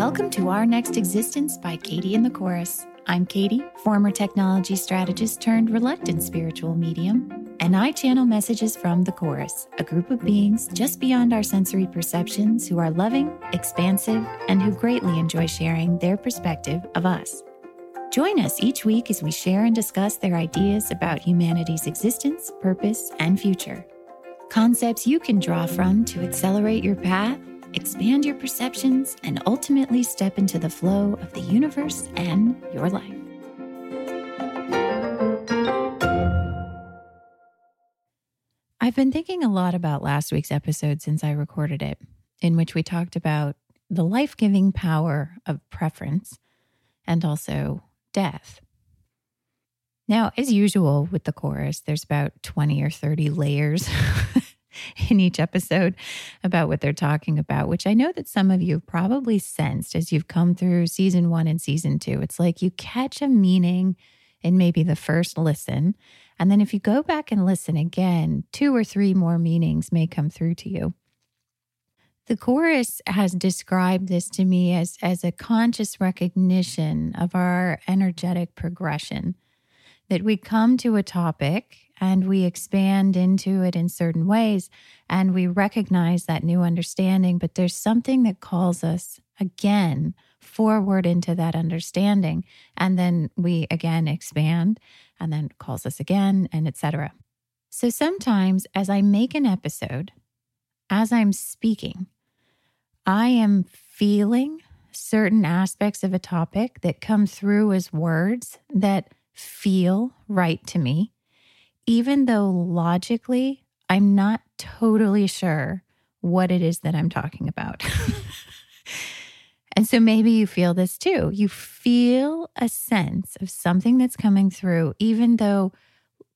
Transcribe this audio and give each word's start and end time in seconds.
Welcome 0.00 0.30
to 0.30 0.48
Our 0.48 0.64
Next 0.64 0.96
Existence 0.96 1.58
by 1.58 1.76
Katie 1.76 2.14
and 2.14 2.24
the 2.24 2.30
Chorus. 2.30 2.86
I'm 3.06 3.26
Katie, 3.26 3.62
former 3.84 4.10
technology 4.10 4.74
strategist 4.74 5.42
turned 5.42 5.68
reluctant 5.68 6.22
spiritual 6.22 6.74
medium, 6.74 7.54
and 7.60 7.76
I 7.76 7.92
channel 7.92 8.24
messages 8.24 8.74
from 8.74 9.04
the 9.04 9.12
Chorus, 9.12 9.68
a 9.78 9.84
group 9.84 10.10
of 10.10 10.24
beings 10.24 10.70
just 10.72 11.00
beyond 11.00 11.34
our 11.34 11.42
sensory 11.42 11.86
perceptions 11.86 12.66
who 12.66 12.78
are 12.78 12.90
loving, 12.90 13.30
expansive, 13.52 14.26
and 14.48 14.62
who 14.62 14.70
greatly 14.70 15.18
enjoy 15.18 15.46
sharing 15.46 15.98
their 15.98 16.16
perspective 16.16 16.80
of 16.94 17.04
us. 17.04 17.42
Join 18.10 18.40
us 18.40 18.58
each 18.62 18.86
week 18.86 19.10
as 19.10 19.22
we 19.22 19.30
share 19.30 19.66
and 19.66 19.74
discuss 19.74 20.16
their 20.16 20.34
ideas 20.34 20.90
about 20.90 21.20
humanity's 21.20 21.86
existence, 21.86 22.50
purpose, 22.62 23.12
and 23.18 23.38
future. 23.38 23.84
Concepts 24.48 25.06
you 25.06 25.20
can 25.20 25.38
draw 25.38 25.66
from 25.66 26.06
to 26.06 26.22
accelerate 26.22 26.82
your 26.82 26.96
path 26.96 27.38
expand 27.74 28.24
your 28.24 28.34
perceptions, 28.34 29.16
and 29.22 29.42
ultimately 29.46 30.02
step 30.02 30.38
into 30.38 30.58
the 30.58 30.70
flow 30.70 31.14
of 31.14 31.32
the 31.32 31.40
universe 31.40 32.08
and 32.16 32.60
your 32.72 32.88
life. 32.90 33.14
I've 38.80 38.96
been 38.96 39.12
thinking 39.12 39.44
a 39.44 39.52
lot 39.52 39.74
about 39.74 40.02
last 40.02 40.32
week's 40.32 40.50
episode 40.50 41.00
since 41.02 41.22
I 41.22 41.30
recorded 41.30 41.82
it, 41.82 41.98
in 42.40 42.56
which 42.56 42.74
we 42.74 42.82
talked 42.82 43.14
about 43.14 43.56
the 43.88 44.04
life 44.04 44.36
giving 44.36 44.72
power 44.72 45.36
of 45.46 45.60
preference 45.70 46.38
and 47.06 47.24
also 47.24 47.82
death. 48.12 48.60
Now, 50.08 50.32
as 50.36 50.52
usual 50.52 51.08
with 51.10 51.24
the 51.24 51.32
chorus, 51.32 51.80
there's 51.80 52.02
about 52.02 52.32
20 52.42 52.82
or 52.82 52.90
30 52.90 53.30
layers 53.30 53.88
in 55.10 55.20
each 55.20 55.40
episode 55.40 55.94
about 56.42 56.68
what 56.68 56.80
they're 56.80 56.92
talking 56.92 57.38
about, 57.38 57.68
which 57.68 57.86
I 57.86 57.94
know 57.94 58.12
that 58.16 58.28
some 58.28 58.50
of 58.50 58.62
you 58.62 58.74
have 58.74 58.86
probably 58.86 59.38
sensed 59.38 59.94
as 59.94 60.12
you've 60.12 60.28
come 60.28 60.54
through 60.54 60.86
season 60.86 61.30
one 61.30 61.46
and 61.46 61.60
season 61.60 61.98
two. 61.98 62.20
It's 62.20 62.40
like 62.40 62.62
you 62.62 62.70
catch 62.72 63.22
a 63.22 63.28
meaning 63.28 63.96
in 64.42 64.56
maybe 64.56 64.82
the 64.82 64.96
first 64.96 65.36
listen. 65.36 65.94
And 66.38 66.50
then 66.50 66.60
if 66.60 66.72
you 66.72 66.80
go 66.80 67.02
back 67.02 67.30
and 67.30 67.44
listen 67.44 67.76
again, 67.76 68.44
two 68.52 68.74
or 68.74 68.84
three 68.84 69.12
more 69.12 69.38
meanings 69.38 69.92
may 69.92 70.06
come 70.06 70.30
through 70.30 70.54
to 70.56 70.68
you. 70.68 70.94
The 72.26 72.36
chorus 72.36 73.02
has 73.06 73.32
described 73.32 74.08
this 74.08 74.28
to 74.30 74.44
me 74.44 74.72
as, 74.72 74.96
as 75.02 75.24
a 75.24 75.32
conscious 75.32 76.00
recognition 76.00 77.14
of 77.16 77.34
our 77.34 77.80
energetic 77.88 78.54
progression, 78.54 79.34
that 80.10 80.22
we 80.22 80.36
come 80.36 80.76
to 80.76 80.96
a 80.96 81.02
topic 81.02 81.78
and 82.00 82.28
we 82.28 82.44
expand 82.44 83.16
into 83.16 83.62
it 83.62 83.76
in 83.76 83.88
certain 83.88 84.26
ways 84.26 84.68
and 85.08 85.32
we 85.32 85.46
recognize 85.46 86.24
that 86.24 86.42
new 86.42 86.62
understanding. 86.62 87.38
But 87.38 87.54
there's 87.54 87.76
something 87.76 88.24
that 88.24 88.40
calls 88.40 88.82
us 88.82 89.20
again 89.38 90.14
forward 90.40 91.06
into 91.06 91.34
that 91.36 91.54
understanding. 91.54 92.44
And 92.76 92.98
then 92.98 93.30
we 93.36 93.66
again 93.70 94.08
expand 94.08 94.80
and 95.20 95.32
then 95.32 95.50
calls 95.58 95.86
us 95.86 96.00
again 96.00 96.48
and 96.52 96.66
etc. 96.66 97.12
So 97.70 97.88
sometimes 97.88 98.66
as 98.74 98.90
I 98.90 99.02
make 99.02 99.34
an 99.34 99.46
episode, 99.46 100.10
as 100.90 101.12
I'm 101.12 101.32
speaking, 101.32 102.06
I 103.06 103.28
am 103.28 103.64
feeling 103.64 104.60
certain 104.90 105.44
aspects 105.44 106.02
of 106.02 106.12
a 106.12 106.18
topic 106.18 106.80
that 106.80 107.00
come 107.00 107.26
through 107.26 107.72
as 107.72 107.92
words 107.92 108.58
that 108.74 109.12
feel 109.44 110.12
right 110.28 110.64
to 110.66 110.78
me 110.78 111.12
even 111.90 112.26
though 112.26 112.50
logically 112.50 113.64
I'm 113.88 114.14
not 114.14 114.42
totally 114.58 115.26
sure 115.26 115.82
what 116.20 116.52
it 116.52 116.62
is 116.62 116.80
that 116.80 116.94
I'm 116.94 117.08
talking 117.08 117.48
about. 117.48 117.82
and 119.76 119.88
so 119.88 119.98
maybe 119.98 120.30
you 120.30 120.46
feel 120.46 120.72
this 120.72 120.96
too. 120.96 121.30
You 121.34 121.48
feel 121.48 122.48
a 122.54 122.68
sense 122.68 123.36
of 123.40 123.50
something 123.50 123.98
that's 123.98 124.16
coming 124.16 124.50
through, 124.50 124.94
even 125.00 125.38
though, 125.38 125.72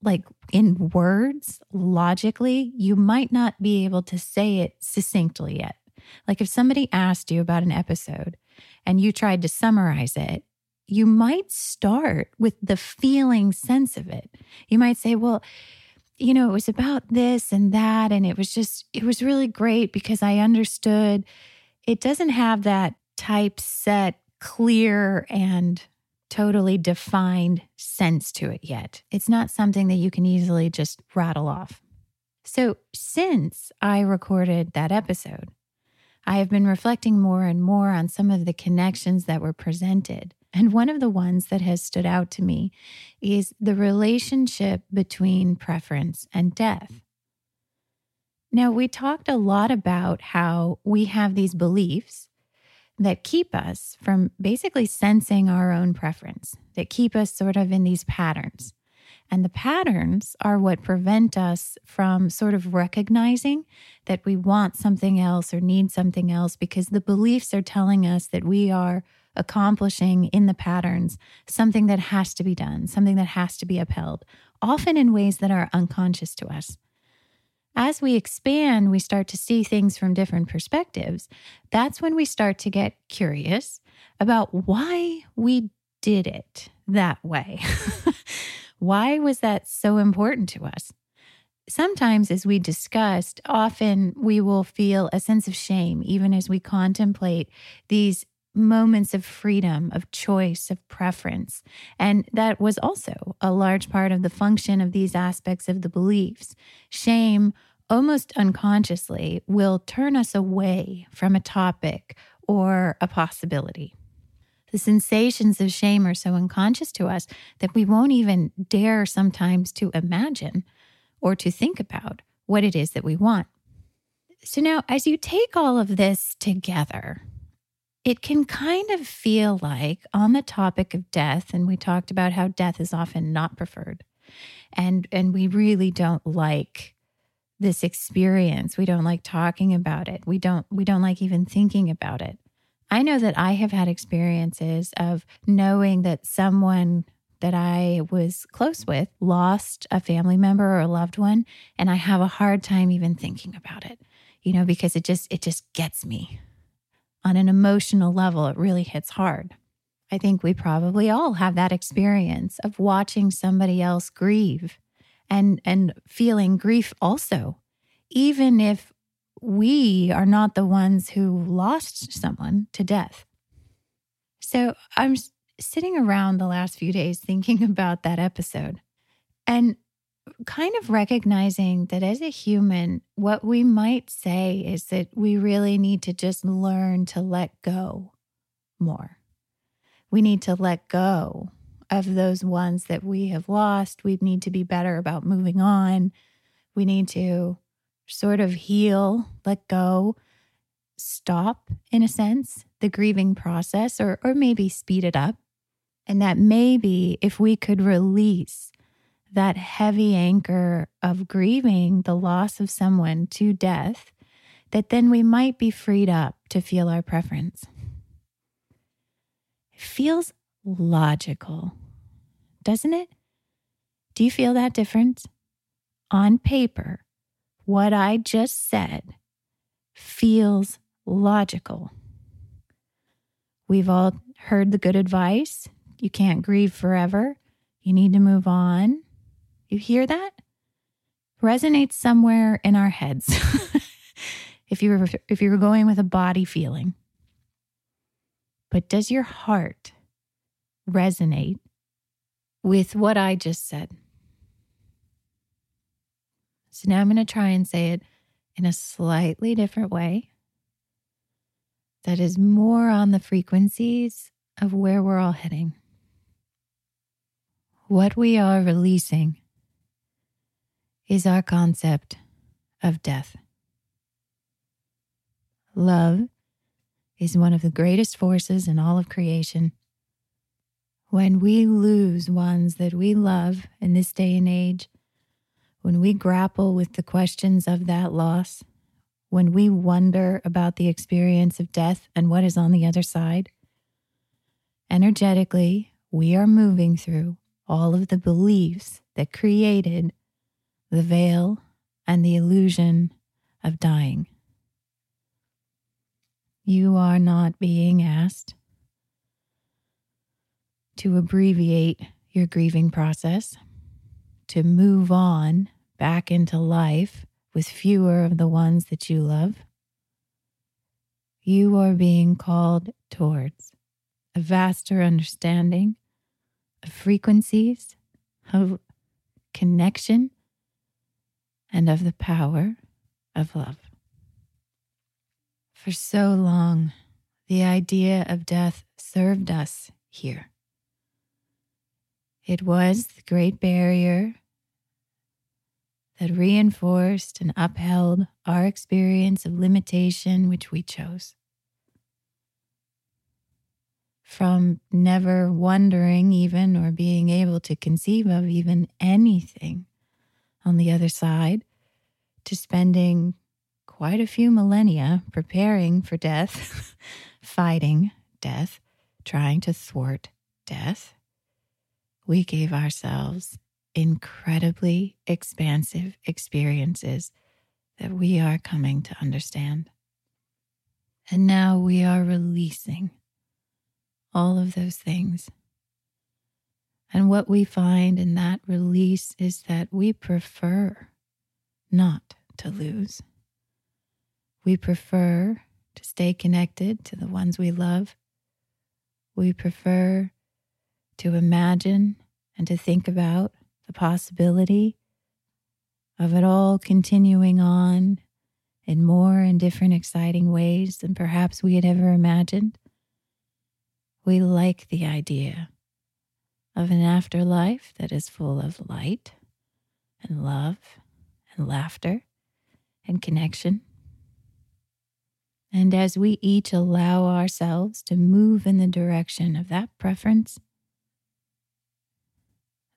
like 0.03 0.25
in 0.53 0.91
words, 0.93 1.61
logically, 1.73 2.73
you 2.77 2.97
might 2.97 3.31
not 3.31 3.55
be 3.63 3.85
able 3.85 4.03
to 4.03 4.19
say 4.19 4.59
it 4.59 4.75
succinctly 4.81 5.61
yet. 5.61 5.77
Like 6.27 6.41
if 6.41 6.49
somebody 6.49 6.89
asked 6.93 7.31
you 7.31 7.41
about 7.41 7.63
an 7.63 7.71
episode 7.71 8.37
and 8.85 9.01
you 9.01 9.13
tried 9.13 9.43
to 9.43 9.49
summarize 9.49 10.17
it, 10.17 10.43
you 10.87 11.07
might 11.07 11.51
start 11.51 12.31
with 12.39 12.55
the 12.63 12.77
feeling 12.77 13.53
sense 13.53 13.97
of 13.97 14.09
it. 14.09 14.31
You 14.69 14.79
might 14.79 14.97
say, 14.97 15.15
well, 15.15 15.43
you 16.17 16.35
know, 16.35 16.51
it 16.51 16.53
was 16.53 16.69
about 16.69 17.03
this 17.09 17.53
and 17.53 17.73
that. 17.73 18.13
And 18.13 18.25
it 18.25 18.37
was 18.37 18.53
just, 18.53 18.85
it 18.93 19.03
was 19.03 19.23
really 19.23 19.49
great 19.49 19.93
because 19.93 20.23
I 20.23 20.39
understood 20.39 21.25
it 21.87 22.01
doesn't 22.01 22.31
have 22.31 22.63
that 22.63 22.95
typeset, 23.17 24.15
clear, 24.41 25.27
and 25.29 25.83
totally 26.31 26.79
defined 26.79 27.63
sense 27.77 28.33
to 28.33 28.51
it 28.51 28.61
yet. 28.63 29.03
It's 29.11 29.29
not 29.29 29.51
something 29.51 29.89
that 29.89 29.95
you 29.95 30.11
can 30.11 30.27
easily 30.27 30.71
just 30.71 31.01
rattle 31.15 31.49
off. 31.49 31.81
So, 32.45 32.77
since 32.95 33.73
I 33.81 34.01
recorded 34.01 34.73
that 34.73 34.93
episode, 34.93 35.49
I 36.27 36.39
have 36.39 36.51
been 36.51 36.67
reflecting 36.67 37.19
more 37.21 37.45
and 37.45 37.63
more 37.63 37.91
on 37.91 38.09
some 38.09 38.31
of 38.31 38.45
the 38.45 38.53
connections 38.53 39.25
that 39.25 39.41
were 39.41 39.53
presented 39.53 40.35
and 40.55 40.73
one 40.73 40.89
of 40.89 41.01
the 41.01 41.11
ones 41.11 41.47
that 41.47 41.61
has 41.61 41.83
stood 41.83 42.07
out 42.07 42.31
to 42.31 42.43
me 42.43 42.71
is 43.21 43.53
the 43.61 43.75
relationship 43.75 44.83
between 44.93 45.57
preference 45.57 46.29
and 46.33 46.55
death. 46.55 47.03
Now, 48.53 48.71
we 48.71 48.87
talked 48.87 49.29
a 49.29 49.37
lot 49.37 49.73
about 49.73 50.21
how 50.21 50.79
we 50.85 51.07
have 51.07 51.35
these 51.35 51.55
beliefs 51.55 52.29
that 52.97 53.25
keep 53.25 53.53
us 53.53 53.97
from 54.01 54.31
basically 54.41 54.87
sensing 54.87 55.51
our 55.51 55.73
own 55.73 55.93
preference, 55.93 56.57
that 56.77 56.89
keep 56.89 57.17
us 57.17 57.35
sort 57.35 57.57
of 57.57 57.73
in 57.73 57.83
these 57.83 58.05
patterns. 58.05 58.73
And 59.29 59.45
the 59.45 59.49
patterns 59.49 60.37
are 60.41 60.59
what 60.59 60.83
prevent 60.83 61.37
us 61.37 61.77
from 61.85 62.31
sort 62.31 62.55
of 62.55 62.75
recognizing 62.75 63.65
that 64.05 64.25
we 64.25 64.37
want 64.37 64.77
something 64.77 65.19
else 65.19 65.53
or 65.53 65.61
need 65.61 65.91
something 65.91 66.31
else 66.31 66.55
because 66.55 66.89
the 66.89 67.01
beliefs 67.01 67.53
are 67.53 67.63
telling 67.63 68.07
us 68.07 68.29
that 68.29 68.45
we 68.45 68.71
are 68.71 69.03
accomplishing 69.37 70.27
in 70.27 70.47
the 70.47 70.55
patterns 70.55 71.19
something 71.47 71.87
that 71.87 71.99
has 71.99 72.35
to 72.35 72.45
be 72.45 72.55
done, 72.55 72.87
something 72.87 73.17
that 73.17 73.29
has 73.29 73.57
to 73.59 73.67
be 73.67 73.79
upheld, 73.79 74.25
often 74.63 74.97
in 74.97 75.13
ways 75.13 75.39
that 75.39 75.51
are 75.51 75.71
unconscious 75.73 76.35
to 76.37 76.47
us. 76.47 76.77
As 77.77 78.01
we 78.01 78.15
expand, 78.15 78.91
we 78.91 79.01
start 79.01 79.27
to 79.29 79.37
see 79.37 79.65
things 79.65 79.99
from 79.99 80.15
different 80.15 80.49
perspectives. 80.49 81.29
That's 81.73 82.01
when 82.01 82.15
we 82.15 82.25
start 82.25 82.59
to 82.59 82.71
get 82.71 82.95
curious 83.09 83.81
about 84.21 84.67
why 84.67 85.25
we 85.35 85.71
did 86.01 86.27
it 86.27 86.69
that 86.87 87.23
way. 87.25 87.61
why 88.79 89.19
was 89.19 89.41
that 89.41 89.67
so 89.67 89.99
important 89.99 90.49
to 90.51 90.65
us? 90.65 90.93
Sometimes, 91.69 92.31
as 92.31 92.45
we 92.45 92.59
discussed, 92.59 93.41
often 93.47 94.15
we 94.17 94.41
will 94.41 94.65
feel 94.65 95.09
a 95.13 95.19
sense 95.19 95.49
of 95.49 95.55
shame, 95.55 96.03
even 96.05 96.35
as 96.35 96.49
we 96.49 96.61
contemplate 96.61 97.49
these 97.89 98.27
moments 98.55 99.15
of 99.15 99.25
freedom, 99.25 99.91
of 99.93 100.11
choice, 100.11 100.71
of 100.71 100.87
preference. 100.89 101.63
And 101.99 102.29
that 102.33 102.61
was 102.61 102.79
also 102.79 103.37
a 103.41 103.53
large 103.53 103.91
part 103.91 104.13
of 104.13 104.23
the 104.23 104.31
function 104.31 104.81
of 104.81 104.93
these 104.93 105.15
aspects 105.15 105.69
of 105.69 105.83
the 105.83 105.89
beliefs. 105.89 106.55
Shame, 106.89 107.53
almost 107.91 108.33
unconsciously, 108.37 109.43
will 109.47 109.81
turn 109.81 110.17
us 110.17 110.35
away 110.35 111.07
from 111.11 111.35
a 111.35 111.41
topic 111.41 112.17
or 112.47 112.97
a 113.01 113.09
possibility. 113.09 113.95
The 114.73 114.79
sensations 114.79 115.61
of 115.61 115.73
shame 115.73 116.07
are 116.07 116.15
so 116.15 116.35
unconscious 116.35 116.91
to 116.93 117.07
us 117.07 117.27
that 117.61 117.75
we 117.75 117.85
won't 117.85 118.13
even 118.13 118.51
dare 118.69 119.07
sometimes 119.07 119.71
to 119.73 119.91
imagine 119.95 120.65
or 121.21 121.37
to 121.37 121.51
think 121.51 121.79
about 121.79 122.23
what 122.47 122.65
it 122.65 122.75
is 122.75 122.91
that 122.91 123.05
we 123.05 123.17
want. 123.17 123.47
So 124.43 124.61
now, 124.61 124.83
as 124.89 125.07
you 125.07 125.17
take 125.17 125.57
all 125.57 125.79
of 125.79 125.97
this 125.97 126.37
together, 126.39 127.23
it 128.05 128.21
can 128.21 128.45
kind 128.45 128.91
of 128.91 129.07
feel 129.07 129.59
like 129.63 130.05
on 130.13 130.33
the 130.33 130.43
topic 130.43 130.95
of 130.95 131.11
death 131.11 131.55
and 131.55 131.67
we 131.67 131.77
talked 131.77 132.11
about 132.11 132.33
how 132.33 132.49
death 132.49 132.81
is 132.81 132.93
often 132.93 133.33
not 133.33 133.57
preferred 133.57 134.05
and 134.73 135.07
and 135.13 135.33
we 135.33 135.47
really 135.47 135.91
don't 135.91 136.27
like 136.27 136.95
this 137.61 137.83
experience. 137.83 138.77
We 138.77 138.85
don't 138.85 139.05
like 139.05 139.23
talking 139.23 139.73
about 139.75 140.09
it. 140.09 140.27
We 140.27 140.39
don't 140.39 140.67
we 140.71 140.85
don't 140.85 141.03
like 141.03 141.23
even 141.23 141.47
thinking 141.47 141.89
about 141.91 142.21
it. 142.21 142.39
I 142.91 143.03
know 143.03 143.19
that 143.19 143.37
i 143.37 143.53
have 143.53 143.73
had 143.73 143.89
experiences 143.89 144.93
of 144.97 145.27
knowing 145.47 146.03
that 146.03 146.27
someone 146.27 147.05
that 147.41 147.55
i 147.55 148.03
was 148.11 148.47
close 148.53 148.87
with 148.87 149.09
lost 149.19 149.87
a 149.91 149.99
family 149.99 150.37
member 150.37 150.65
or 150.65 150.81
a 150.81 150.87
loved 150.87 151.19
one 151.19 151.45
and 151.77 151.91
i 151.91 151.97
have 151.97 152.21
a 152.21 152.29
hard 152.29 152.63
time 152.63 152.93
even 152.93 153.17
thinking 153.17 153.57
about 153.57 153.85
it 153.85 153.99
you 154.43 154.53
know 154.53 154.65
because 154.65 154.95
it 154.95 155.03
just 155.03 155.27
it 155.33 155.43
just 155.43 155.65
gets 155.73 156.07
me 156.07 156.39
on 157.25 157.37
an 157.37 157.49
emotional 157.49 158.13
level, 158.13 158.47
it 158.47 158.57
really 158.57 158.83
hits 158.83 159.11
hard. 159.11 159.55
I 160.13 160.19
think 160.19 160.43
we 160.43 160.55
probably 160.55 161.11
all 161.11 161.35
have 161.35 161.55
that 161.55 161.73
experience 161.73 162.59
of 162.61 162.79
watching 162.79 163.31
somebody 163.31 163.81
else 163.83 164.11
grieve 164.11 164.79
and 165.31 165.61
and 165.65 165.95
feeling 166.07 166.57
grief 166.59 166.93
also 167.01 167.59
even 168.11 168.61
if 168.61 168.93
we 169.41 170.11
are 170.13 170.25
not 170.25 170.55
the 170.55 170.65
ones 170.65 171.11
who 171.11 171.43
lost 171.43 172.13
someone 172.13 172.69
to 172.73 172.85
death. 172.85 173.27
So 174.41 174.75
I'm 174.97 175.17
sitting 175.61 175.99
around 175.99 176.39
the 176.39 176.47
last 176.47 176.79
few 176.79 176.93
days 176.93 177.19
thinking 177.19 177.63
about 177.71 178.05
that 178.05 178.19
episode 178.19 178.81
and 179.47 179.77
kind 180.47 180.75
of 180.81 180.91
recognizing 180.91 181.87
that 181.87 182.03
as 182.03 182.21
a 182.21 182.31
human, 182.31 183.03
what 183.15 183.45
we 183.45 183.63
might 183.65 184.11
say 184.11 184.65
is 184.67 184.85
that 184.85 185.09
we 185.15 185.37
really 185.37 185.79
need 185.79 186.03
to 186.03 186.13
just 186.13 186.45
learn 186.45 187.07
to 187.07 187.21
let 187.21 187.61
go 187.63 188.13
more. 188.79 189.19
We 190.11 190.23
need 190.23 190.43
to 190.43 190.55
let 190.55 190.89
go 190.89 191.49
of 191.91 192.15
those 192.15 192.45
ones 192.45 192.85
that 192.85 193.05
we 193.05 193.29
have 193.29 193.49
lost. 193.49 194.05
We 194.05 194.19
need 194.21 194.43
to 194.43 194.51
be 194.51 194.63
better 194.63 194.97
about 194.97 195.25
moving 195.25 195.61
on. 195.61 196.13
We 196.75 196.85
need 196.85 197.09
to 197.09 197.59
sort 198.07 198.41
of 198.41 198.53
heal, 198.53 199.29
let 199.45 199.67
go, 199.69 200.17
stop, 200.97 201.71
in 201.91 202.03
a 202.03 202.09
sense, 202.09 202.65
the 202.81 202.89
grieving 202.89 203.35
process, 203.35 204.01
or, 204.01 204.19
or 204.23 204.35
maybe 204.35 204.69
speed 204.69 205.05
it 205.05 205.17
up. 205.17 205.37
And 206.07 206.21
that 206.21 206.37
maybe 206.37 207.19
if 207.23 207.41
we 207.41 207.57
could 207.57 207.81
release 207.81 208.71
that 209.35 209.57
heavy 209.57 210.15
anchor 210.15 210.89
of 211.03 211.29
grieving 211.29 212.03
the 212.03 212.17
loss 212.17 212.61
of 212.61 212.71
someone 212.71 213.27
to 213.27 213.53
death, 213.53 214.11
that 214.71 214.89
then 214.89 215.11
we 215.11 215.23
might 215.23 215.59
be 215.59 215.71
freed 215.71 216.09
up 216.09 216.37
to 216.49 216.61
feel 216.61 216.89
our 216.89 217.03
preference. 217.03 217.67
It 219.73 219.81
feels 219.81 220.33
logical, 220.65 221.73
doesn't 222.63 222.95
it? 222.95 223.09
Do 224.15 224.25
you 224.25 224.31
feel 224.31 224.55
that 224.55 224.73
difference? 224.73 225.27
On 226.11 226.39
paper, 226.39 227.01
what 227.65 227.93
I 227.93 228.17
just 228.17 228.69
said 228.69 229.15
feels 229.95 230.79
logical. 231.07 231.91
We've 233.67 233.89
all 233.89 234.13
heard 234.39 234.71
the 234.71 234.79
good 234.79 234.97
advice. 234.97 235.69
You 235.99 236.11
can't 236.11 236.43
grieve 236.43 236.73
forever. 236.73 237.39
You 237.81 237.93
need 237.93 238.13
to 238.13 238.19
move 238.19 238.47
on. 238.47 239.04
You 239.75 239.81
hear 239.81 240.07
that? 240.07 240.31
Resonates 241.43 241.95
somewhere 241.95 242.61
in 242.63 242.77
our 242.77 242.91
heads. 242.91 243.27
if 244.69 244.85
you 244.85 244.91
were 244.91 245.09
if 245.29 245.43
you 245.43 245.51
were 245.51 245.57
going 245.57 245.85
with 245.85 245.99
a 245.99 246.05
body 246.05 246.45
feeling. 246.45 246.95
But 248.71 248.89
does 248.89 249.11
your 249.11 249.25
heart 249.25 249.91
resonate 250.89 251.59
with 252.63 252.95
what 252.95 253.17
I 253.17 253.35
just 253.35 253.67
said? 253.67 253.91
So 256.71 256.89
now 256.89 257.01
I'm 257.01 257.09
going 257.09 257.17
to 257.17 257.25
try 257.25 257.49
and 257.49 257.67
say 257.67 257.91
it 257.91 258.03
in 258.55 258.65
a 258.65 258.73
slightly 258.73 259.57
different 259.57 259.91
way 259.91 260.31
that 262.05 262.21
is 262.21 262.39
more 262.39 262.91
on 262.91 263.11
the 263.11 263.19
frequencies 263.19 264.31
of 264.63 264.73
where 264.73 265.03
we're 265.03 265.19
all 265.19 265.33
heading. 265.33 265.75
What 267.89 268.17
we 268.17 268.39
are 268.39 268.61
releasing 268.61 269.39
is 271.07 271.27
our 271.27 271.43
concept 271.43 272.17
of 272.83 273.03
death. 273.03 273.37
Love 275.75 276.29
is 277.19 277.37
one 277.37 277.53
of 277.53 277.63
the 277.63 277.71
greatest 277.71 278.17
forces 278.17 278.67
in 278.67 278.79
all 278.79 278.99
of 278.99 279.09
creation. 279.09 279.73
When 281.09 281.41
we 281.41 281.67
lose 281.67 282.31
ones 282.31 282.77
that 282.77 282.95
we 282.95 283.15
love 283.15 283.67
in 283.81 283.93
this 283.93 284.13
day 284.13 284.37
and 284.37 284.49
age, 284.49 284.89
when 285.83 286.01
we 286.01 286.15
grapple 286.15 286.75
with 286.75 286.95
the 286.95 287.03
questions 287.03 287.69
of 287.69 287.87
that 287.87 288.13
loss, 288.13 288.65
when 289.29 289.53
we 289.53 289.69
wonder 289.69 290.41
about 290.45 290.77
the 290.77 290.89
experience 290.89 291.61
of 291.61 291.73
death 291.73 292.09
and 292.17 292.31
what 292.31 292.45
is 292.45 292.57
on 292.57 292.73
the 292.73 292.87
other 292.87 293.03
side, 293.03 293.51
energetically, 294.91 295.93
we 296.11 296.35
are 296.35 296.47
moving 296.47 296.97
through 296.97 297.37
all 297.69 297.95
of 297.95 298.09
the 298.09 298.17
beliefs 298.17 299.03
that 299.17 299.33
created 299.33 300.13
the 300.95 301.03
veil 301.03 301.59
and 302.07 302.25
the 302.25 302.37
illusion 302.37 303.13
of 303.65 303.81
dying. 303.81 304.29
You 306.65 306.97
are 306.97 307.19
not 307.19 307.59
being 307.59 308.01
asked 308.01 308.55
to 310.99 311.17
abbreviate 311.17 312.01
your 312.31 312.47
grieving 312.47 312.93
process, 312.93 313.57
to 314.47 314.63
move 314.63 315.11
on 315.11 315.69
back 315.99 316.31
into 316.31 316.59
life 316.59 317.27
with 317.55 317.67
fewer 317.67 318.25
of 318.25 318.39
the 318.39 318.49
ones 318.49 318.85
that 318.87 319.11
you 319.11 319.21
love. 319.21 319.57
You 321.43 321.77
are 321.77 321.95
being 321.95 322.37
called 322.37 322.91
towards 323.11 323.73
a 324.37 324.41
vaster 324.41 325.03
understanding 325.03 325.97
of 326.85 326.93
frequencies, 326.93 327.97
of 328.53 328.79
connection, 329.53 330.31
and 331.75 331.91
of 331.91 332.05
the 332.05 332.13
power 332.13 332.77
of 333.35 333.57
love. 333.57 333.77
For 335.73 335.91
so 335.91 336.29
long, 336.31 336.93
the 337.49 337.65
idea 337.65 338.25
of 338.29 338.47
death 338.47 338.85
served 338.97 339.51
us 339.51 339.91
here. 340.09 340.51
It 342.47 342.63
was 342.63 343.09
the 343.09 343.23
great 343.27 343.59
barrier 343.59 344.37
that 346.21 346.31
reinforced 346.31 347.41
and 347.41 347.53
upheld 347.57 348.29
our 348.47 348.67
experience 348.67 349.45
of 349.45 349.59
limitation, 349.59 350.49
which 350.49 350.71
we 350.71 350.81
chose. 350.81 351.35
From 354.23 354.81
never 354.93 355.51
wondering, 355.53 356.33
even, 356.33 356.77
or 356.77 356.93
being 356.93 357.31
able 357.31 357.59
to 357.61 357.75
conceive 357.75 358.29
of 358.29 358.47
even 358.47 358.87
anything 359.01 359.87
on 360.65 360.77
the 360.77 360.91
other 360.91 361.09
side, 361.09 361.65
to 362.45 362.57
spending 362.57 363.35
quite 363.87 364.21
a 364.21 364.27
few 364.27 364.51
millennia 364.51 365.23
preparing 365.33 366.03
for 366.03 366.17
death, 366.17 366.95
fighting 367.43 368.11
death, 368.41 368.81
trying 369.25 369.61
to 369.61 369.73
thwart 369.73 370.29
death, 370.67 371.15
we 372.27 372.45
gave 372.45 372.73
ourselves 372.73 373.59
incredibly 373.95 375.17
expansive 375.27 376.17
experiences 376.25 377.31
that 377.99 378.13
we 378.13 378.41
are 378.41 378.59
coming 378.59 379.03
to 379.03 379.17
understand. 379.21 379.89
And 381.31 381.47
now 381.47 381.79
we 381.79 382.03
are 382.03 382.25
releasing 382.25 383.11
all 384.35 384.59
of 384.59 384.75
those 384.75 384.97
things. 384.97 385.49
And 387.15 387.31
what 387.31 387.49
we 387.49 387.63
find 387.63 388.19
in 388.19 388.35
that 388.35 388.59
release 388.67 389.37
is 389.39 389.63
that 389.69 389.87
we 389.93 390.13
prefer 390.13 391.11
not 391.89 392.35
to 392.57 392.71
lose. 392.71 393.23
We 394.65 394.77
prefer 394.77 395.61
to 395.95 396.05
stay 396.05 396.35
connected 396.35 397.05
to 397.05 397.17
the 397.17 397.29
ones 397.29 397.57
we 397.57 397.71
love. 397.71 398.17
We 399.37 399.53
prefer 399.53 400.33
to 401.19 401.35
imagine 401.37 402.17
and 402.59 402.67
to 402.67 402.77
think 402.77 403.07
about 403.07 403.53
the 403.87 403.93
possibility 403.93 404.97
of 406.19 406.35
it 406.35 406.43
all 406.43 406.81
continuing 406.81 407.61
on 407.61 408.19
in 408.87 409.05
more 409.05 409.39
and 409.39 409.61
different 409.61 409.95
exciting 409.95 410.51
ways 410.51 410.97
than 410.97 411.15
perhaps 411.15 411.63
we 411.63 411.77
had 411.77 411.85
ever 411.85 412.13
imagined. 412.13 412.77
We 414.25 414.41
like 414.41 414.89
the 414.89 415.07
idea 415.07 415.69
of 416.77 416.91
an 416.91 417.03
afterlife 417.03 417.93
that 417.99 418.13
is 418.13 418.29
full 418.29 418.61
of 418.61 418.89
light 418.89 419.33
and 420.23 420.45
love 420.45 420.79
and 421.57 421.69
laughter 421.69 422.23
and 423.07 423.23
connection. 423.23 423.83
And 425.73 425.95
as 425.95 426.17
we 426.17 426.39
each 426.41 426.73
allow 426.73 427.25
ourselves 427.25 428.03
to 428.05 428.17
move 428.17 428.67
in 428.67 428.79
the 428.79 428.87
direction 428.87 429.57
of 429.57 429.69
that 429.69 429.89
preference, 429.99 430.59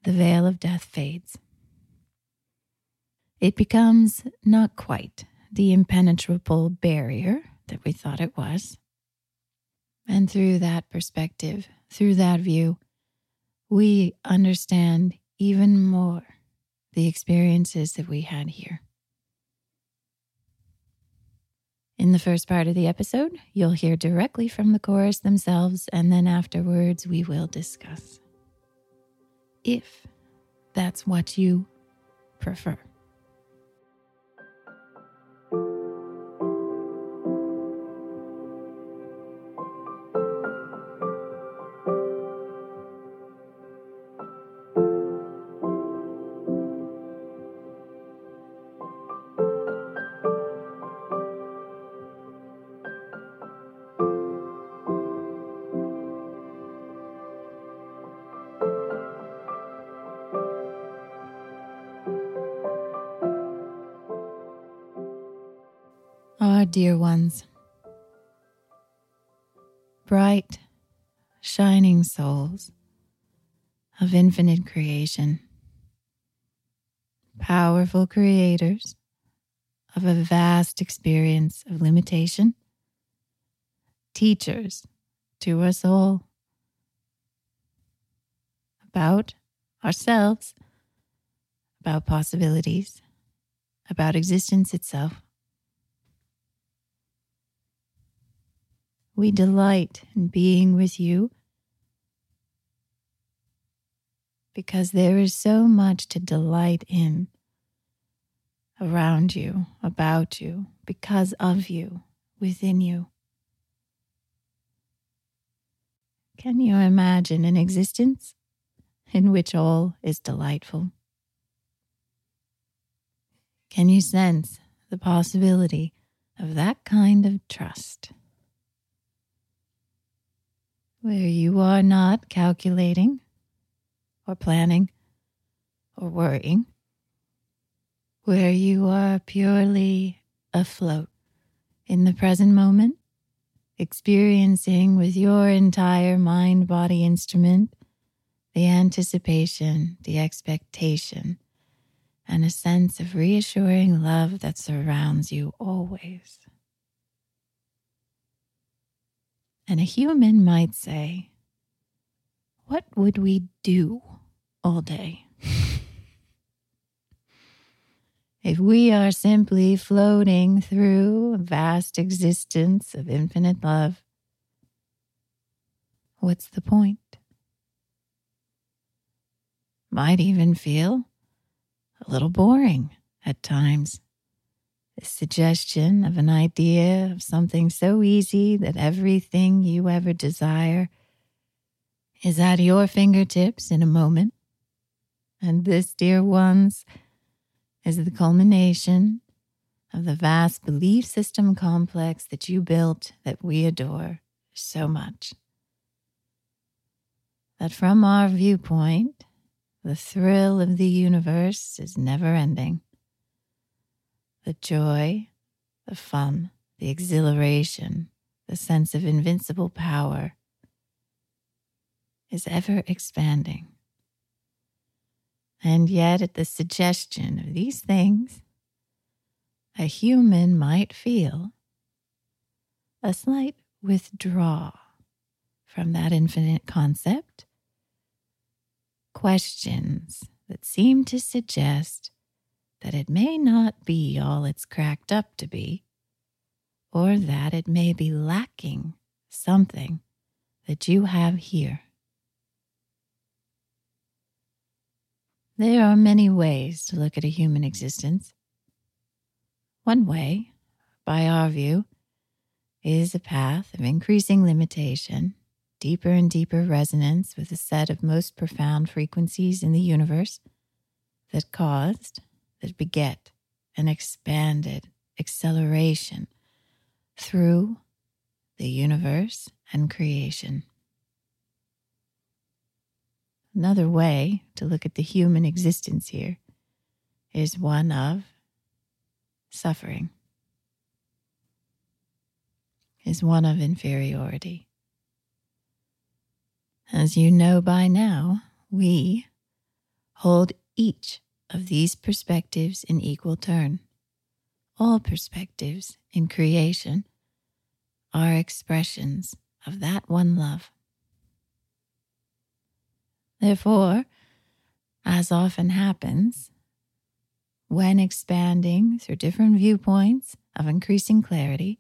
the 0.04 0.12
veil 0.12 0.46
of 0.46 0.60
death 0.60 0.84
fades. 0.84 1.38
It 3.40 3.56
becomes 3.56 4.24
not 4.44 4.76
quite 4.76 5.26
the 5.52 5.74
impenetrable 5.74 6.70
barrier 6.70 7.42
that 7.68 7.84
we 7.84 7.92
thought 7.92 8.22
it 8.22 8.36
was. 8.38 8.78
And 10.08 10.30
through 10.30 10.60
that 10.60 10.90
perspective, 10.90 11.68
through 11.90 12.16
that 12.16 12.40
view, 12.40 12.78
we 13.70 14.14
understand 14.24 15.16
even 15.40 15.82
more 15.82 16.24
the 16.94 17.08
experiences 17.08 17.94
that 17.94 18.08
we 18.08 18.22
had 18.22 18.50
here. 18.50 18.82
In 21.98 22.12
the 22.12 22.20
first 22.20 22.48
part 22.48 22.68
of 22.68 22.76
the 22.76 22.88
episode, 22.88 23.38
you'll 23.54 23.72
hear 23.72 23.96
directly 23.96 24.48
from 24.48 24.72
the 24.72 24.80
chorus 24.80 25.20
themselves, 25.20 25.90
and 25.92 26.12
then 26.12 26.28
afterwards, 26.28 27.08
we 27.08 27.24
will 27.24 27.48
discuss 27.48 28.20
if 29.64 30.06
that's 30.74 31.08
what 31.08 31.38
you 31.38 31.66
prefer. 32.40 32.78
Dear 66.78 66.96
ones, 66.96 67.44
bright, 70.06 70.60
shining 71.42 72.04
souls 72.04 72.72
of 74.00 74.14
infinite 74.14 74.64
creation, 74.64 75.40
powerful 77.40 78.06
creators 78.06 78.96
of 79.96 80.06
a 80.06 80.14
vast 80.14 80.80
experience 80.80 81.64
of 81.68 81.82
limitation, 81.82 82.54
teachers 84.14 84.86
to 85.40 85.64
us 85.64 85.84
all 85.84 86.28
about 88.88 89.34
ourselves, 89.84 90.54
about 91.82 92.06
possibilities, 92.06 93.02
about 93.90 94.16
existence 94.16 94.76
itself. 94.76 95.24
We 99.18 99.32
delight 99.32 100.04
in 100.16 100.28
being 100.28 100.76
with 100.76 101.00
you 101.00 101.32
because 104.54 104.92
there 104.92 105.18
is 105.18 105.34
so 105.34 105.64
much 105.64 106.08
to 106.10 106.20
delight 106.20 106.84
in 106.88 107.28
around 108.80 109.36
you, 109.36 109.66
about 109.82 110.40
you, 110.40 110.68
because 110.86 111.34
of 111.40 111.68
you, 111.68 112.04
within 112.40 112.80
you. 112.80 113.08
Can 116.38 116.60
you 116.60 116.76
imagine 116.76 117.44
an 117.44 117.58
existence 117.58 118.36
in 119.12 119.32
which 119.32 119.56
all 119.56 119.96
is 120.04 120.20
delightful? 120.20 120.92
Can 123.72 123.90
you 123.90 124.00
sense 124.00 124.60
the 124.92 124.98
possibility 125.00 125.96
of 126.38 126.54
that 126.54 126.84
kind 126.84 127.26
of 127.26 127.40
trust? 127.48 128.12
Where 131.02 131.28
you 131.28 131.60
are 131.60 131.84
not 131.84 132.28
calculating 132.28 133.22
or 134.26 134.36
planning 134.36 134.90
or 135.96 136.10
worrying, 136.10 136.66
where 138.24 138.52
you 138.52 138.88
are 138.88 139.20
purely 139.20 140.22
afloat 140.54 141.10
in 141.86 142.04
the 142.04 142.14
present 142.14 142.54
moment, 142.54 142.98
experiencing 143.78 144.98
with 144.98 145.16
your 145.16 145.48
entire 145.48 146.18
mind 146.18 146.68
body 146.68 147.06
instrument 147.06 147.74
the 148.54 148.68
anticipation, 148.68 149.98
the 150.02 150.18
expectation, 150.18 151.38
and 152.28 152.44
a 152.44 152.50
sense 152.50 153.00
of 153.00 153.14
reassuring 153.14 154.02
love 154.02 154.40
that 154.40 154.58
surrounds 154.58 155.32
you 155.32 155.54
always. 155.60 156.40
And 159.68 159.80
a 159.82 159.84
human 159.84 160.46
might 160.46 160.74
say, 160.74 161.30
What 162.68 162.86
would 162.96 163.18
we 163.18 163.44
do 163.64 164.02
all 164.64 164.82
day? 164.82 165.26
if 168.44 168.60
we 168.60 168.94
are 168.94 169.12
simply 169.12 169.76
floating 169.76 170.62
through 170.62 171.34
a 171.34 171.38
vast 171.38 171.98
existence 172.00 172.96
of 172.96 173.10
infinite 173.10 173.62
love, 173.62 174.02
what's 176.20 176.48
the 176.48 176.62
point? 176.62 177.00
Might 179.92 180.22
even 180.22 180.56
feel 180.56 181.10
a 182.06 182.10
little 182.10 182.30
boring 182.30 182.92
at 183.26 183.44
times. 183.44 184.00
The 184.98 185.06
suggestion 185.06 186.04
of 186.04 186.18
an 186.18 186.28
idea 186.28 187.12
of 187.12 187.22
something 187.22 187.70
so 187.70 188.02
easy 188.02 188.58
that 188.58 188.76
everything 188.76 189.62
you 189.62 189.90
ever 189.90 190.12
desire 190.12 190.90
is 192.24 192.40
at 192.40 192.60
your 192.60 192.88
fingertips 192.88 193.70
in 193.70 193.84
a 193.84 193.88
moment. 193.88 194.34
And 195.40 195.66
this, 195.66 195.94
dear 195.94 196.24
ones, 196.24 196.84
is 197.86 198.04
the 198.04 198.12
culmination 198.12 199.22
of 199.94 200.06
the 200.06 200.16
vast 200.16 200.66
belief 200.66 201.06
system 201.06 201.54
complex 201.54 202.26
that 202.26 202.50
you 202.50 202.62
built 202.62 203.12
that 203.24 203.44
we 203.44 203.66
adore 203.66 204.22
so 204.56 204.88
much. 204.88 205.34
That 207.60 207.72
from 207.72 208.04
our 208.04 208.30
viewpoint, 208.30 209.26
the 209.84 209.96
thrill 209.96 210.60
of 210.60 210.78
the 210.78 210.88
universe 210.88 211.80
is 211.80 212.00
never 212.00 212.34
ending. 212.34 212.82
The 214.48 214.54
joy, 214.62 215.28
the 215.88 215.96
fun, 215.96 216.52
the 216.80 216.90
exhilaration, 216.90 218.08
the 218.48 218.56
sense 218.56 218.96
of 218.96 219.04
invincible 219.04 219.70
power 219.70 220.38
is 222.32 222.48
ever 222.50 222.82
expanding. 222.88 223.68
And 225.62 225.90
yet, 225.90 226.22
at 226.22 226.36
the 226.36 226.46
suggestion 226.46 227.40
of 227.40 227.54
these 227.56 227.82
things, 227.82 228.42
a 229.78 229.84
human 229.84 230.58
might 230.58 230.94
feel 230.94 231.52
a 233.04 233.14
slight 233.14 233.58
withdrawal 233.84 234.80
from 235.66 235.92
that 235.92 236.14
infinite 236.14 236.66
concept 236.66 237.46
questions 239.14 240.24
that 240.48 240.64
seem 240.64 241.04
to 241.04 241.20
suggest 241.20 242.12
that 242.88 242.96
it 242.96 243.10
may 243.10 243.38
not 243.38 243.84
be 243.84 244.18
all 244.18 244.46
it's 244.46 244.64
cracked 244.64 245.12
up 245.12 245.36
to 245.36 245.46
be, 245.46 245.84
or 246.94 247.18
that 247.18 247.54
it 247.54 247.68
may 247.68 247.92
be 247.92 248.10
lacking 248.12 248.94
something 249.28 250.00
that 250.70 250.88
you 250.88 251.04
have 251.04 251.36
here. 251.36 251.82
There 255.58 255.84
are 255.84 255.98
many 255.98 256.30
ways 256.30 256.86
to 256.86 256.96
look 256.96 257.18
at 257.18 257.26
a 257.26 257.30
human 257.30 257.66
existence. 257.66 258.34
One 259.84 260.06
way, 260.06 260.54
by 261.06 261.28
our 261.28 261.50
view, 261.50 261.84
is 262.86 263.14
a 263.14 263.20
path 263.20 263.74
of 263.74 263.82
increasing 263.82 264.46
limitation 264.46 265.36
deeper 265.82 266.12
and 266.12 266.32
deeper 266.32 266.62
resonance 266.64 267.36
with 267.36 267.52
a 267.52 267.58
set 267.58 267.90
of 267.90 268.02
most 268.02 268.38
profound 268.38 268.90
frequencies 268.90 269.62
in 269.62 269.74
the 269.74 269.82
universe 269.82 270.40
that 271.34 271.52
caused, 271.52 272.22
that 272.62 272.78
beget, 272.78 273.32
an 273.76 273.88
expanded 273.88 274.90
acceleration 275.20 276.28
through 277.18 277.78
the 278.58 278.68
universe 278.68 279.50
and 279.72 279.90
creation. 279.90 280.64
Another 283.56 283.90
way 283.90 284.44
to 284.56 284.66
look 284.66 284.86
at 284.86 284.96
the 284.96 285.04
human 285.04 285.46
existence 285.46 286.10
here 286.10 286.38
is 287.34 287.58
one 287.58 287.92
of 287.92 288.24
suffering, 289.50 290.10
is 293.04 293.24
one 293.24 293.46
of 293.46 293.60
inferiority. 293.60 294.68
As 296.94 297.18
you 297.18 297.32
know 297.32 297.62
by 297.62 297.88
now, 297.88 298.44
we 298.70 299.26
hold 300.14 300.54
each 300.76 301.22
of 301.50 301.68
these 301.68 301.96
perspectives 301.96 302.84
in 302.84 303.00
equal 303.00 303.36
turn. 303.36 303.80
All 304.80 305.00
perspectives 305.00 305.98
in 306.12 306.28
creation 306.28 307.06
are 308.14 308.34
expressions 308.34 309.36
of 309.66 309.80
that 309.80 310.10
one 310.10 310.36
love. 310.36 310.72
Therefore, 313.40 314.06
as 315.06 315.32
often 315.32 315.70
happens, 315.70 316.50
when 317.68 318.00
expanding 318.00 319.00
through 319.00 319.18
different 319.18 319.58
viewpoints 319.58 320.38
of 320.56 320.68
increasing 320.68 321.22
clarity, 321.22 321.80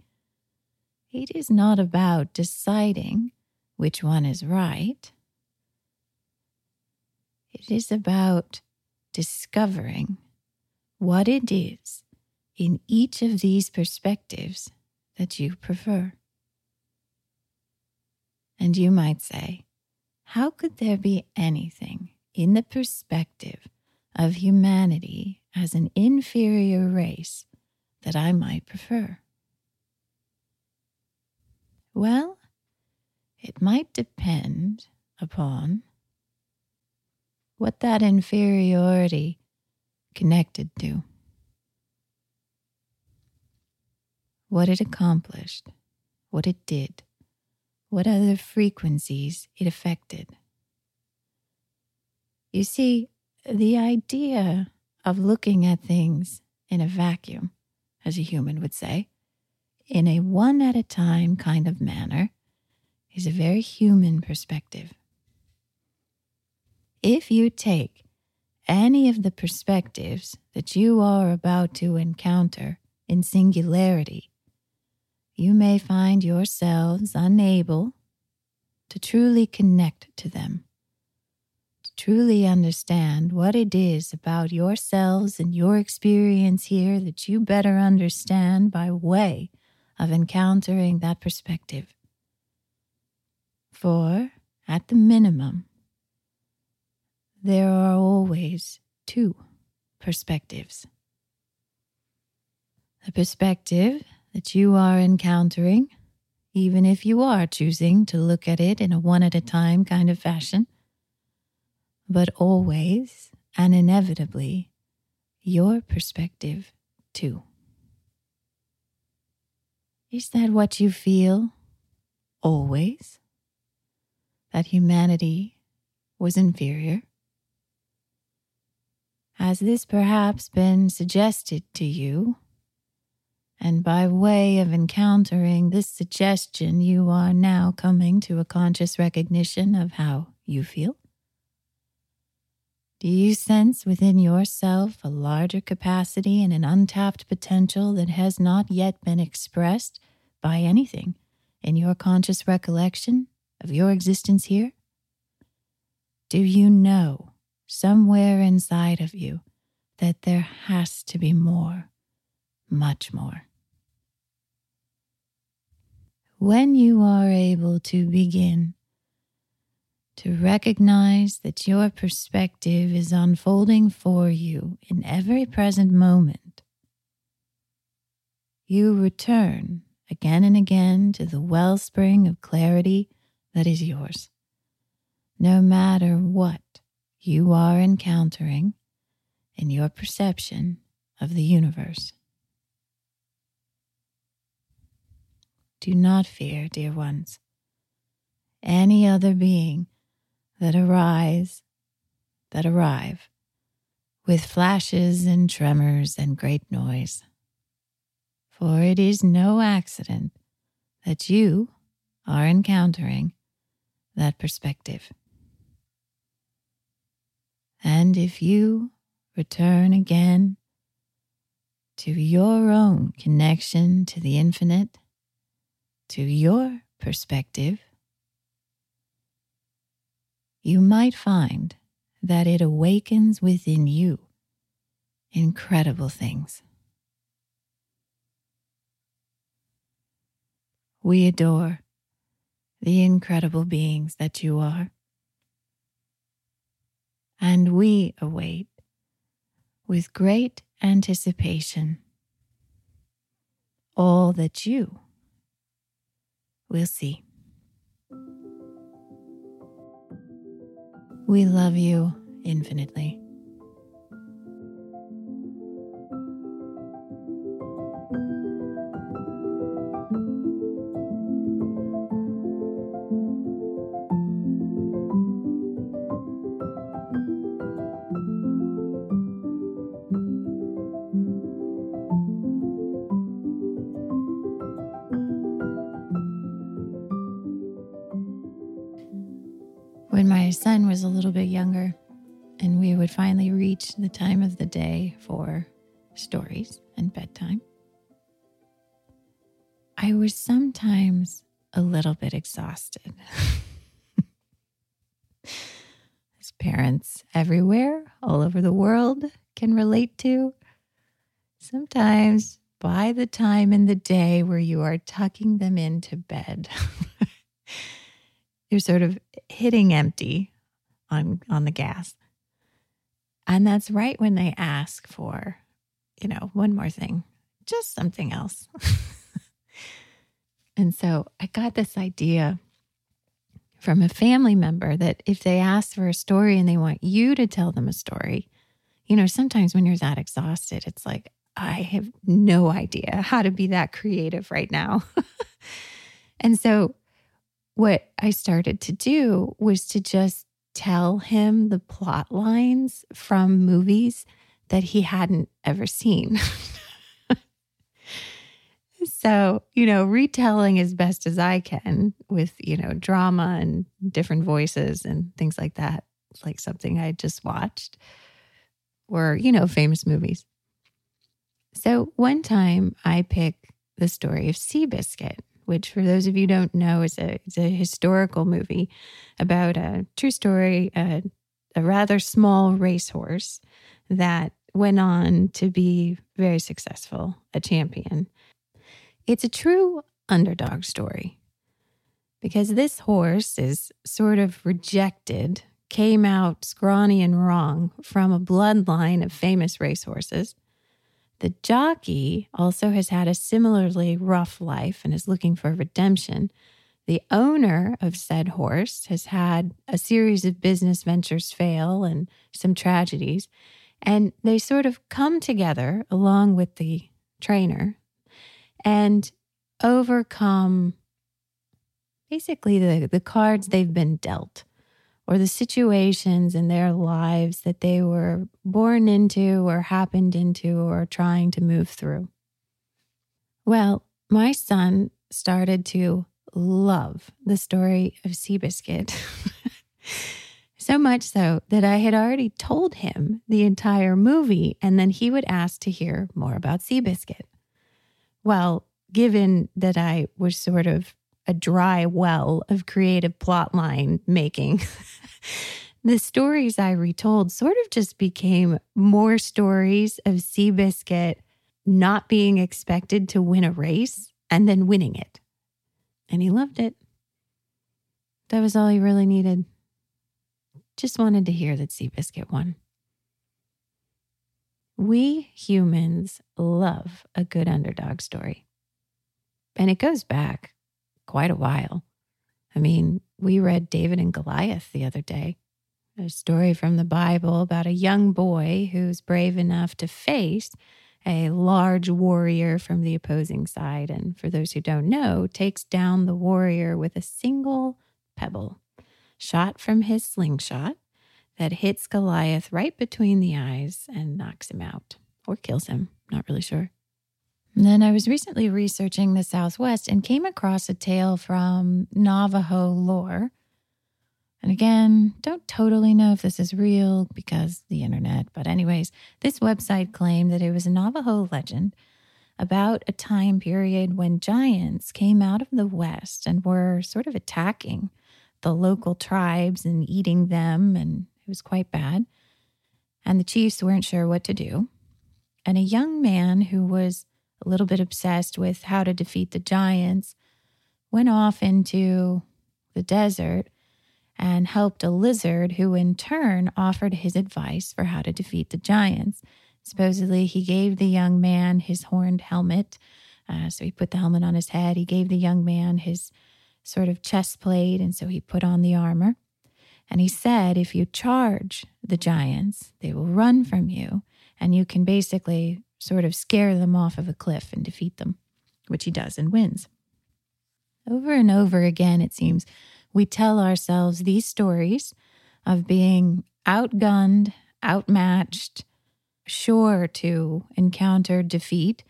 it 1.11 1.31
is 1.35 1.49
not 1.49 1.79
about 1.79 2.33
deciding 2.33 3.31
which 3.75 4.03
one 4.03 4.25
is 4.25 4.45
right. 4.45 5.11
It 7.53 7.71
is 7.71 7.91
about 7.91 8.61
discovering 9.17 10.15
what 10.99 11.27
it 11.27 11.51
is 11.51 12.03
in 12.55 12.79
each 12.87 13.23
of 13.23 13.41
these 13.41 13.67
perspectives 13.67 14.71
that 15.17 15.39
you 15.39 15.55
prefer. 15.55 16.13
And 18.59 18.77
you 18.77 18.91
might 18.91 19.23
say, 19.23 19.65
how 20.23 20.51
could 20.51 20.77
there 20.77 20.97
be 20.97 21.25
anything 21.35 22.11
in 22.35 22.53
the 22.53 22.61
perspective 22.61 23.67
of 24.15 24.35
humanity 24.35 25.41
as 25.55 25.73
an 25.73 25.89
inferior 25.95 26.87
race 26.87 27.47
that 28.03 28.15
I 28.15 28.33
might 28.33 28.67
prefer? 28.67 29.17
Well, 31.95 32.37
it 33.39 33.63
might 33.63 33.91
depend 33.93 34.89
upon 35.19 35.81
what 37.57 37.79
that 37.79 38.01
inferiority 38.01 39.39
connected 40.15 40.69
to. 40.79 41.03
what 44.49 44.69
it 44.69 44.81
accomplished, 44.81 45.67
what 46.29 46.47
it 46.47 46.57
did, 46.65 47.03
what 47.89 48.07
other 48.07 48.35
frequencies 48.35 49.47
it 49.57 49.67
affected. 49.67 50.29
You 52.51 52.63
see, 52.63 53.09
the 53.49 53.77
idea 53.77 54.71
of 55.05 55.19
looking 55.19 55.65
at 55.65 55.79
things 55.79 56.41
in 56.69 56.81
a 56.81 56.87
vacuum, 56.87 57.51
as 58.03 58.17
a 58.17 58.23
human 58.23 58.61
would 58.61 58.73
say, 58.73 59.09
in 59.87 60.07
a 60.07 60.19
one 60.19 60.61
at 60.61 60.75
a 60.75 60.83
time 60.83 61.35
kind 61.35 61.67
of 61.67 61.81
manner, 61.81 62.31
is 63.13 63.25
a 63.25 63.31
very 63.31 63.61
human 63.61 64.21
perspective. 64.21 64.93
If 67.03 67.29
you 67.29 67.49
take 67.49 68.05
any 68.67 69.07
of 69.07 69.21
the 69.21 69.31
perspectives 69.31 70.35
that 70.53 70.75
you 70.75 70.99
are 70.99 71.31
about 71.31 71.73
to 71.75 71.95
encounter 71.95 72.79
in 73.07 73.21
singularity, 73.21 74.31
you 75.35 75.53
may 75.53 75.77
find 75.77 76.23
yourselves 76.23 77.13
unable 77.13 77.93
to 78.89 78.99
truly 78.99 79.45
connect 79.45 80.07
to 80.17 80.27
them, 80.27 80.63
to 81.83 81.91
truly 81.95 82.47
understand 82.47 83.31
what 83.31 83.55
it 83.55 83.75
is 83.75 84.11
about 84.11 84.51
yourselves 84.51 85.39
and 85.39 85.53
your 85.53 85.77
experience 85.77 86.65
here 86.65 86.99
that 86.99 87.27
you 87.27 87.39
better 87.39 87.77
understand 87.77 88.71
by 88.71 88.89
way 88.89 89.51
of 89.99 90.11
encountering 90.11 90.99
that 90.99 91.21
perspective. 91.21 91.93
For, 93.71 94.31
at 94.67 94.87
the 94.87 94.95
minimum, 94.95 95.66
there 97.43 97.69
are 97.69 97.95
always 97.95 98.79
two 99.05 99.35
perspectives. 99.99 100.87
The 103.05 103.11
perspective 103.11 104.03
that 104.33 104.53
you 104.53 104.75
are 104.75 104.99
encountering, 104.99 105.89
even 106.53 106.85
if 106.85 107.05
you 107.05 107.21
are 107.21 107.47
choosing 107.47 108.05
to 108.07 108.17
look 108.17 108.47
at 108.47 108.59
it 108.59 108.81
in 108.81 108.91
a 108.91 108.99
one 108.99 109.23
at 109.23 109.35
a 109.35 109.41
time 109.41 109.85
kind 109.85 110.09
of 110.09 110.19
fashion, 110.19 110.67
but 112.09 112.29
always 112.35 113.31
and 113.57 113.73
inevitably 113.73 114.71
your 115.41 115.81
perspective 115.81 116.73
too. 117.13 117.43
Is 120.11 120.29
that 120.29 120.49
what 120.49 120.79
you 120.79 120.91
feel 120.91 121.53
always? 122.41 123.19
That 124.53 124.67
humanity 124.67 125.57
was 126.17 126.37
inferior? 126.37 127.03
Has 129.37 129.59
this 129.59 129.85
perhaps 129.85 130.49
been 130.49 130.89
suggested 130.89 131.63
to 131.75 131.85
you? 131.85 132.37
And 133.59 133.83
by 133.83 134.07
way 134.07 134.57
of 134.57 134.73
encountering 134.73 135.69
this 135.69 135.87
suggestion, 135.87 136.81
you 136.81 137.09
are 137.09 137.33
now 137.33 137.71
coming 137.75 138.19
to 138.21 138.39
a 138.39 138.45
conscious 138.45 138.97
recognition 138.97 139.75
of 139.75 139.93
how 139.93 140.29
you 140.47 140.63
feel? 140.63 140.97
Do 142.99 143.07
you 143.07 143.35
sense 143.35 143.85
within 143.85 144.17
yourself 144.17 144.97
a 145.03 145.09
larger 145.09 145.61
capacity 145.61 146.43
and 146.43 146.51
an 146.51 146.63
untapped 146.63 147.27
potential 147.27 147.93
that 147.93 148.09
has 148.09 148.39
not 148.39 148.71
yet 148.71 148.99
been 149.05 149.19
expressed 149.19 149.99
by 150.41 150.57
anything 150.57 151.13
in 151.61 151.75
your 151.75 151.93
conscious 151.93 152.47
recollection 152.47 153.27
of 153.63 153.71
your 153.71 153.91
existence 153.91 154.45
here? 154.45 154.71
Do 156.27 156.39
you 156.39 156.71
know 156.71 157.33
somewhere 157.67 158.41
inside 158.41 159.01
of 159.01 159.13
you 159.13 159.41
that 159.99 160.23
there 160.23 160.47
has 160.65 161.03
to 161.03 161.19
be 161.19 161.33
more, 161.33 161.89
much 162.69 163.13
more? 163.13 163.43
When 166.39 166.75
you 166.75 167.01
are 167.01 167.29
able 167.29 167.79
to 167.81 168.07
begin 168.07 168.75
to 170.17 170.33
recognize 170.35 171.39
that 171.43 171.67
your 171.67 171.89
perspective 171.89 172.93
is 172.93 173.11
unfolding 173.11 173.89
for 173.89 174.29
you 174.29 174.77
in 174.89 175.03
every 175.05 175.45
present 175.45 175.91
moment, 175.91 176.61
you 178.67 178.99
return 178.99 179.83
again 180.11 180.43
and 180.43 180.57
again 180.57 181.11
to 181.13 181.25
the 181.25 181.41
wellspring 181.41 182.27
of 182.27 182.41
clarity 182.41 183.09
that 183.53 183.65
is 183.67 183.81
yours. 183.81 184.29
No 185.39 185.61
matter 185.61 186.15
what 186.17 186.61
you 187.27 187.51
are 187.51 187.79
encountering 187.79 188.73
in 189.55 189.69
your 189.69 189.89
perception 189.89 190.77
of 191.19 191.33
the 191.33 191.43
universe. 191.43 192.13
Do 195.81 195.93
not 195.93 196.25
fear, 196.25 196.67
dear 196.69 196.91
ones, 196.91 197.39
any 198.63 199.07
other 199.07 199.33
being 199.33 199.87
that 200.59 200.75
arise, 200.75 201.61
that 202.51 202.65
arrive, 202.65 203.29
with 204.25 204.45
flashes 204.45 205.25
and 205.25 205.49
tremors 205.49 206.15
and 206.17 206.37
great 206.37 206.63
noise. 206.71 207.23
For 208.49 208.81
it 208.81 208.99
is 208.99 209.23
no 209.23 209.61
accident 209.61 210.31
that 211.05 211.29
you 211.29 211.69
are 212.25 212.45
encountering 212.45 213.33
that 214.15 214.37
perspective. 214.37 215.11
And 217.83 218.17
if 218.17 218.41
you 218.41 218.91
return 219.35 219.93
again 219.93 220.57
to 221.97 222.11
your 222.11 222.69
own 222.71 223.13
connection 223.17 224.05
to 224.05 224.19
the 224.19 224.37
infinite, 224.37 224.97
to 226.09 226.21
your 226.21 226.81
perspective, 226.99 227.79
you 230.63 230.81
might 230.81 231.15
find 231.15 231.75
that 232.21 232.47
it 232.47 232.61
awakens 232.61 233.41
within 233.41 233.87
you 233.87 234.19
incredible 235.31 236.09
things. 236.09 236.63
We 241.03 241.27
adore 241.27 241.81
the 242.81 243.03
incredible 243.03 243.65
beings 243.65 244.15
that 244.19 244.43
you 244.43 244.59
are, 244.59 244.89
and 247.39 247.73
we 247.73 248.13
await 248.21 248.67
with 249.87 250.13
great 250.13 250.63
anticipation 250.81 251.99
all 253.95 254.31
that 254.33 254.65
you 254.65 254.99
will 256.69 256.85
see. 256.85 257.23
We 261.27 261.45
love 261.45 261.75
you 261.75 262.13
infinitely. 262.43 263.26
Time 294.17 294.41
of 294.41 294.57
the 294.57 294.65
day 294.65 295.15
for 295.19 295.67
stories 296.15 296.81
and 296.97 297.13
bedtime, 297.13 297.61
I 299.95 300.13
was 300.13 300.33
sometimes 300.33 301.43
a 301.73 301.81
little 301.81 302.15
bit 302.15 302.33
exhausted. 302.33 303.13
As 305.45 306.51
parents 306.59 307.23
everywhere, 307.35 308.05
all 308.23 308.41
over 308.41 308.59
the 308.59 308.73
world, 308.73 309.23
can 309.55 309.75
relate 309.75 310.17
to. 310.19 310.55
Sometimes 311.59 312.57
by 312.79 313.11
the 313.11 313.27
time 313.27 313.71
in 313.71 313.85
the 313.85 313.95
day 313.95 314.41
where 314.41 314.57
you 314.57 314.81
are 314.81 314.97
tucking 314.97 315.59
them 315.59 315.77
into 315.77 316.15
bed, 316.15 316.67
you're 318.71 318.79
sort 318.79 319.03
of 319.03 319.19
hitting 319.47 319.93
empty 319.93 320.53
on 321.11 321.43
on 321.47 321.65
the 321.65 321.71
gas. 321.71 322.15
And 323.47 323.65
that's 323.65 323.89
right 323.89 324.19
when 324.19 324.35
they 324.35 324.53
ask 324.57 325.07
for, 325.07 325.57
you 326.21 326.27
know, 326.27 326.51
one 326.53 326.75
more 326.75 326.89
thing, 326.89 327.23
just 327.65 327.95
something 327.95 328.33
else. 328.33 328.67
and 330.77 330.93
so 330.93 331.27
I 331.39 331.47
got 331.47 331.73
this 331.73 331.97
idea 331.97 332.59
from 333.79 334.01
a 334.01 334.09
family 334.09 334.55
member 334.55 334.97
that 334.97 335.23
if 335.25 335.41
they 335.41 335.59
ask 335.59 335.93
for 335.93 336.09
a 336.09 336.13
story 336.13 336.59
and 336.59 336.67
they 336.67 336.77
want 336.77 337.03
you 337.03 337.35
to 337.35 337.47
tell 337.47 337.71
them 337.71 337.87
a 337.87 337.93
story, 337.93 338.49
you 339.05 339.15
know, 339.15 339.27
sometimes 339.27 339.73
when 339.73 339.85
you're 339.85 339.95
that 339.97 340.17
exhausted, 340.17 340.83
it's 340.85 341.05
like, 341.05 341.31
I 341.55 341.81
have 341.81 342.11
no 342.25 342.69
idea 342.69 343.21
how 343.21 343.41
to 343.41 343.51
be 343.51 343.67
that 343.67 343.93
creative 343.93 344.51
right 344.51 344.69
now. 344.69 345.03
and 346.39 346.59
so, 346.59 346.95
what 347.75 348.09
I 348.19 348.31
started 348.31 348.81
to 348.81 348.91
do 348.91 349.55
was 349.59 349.85
to 349.89 350.01
just 350.01 350.46
tell 350.77 351.17
him 351.17 351.69
the 351.69 351.79
plot 351.79 352.31
lines 352.31 353.03
from 353.11 353.65
movies 353.65 354.27
that 354.69 354.83
he 354.83 355.01
hadn't 355.01 355.49
ever 355.63 355.87
seen. 355.87 356.39
so, 359.05 359.63
you 359.73 359.87
know, 359.87 360.05
retelling 360.05 360.77
as 360.79 360.93
best 360.93 361.25
as 361.25 361.39
I 361.39 361.61
can 361.61 362.13
with, 362.29 362.53
you 362.59 362.77
know, 362.77 362.93
drama 362.93 363.57
and 363.59 363.87
different 364.07 364.43
voices 364.43 365.03
and 365.03 365.35
things 365.35 365.57
like 365.57 365.73
that, 365.75 366.03
like 366.45 366.59
something 366.59 366.99
I 366.99 367.11
just 367.13 367.43
watched 367.43 367.97
or, 369.07 369.35
you 369.35 369.51
know, 369.51 369.65
famous 369.65 370.05
movies. 370.05 370.45
So 371.73 372.13
one 372.17 372.43
time 372.43 372.95
I 373.03 373.23
pick 373.23 373.55
the 373.97 374.07
story 374.07 374.47
of 374.47 374.55
Seabiscuit, 374.55 375.39
which 375.67 375.91
for 375.91 376.01
those 376.01 376.27
of 376.27 376.37
you 376.37 376.47
don't 376.47 376.73
know 376.73 377.01
is 377.01 377.17
a, 377.17 377.39
it's 377.45 377.57
a 377.57 377.69
historical 377.69 378.45
movie 378.45 378.89
about 379.37 379.75
a 379.75 380.05
true 380.15 380.31
story, 380.31 380.89
a, 380.95 381.21
a 381.75 381.81
rather 381.81 382.19
small 382.19 382.71
racehorse 382.71 383.59
that 384.09 384.53
went 384.73 384.97
on 384.97 385.49
to 385.49 385.69
be 385.69 386.17
very 386.37 386.57
successful, 386.57 387.35
a 387.53 387.59
champion. 387.59 388.27
It's 389.27 389.43
a 389.43 389.49
true 389.49 390.03
underdog 390.29 390.85
story 390.85 391.37
because 392.41 392.75
this 392.75 392.99
horse 392.99 393.59
is 393.59 393.91
sort 394.05 394.39
of 394.39 394.65
rejected, 394.65 395.63
came 395.89 396.23
out 396.23 396.63
scrawny 396.63 397.21
and 397.21 397.45
wrong 397.45 397.91
from 398.01 398.31
a 398.31 398.39
bloodline 398.39 399.21
of 399.21 399.33
famous 399.33 399.81
racehorses. 399.81 400.55
The 401.39 401.53
jockey 401.61 402.49
also 402.53 402.89
has 402.89 403.09
had 403.09 403.27
a 403.27 403.35
similarly 403.35 404.17
rough 404.17 404.59
life 404.59 405.01
and 405.03 405.13
is 405.13 405.27
looking 405.27 405.55
for 405.55 405.73
redemption. 405.73 406.51
The 407.05 407.21
owner 407.29 407.95
of 408.01 408.17
said 408.17 408.49
horse 408.49 409.05
has 409.05 409.27
had 409.27 409.73
a 409.87 409.97
series 409.97 410.45
of 410.45 410.61
business 410.61 411.03
ventures 411.03 411.51
fail 411.51 412.03
and 412.03 412.29
some 412.53 412.73
tragedies, 412.73 413.47
and 414.01 414.33
they 414.43 414.57
sort 414.57 414.85
of 414.85 415.07
come 415.09 415.39
together 415.39 416.05
along 416.09 416.55
with 416.55 416.75
the 416.75 417.09
trainer 417.39 417.97
and 418.83 419.31
overcome 419.83 420.93
basically 422.29 422.79
the, 422.79 423.07
the 423.07 423.19
cards 423.19 423.67
they've 423.67 423.93
been 423.93 424.17
dealt 424.17 424.63
or 425.27 425.37
the 425.37 425.47
situations 425.47 426.55
in 426.55 426.69
their 426.69 426.93
lives 426.93 427.61
that 427.61 427.81
they 427.81 428.01
were 428.01 428.47
born 428.63 429.07
into 429.07 429.67
or 429.67 429.81
happened 429.81 430.35
into 430.35 430.79
or 430.79 431.05
trying 431.05 431.51
to 431.51 431.61
move 431.61 431.89
through. 431.89 432.29
Well, 433.65 434.05
my 434.29 434.53
son 434.53 435.11
started 435.29 435.85
to 435.87 436.25
love 436.55 437.31
the 437.45 437.57
story 437.57 438.15
of 438.23 438.31
Seabiscuit. 438.31 439.13
so 440.77 440.97
much 440.97 441.23
so 441.23 441.61
that 441.67 441.83
I 441.83 441.97
had 441.97 442.13
already 442.13 442.49
told 442.51 442.95
him 442.95 443.41
the 443.49 443.63
entire 443.63 444.15
movie, 444.15 444.77
and 444.81 444.97
then 444.97 445.09
he 445.09 445.29
would 445.29 445.43
ask 445.47 445.81
to 445.81 445.91
hear 445.91 446.29
more 446.33 446.55
about 446.55 446.79
Seabiscuit. 446.79 447.41
Well, 448.43 448.85
given 449.11 449.67
that 449.75 449.97
I 449.97 450.27
was 450.37 450.57
sort 450.57 450.87
of 450.87 451.13
a 451.47 451.53
dry 451.53 452.05
well 452.05 452.63
of 452.69 452.85
creative 452.85 453.37
plotline 453.39 454.19
making. 454.27 454.81
the 456.03 456.19
stories 456.19 456.77
I 456.77 456.91
retold 456.91 457.51
sort 457.51 457.75
of 457.83 457.89
just 457.89 458.17
became 458.17 458.79
more 458.95 459.37
stories 459.37 460.19
of 460.25 460.35
Seabiscuit 460.35 461.35
not 461.85 462.27
being 462.27 462.57
expected 462.57 463.29
to 463.29 463.41
win 463.41 463.63
a 463.63 463.71
race 463.71 464.33
and 464.49 464.67
then 464.67 464.87
winning 464.87 465.15
it. 465.15 465.39
And 466.29 466.41
he 466.41 466.49
loved 466.49 466.79
it. 466.79 466.95
That 468.49 468.61
was 468.61 468.75
all 468.75 468.87
he 468.87 468.99
really 468.99 469.25
needed. 469.25 469.65
Just 470.97 471.19
wanted 471.19 471.45
to 471.45 471.51
hear 471.51 471.75
that 471.75 471.89
Seabiscuit 471.89 472.51
won. 472.51 472.75
We 474.97 475.41
humans 475.53 476.41
love 476.57 477.25
a 477.35 477.43
good 477.43 477.67
underdog 477.67 478.21
story. 478.21 478.65
And 479.75 479.91
it 479.91 479.99
goes 479.99 480.23
back 480.23 480.73
quite 481.27 481.51
a 481.51 481.55
while. 481.55 482.03
I 482.75 482.79
mean, 482.79 483.21
we 483.39 483.59
read 483.59 483.89
David 483.89 484.19
and 484.19 484.33
Goliath 484.33 484.91
the 484.91 485.05
other 485.05 485.21
day, 485.21 485.57
a 486.17 486.29
story 486.29 486.73
from 486.73 486.97
the 486.97 487.05
Bible 487.05 487.61
about 487.61 487.85
a 487.85 487.91
young 487.91 488.31
boy 488.31 488.89
who's 488.91 489.21
brave 489.21 489.57
enough 489.57 489.95
to 489.97 490.07
face 490.07 490.71
a 491.25 491.49
large 491.49 492.09
warrior 492.09 492.79
from 492.79 493.01
the 493.01 493.13
opposing 493.13 493.67
side. 493.67 494.09
And 494.09 494.39
for 494.39 494.49
those 494.49 494.71
who 494.71 494.81
don't 494.81 495.09
know, 495.09 495.47
takes 495.47 495.83
down 495.83 496.25
the 496.25 496.35
warrior 496.35 496.97
with 496.97 497.15
a 497.15 497.21
single 497.21 497.99
pebble 498.35 498.79
shot 499.37 499.79
from 499.79 500.01
his 500.03 500.23
slingshot 500.23 500.97
that 501.57 501.73
hits 501.73 502.07
Goliath 502.07 502.71
right 502.71 502.97
between 502.97 503.39
the 503.39 503.55
eyes 503.55 504.05
and 504.07 504.37
knocks 504.37 504.71
him 504.71 504.81
out 504.81 505.17
or 505.45 505.55
kills 505.55 505.87
him. 505.87 506.09
Not 506.31 506.45
really 506.47 506.61
sure. 506.61 506.91
And 507.77 507.85
then 507.85 508.01
I 508.01 508.11
was 508.11 508.27
recently 508.27 508.71
researching 508.71 509.35
the 509.35 509.43
Southwest 509.43 510.07
and 510.07 510.23
came 510.23 510.47
across 510.47 510.89
a 510.89 510.95
tale 510.95 511.37
from 511.37 512.07
Navajo 512.11 512.87
lore. 512.87 513.51
And 514.63 514.71
again, 514.71 515.35
don't 515.41 515.67
totally 515.67 516.15
know 516.15 516.31
if 516.31 516.41
this 516.41 516.59
is 516.59 516.73
real 516.73 517.27
because 517.35 517.83
the 517.87 518.01
internet, 518.01 518.47
but, 518.51 518.65
anyways, 518.65 519.11
this 519.41 519.59
website 519.59 520.11
claimed 520.11 520.51
that 520.51 520.63
it 520.63 520.71
was 520.71 520.87
a 520.87 520.89
Navajo 520.89 521.47
legend 521.51 521.95
about 522.57 523.03
a 523.07 523.11
time 523.11 523.59
period 523.59 524.17
when 524.17 524.39
giants 524.39 525.11
came 525.11 525.43
out 525.43 525.61
of 525.61 525.67
the 525.71 525.85
West 525.85 526.47
and 526.47 526.65
were 526.65 527.03
sort 527.03 527.27
of 527.27 527.35
attacking 527.35 528.09
the 528.63 528.73
local 528.73 529.13
tribes 529.13 529.85
and 529.85 530.09
eating 530.09 530.47
them, 530.47 530.95
and 530.95 531.27
it 531.45 531.47
was 531.47 531.61
quite 531.61 531.91
bad. 531.91 532.25
And 533.23 533.39
the 533.39 533.43
chiefs 533.43 533.83
weren't 533.83 534.03
sure 534.03 534.27
what 534.27 534.43
to 534.45 534.55
do. 534.55 534.89
And 535.63 535.77
a 535.77 535.81
young 535.81 536.23
man 536.23 536.61
who 536.61 536.83
was 536.83 537.27
a 537.65 537.69
little 537.69 537.85
bit 537.85 537.99
obsessed 537.99 538.57
with 538.57 538.83
how 538.83 539.03
to 539.03 539.13
defeat 539.13 539.51
the 539.51 539.59
giants, 539.59 540.35
went 541.11 541.29
off 541.29 541.63
into 541.63 542.41
the 542.93 543.03
desert 543.03 543.67
and 544.37 544.67
helped 544.67 545.03
a 545.03 545.09
lizard 545.09 545.73
who 545.73 545.93
in 545.95 546.15
turn 546.15 546.71
offered 546.77 547.13
his 547.13 547.35
advice 547.35 547.93
for 547.93 548.05
how 548.05 548.21
to 548.21 548.31
defeat 548.31 548.69
the 548.69 548.77
giants. 548.77 549.41
Supposedly, 549.83 550.45
he 550.45 550.63
gave 550.63 550.97
the 550.97 551.07
young 551.07 551.41
man 551.41 551.79
his 551.79 552.03
horned 552.03 552.41
helmet. 552.41 552.97
Uh, 553.49 553.69
so 553.69 553.85
he 553.85 553.91
put 553.91 554.11
the 554.11 554.17
helmet 554.17 554.43
on 554.43 554.53
his 554.53 554.69
head. 554.69 554.97
He 554.97 555.05
gave 555.05 555.29
the 555.29 555.37
young 555.37 555.63
man 555.63 555.99
his 555.99 556.31
sort 556.83 557.09
of 557.09 557.21
chest 557.21 557.59
plate. 557.59 558.01
And 558.01 558.13
so 558.13 558.27
he 558.27 558.39
put 558.41 558.63
on 558.63 558.81
the 558.81 558.95
armor. 558.95 559.35
And 560.09 560.21
he 560.21 560.27
said, 560.27 560.77
if 560.77 560.93
you 560.93 561.05
charge 561.05 561.85
the 562.03 562.17
giants, 562.17 562.93
they 563.01 563.13
will 563.13 563.27
run 563.27 563.65
from 563.65 563.89
you. 563.89 564.23
And 564.59 564.75
you 564.75 564.85
can 564.85 565.03
basically 565.03 565.83
sort 565.99 566.25
of 566.25 566.35
scare 566.35 566.77
them 566.77 566.95
off 566.95 567.17
of 567.17 567.27
a 567.27 567.33
cliff 567.33 567.71
and 567.73 567.83
defeat 567.83 568.17
them, 568.17 568.37
which 568.87 569.05
he 569.05 569.11
does 569.11 569.37
and 569.37 569.51
wins. 569.51 569.87
Over 571.09 571.33
and 571.33 571.49
over 571.49 571.83
again, 571.83 572.21
it 572.21 572.33
seems, 572.33 572.65
we 573.13 573.25
tell 573.25 573.59
ourselves 573.59 574.19
these 574.19 574.45
stories 574.45 575.13
of 575.65 575.87
being 575.87 576.43
outgunned, 576.65 577.53
outmatched, 577.83 578.85
sure 579.45 580.07
to 580.07 580.65
encounter 580.75 581.41
defeat, 581.41 582.03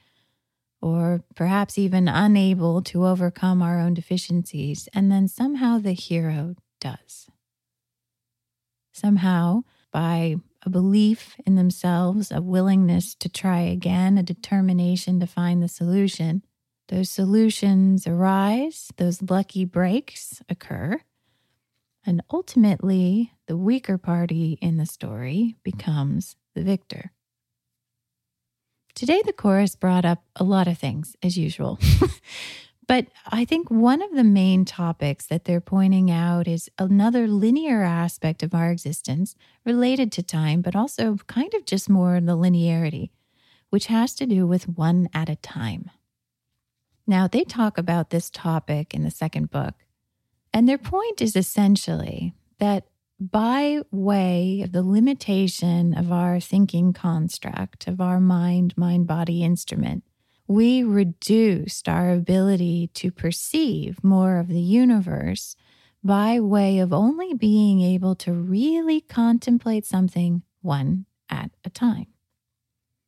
or 0.81 1.23
perhaps 1.35 1.77
even 1.77 2.07
unable 2.07 2.81
to 2.81 3.05
overcome 3.05 3.61
our 3.61 3.79
own 3.79 3.93
deficiencies, 3.93 4.89
and 4.93 5.11
then 5.11 5.27
somehow 5.27 5.77
the 5.77 5.93
hero 5.93 6.55
does. 6.79 7.27
Somehow, 8.93 9.61
by 9.91 10.37
a 10.67 10.69
belief 10.69 11.37
in 11.45 11.55
themselves, 11.55 12.29
a 12.29 12.41
willingness 12.41 13.15
to 13.15 13.29
try 13.29 13.61
again, 13.61 14.17
a 14.17 14.23
determination 14.23 15.17
to 15.21 15.25
find 15.25 15.63
the 15.63 15.69
solution. 15.69 16.43
Those 16.89 17.09
solutions 17.09 18.05
arise, 18.05 18.91
those 18.97 19.21
lucky 19.21 19.63
breaks 19.63 20.41
occur, 20.49 20.99
and 22.05 22.21
ultimately, 22.31 23.31
the 23.47 23.55
weaker 23.55 23.97
party 23.97 24.57
in 24.61 24.75
the 24.75 24.85
story 24.85 25.55
becomes 25.63 26.35
the 26.53 26.63
victor. 26.63 27.13
Today, 28.93 29.21
the 29.25 29.33
chorus 29.33 29.77
brought 29.77 30.03
up 30.03 30.23
a 30.35 30.43
lot 30.43 30.67
of 30.67 30.77
things, 30.77 31.15
as 31.23 31.37
usual. 31.37 31.79
But 32.87 33.07
I 33.27 33.43
think 33.43 33.69
one 33.69 34.01
of 34.01 34.11
the 34.13 34.23
main 34.23 34.63
topics 34.63 35.25
that 35.25 35.43
they're 35.43 35.59
pointing 35.59 36.09
out 36.09 36.47
is 36.47 36.69
another 36.79 37.27
linear 37.27 37.83
aspect 37.83 38.43
of 38.43 38.53
our 38.53 38.71
existence 38.71 39.35
related 39.65 40.11
to 40.13 40.23
time, 40.23 40.61
but 40.61 40.75
also 40.75 41.17
kind 41.27 41.53
of 41.53 41.65
just 41.65 41.89
more 41.89 42.21
the 42.21 42.37
linearity, 42.37 43.09
which 43.69 43.87
has 43.87 44.15
to 44.15 44.25
do 44.25 44.47
with 44.47 44.69
one 44.69 45.09
at 45.13 45.27
a 45.27 45.35
time. 45.35 45.91
Now, 47.05 47.27
they 47.27 47.43
talk 47.43 47.77
about 47.77 48.09
this 48.09 48.29
topic 48.29 48.93
in 48.93 49.03
the 49.03 49.11
second 49.11 49.51
book, 49.51 49.75
and 50.53 50.67
their 50.67 50.77
point 50.77 51.21
is 51.21 51.35
essentially 51.35 52.33
that 52.59 52.87
by 53.19 53.81
way 53.91 54.61
of 54.63 54.71
the 54.71 54.83
limitation 54.83 55.93
of 55.93 56.11
our 56.11 56.39
thinking 56.39 56.93
construct, 56.93 57.87
of 57.87 57.99
our 57.99 58.19
mind 58.19 58.77
mind 58.77 59.07
body 59.07 59.43
instrument, 59.43 60.03
we 60.47 60.81
reduced 60.81 61.89
our 61.89 62.11
ability 62.11 62.89
to 62.93 63.11
perceive 63.11 64.03
more 64.03 64.37
of 64.37 64.47
the 64.47 64.61
universe 64.61 65.55
by 66.03 66.39
way 66.39 66.79
of 66.79 66.93
only 66.93 67.33
being 67.33 67.81
able 67.81 68.15
to 68.15 68.31
really 68.31 69.01
contemplate 69.01 69.85
something 69.85 70.43
one 70.61 71.05
at 71.29 71.51
a 71.65 71.69
time. 71.69 72.07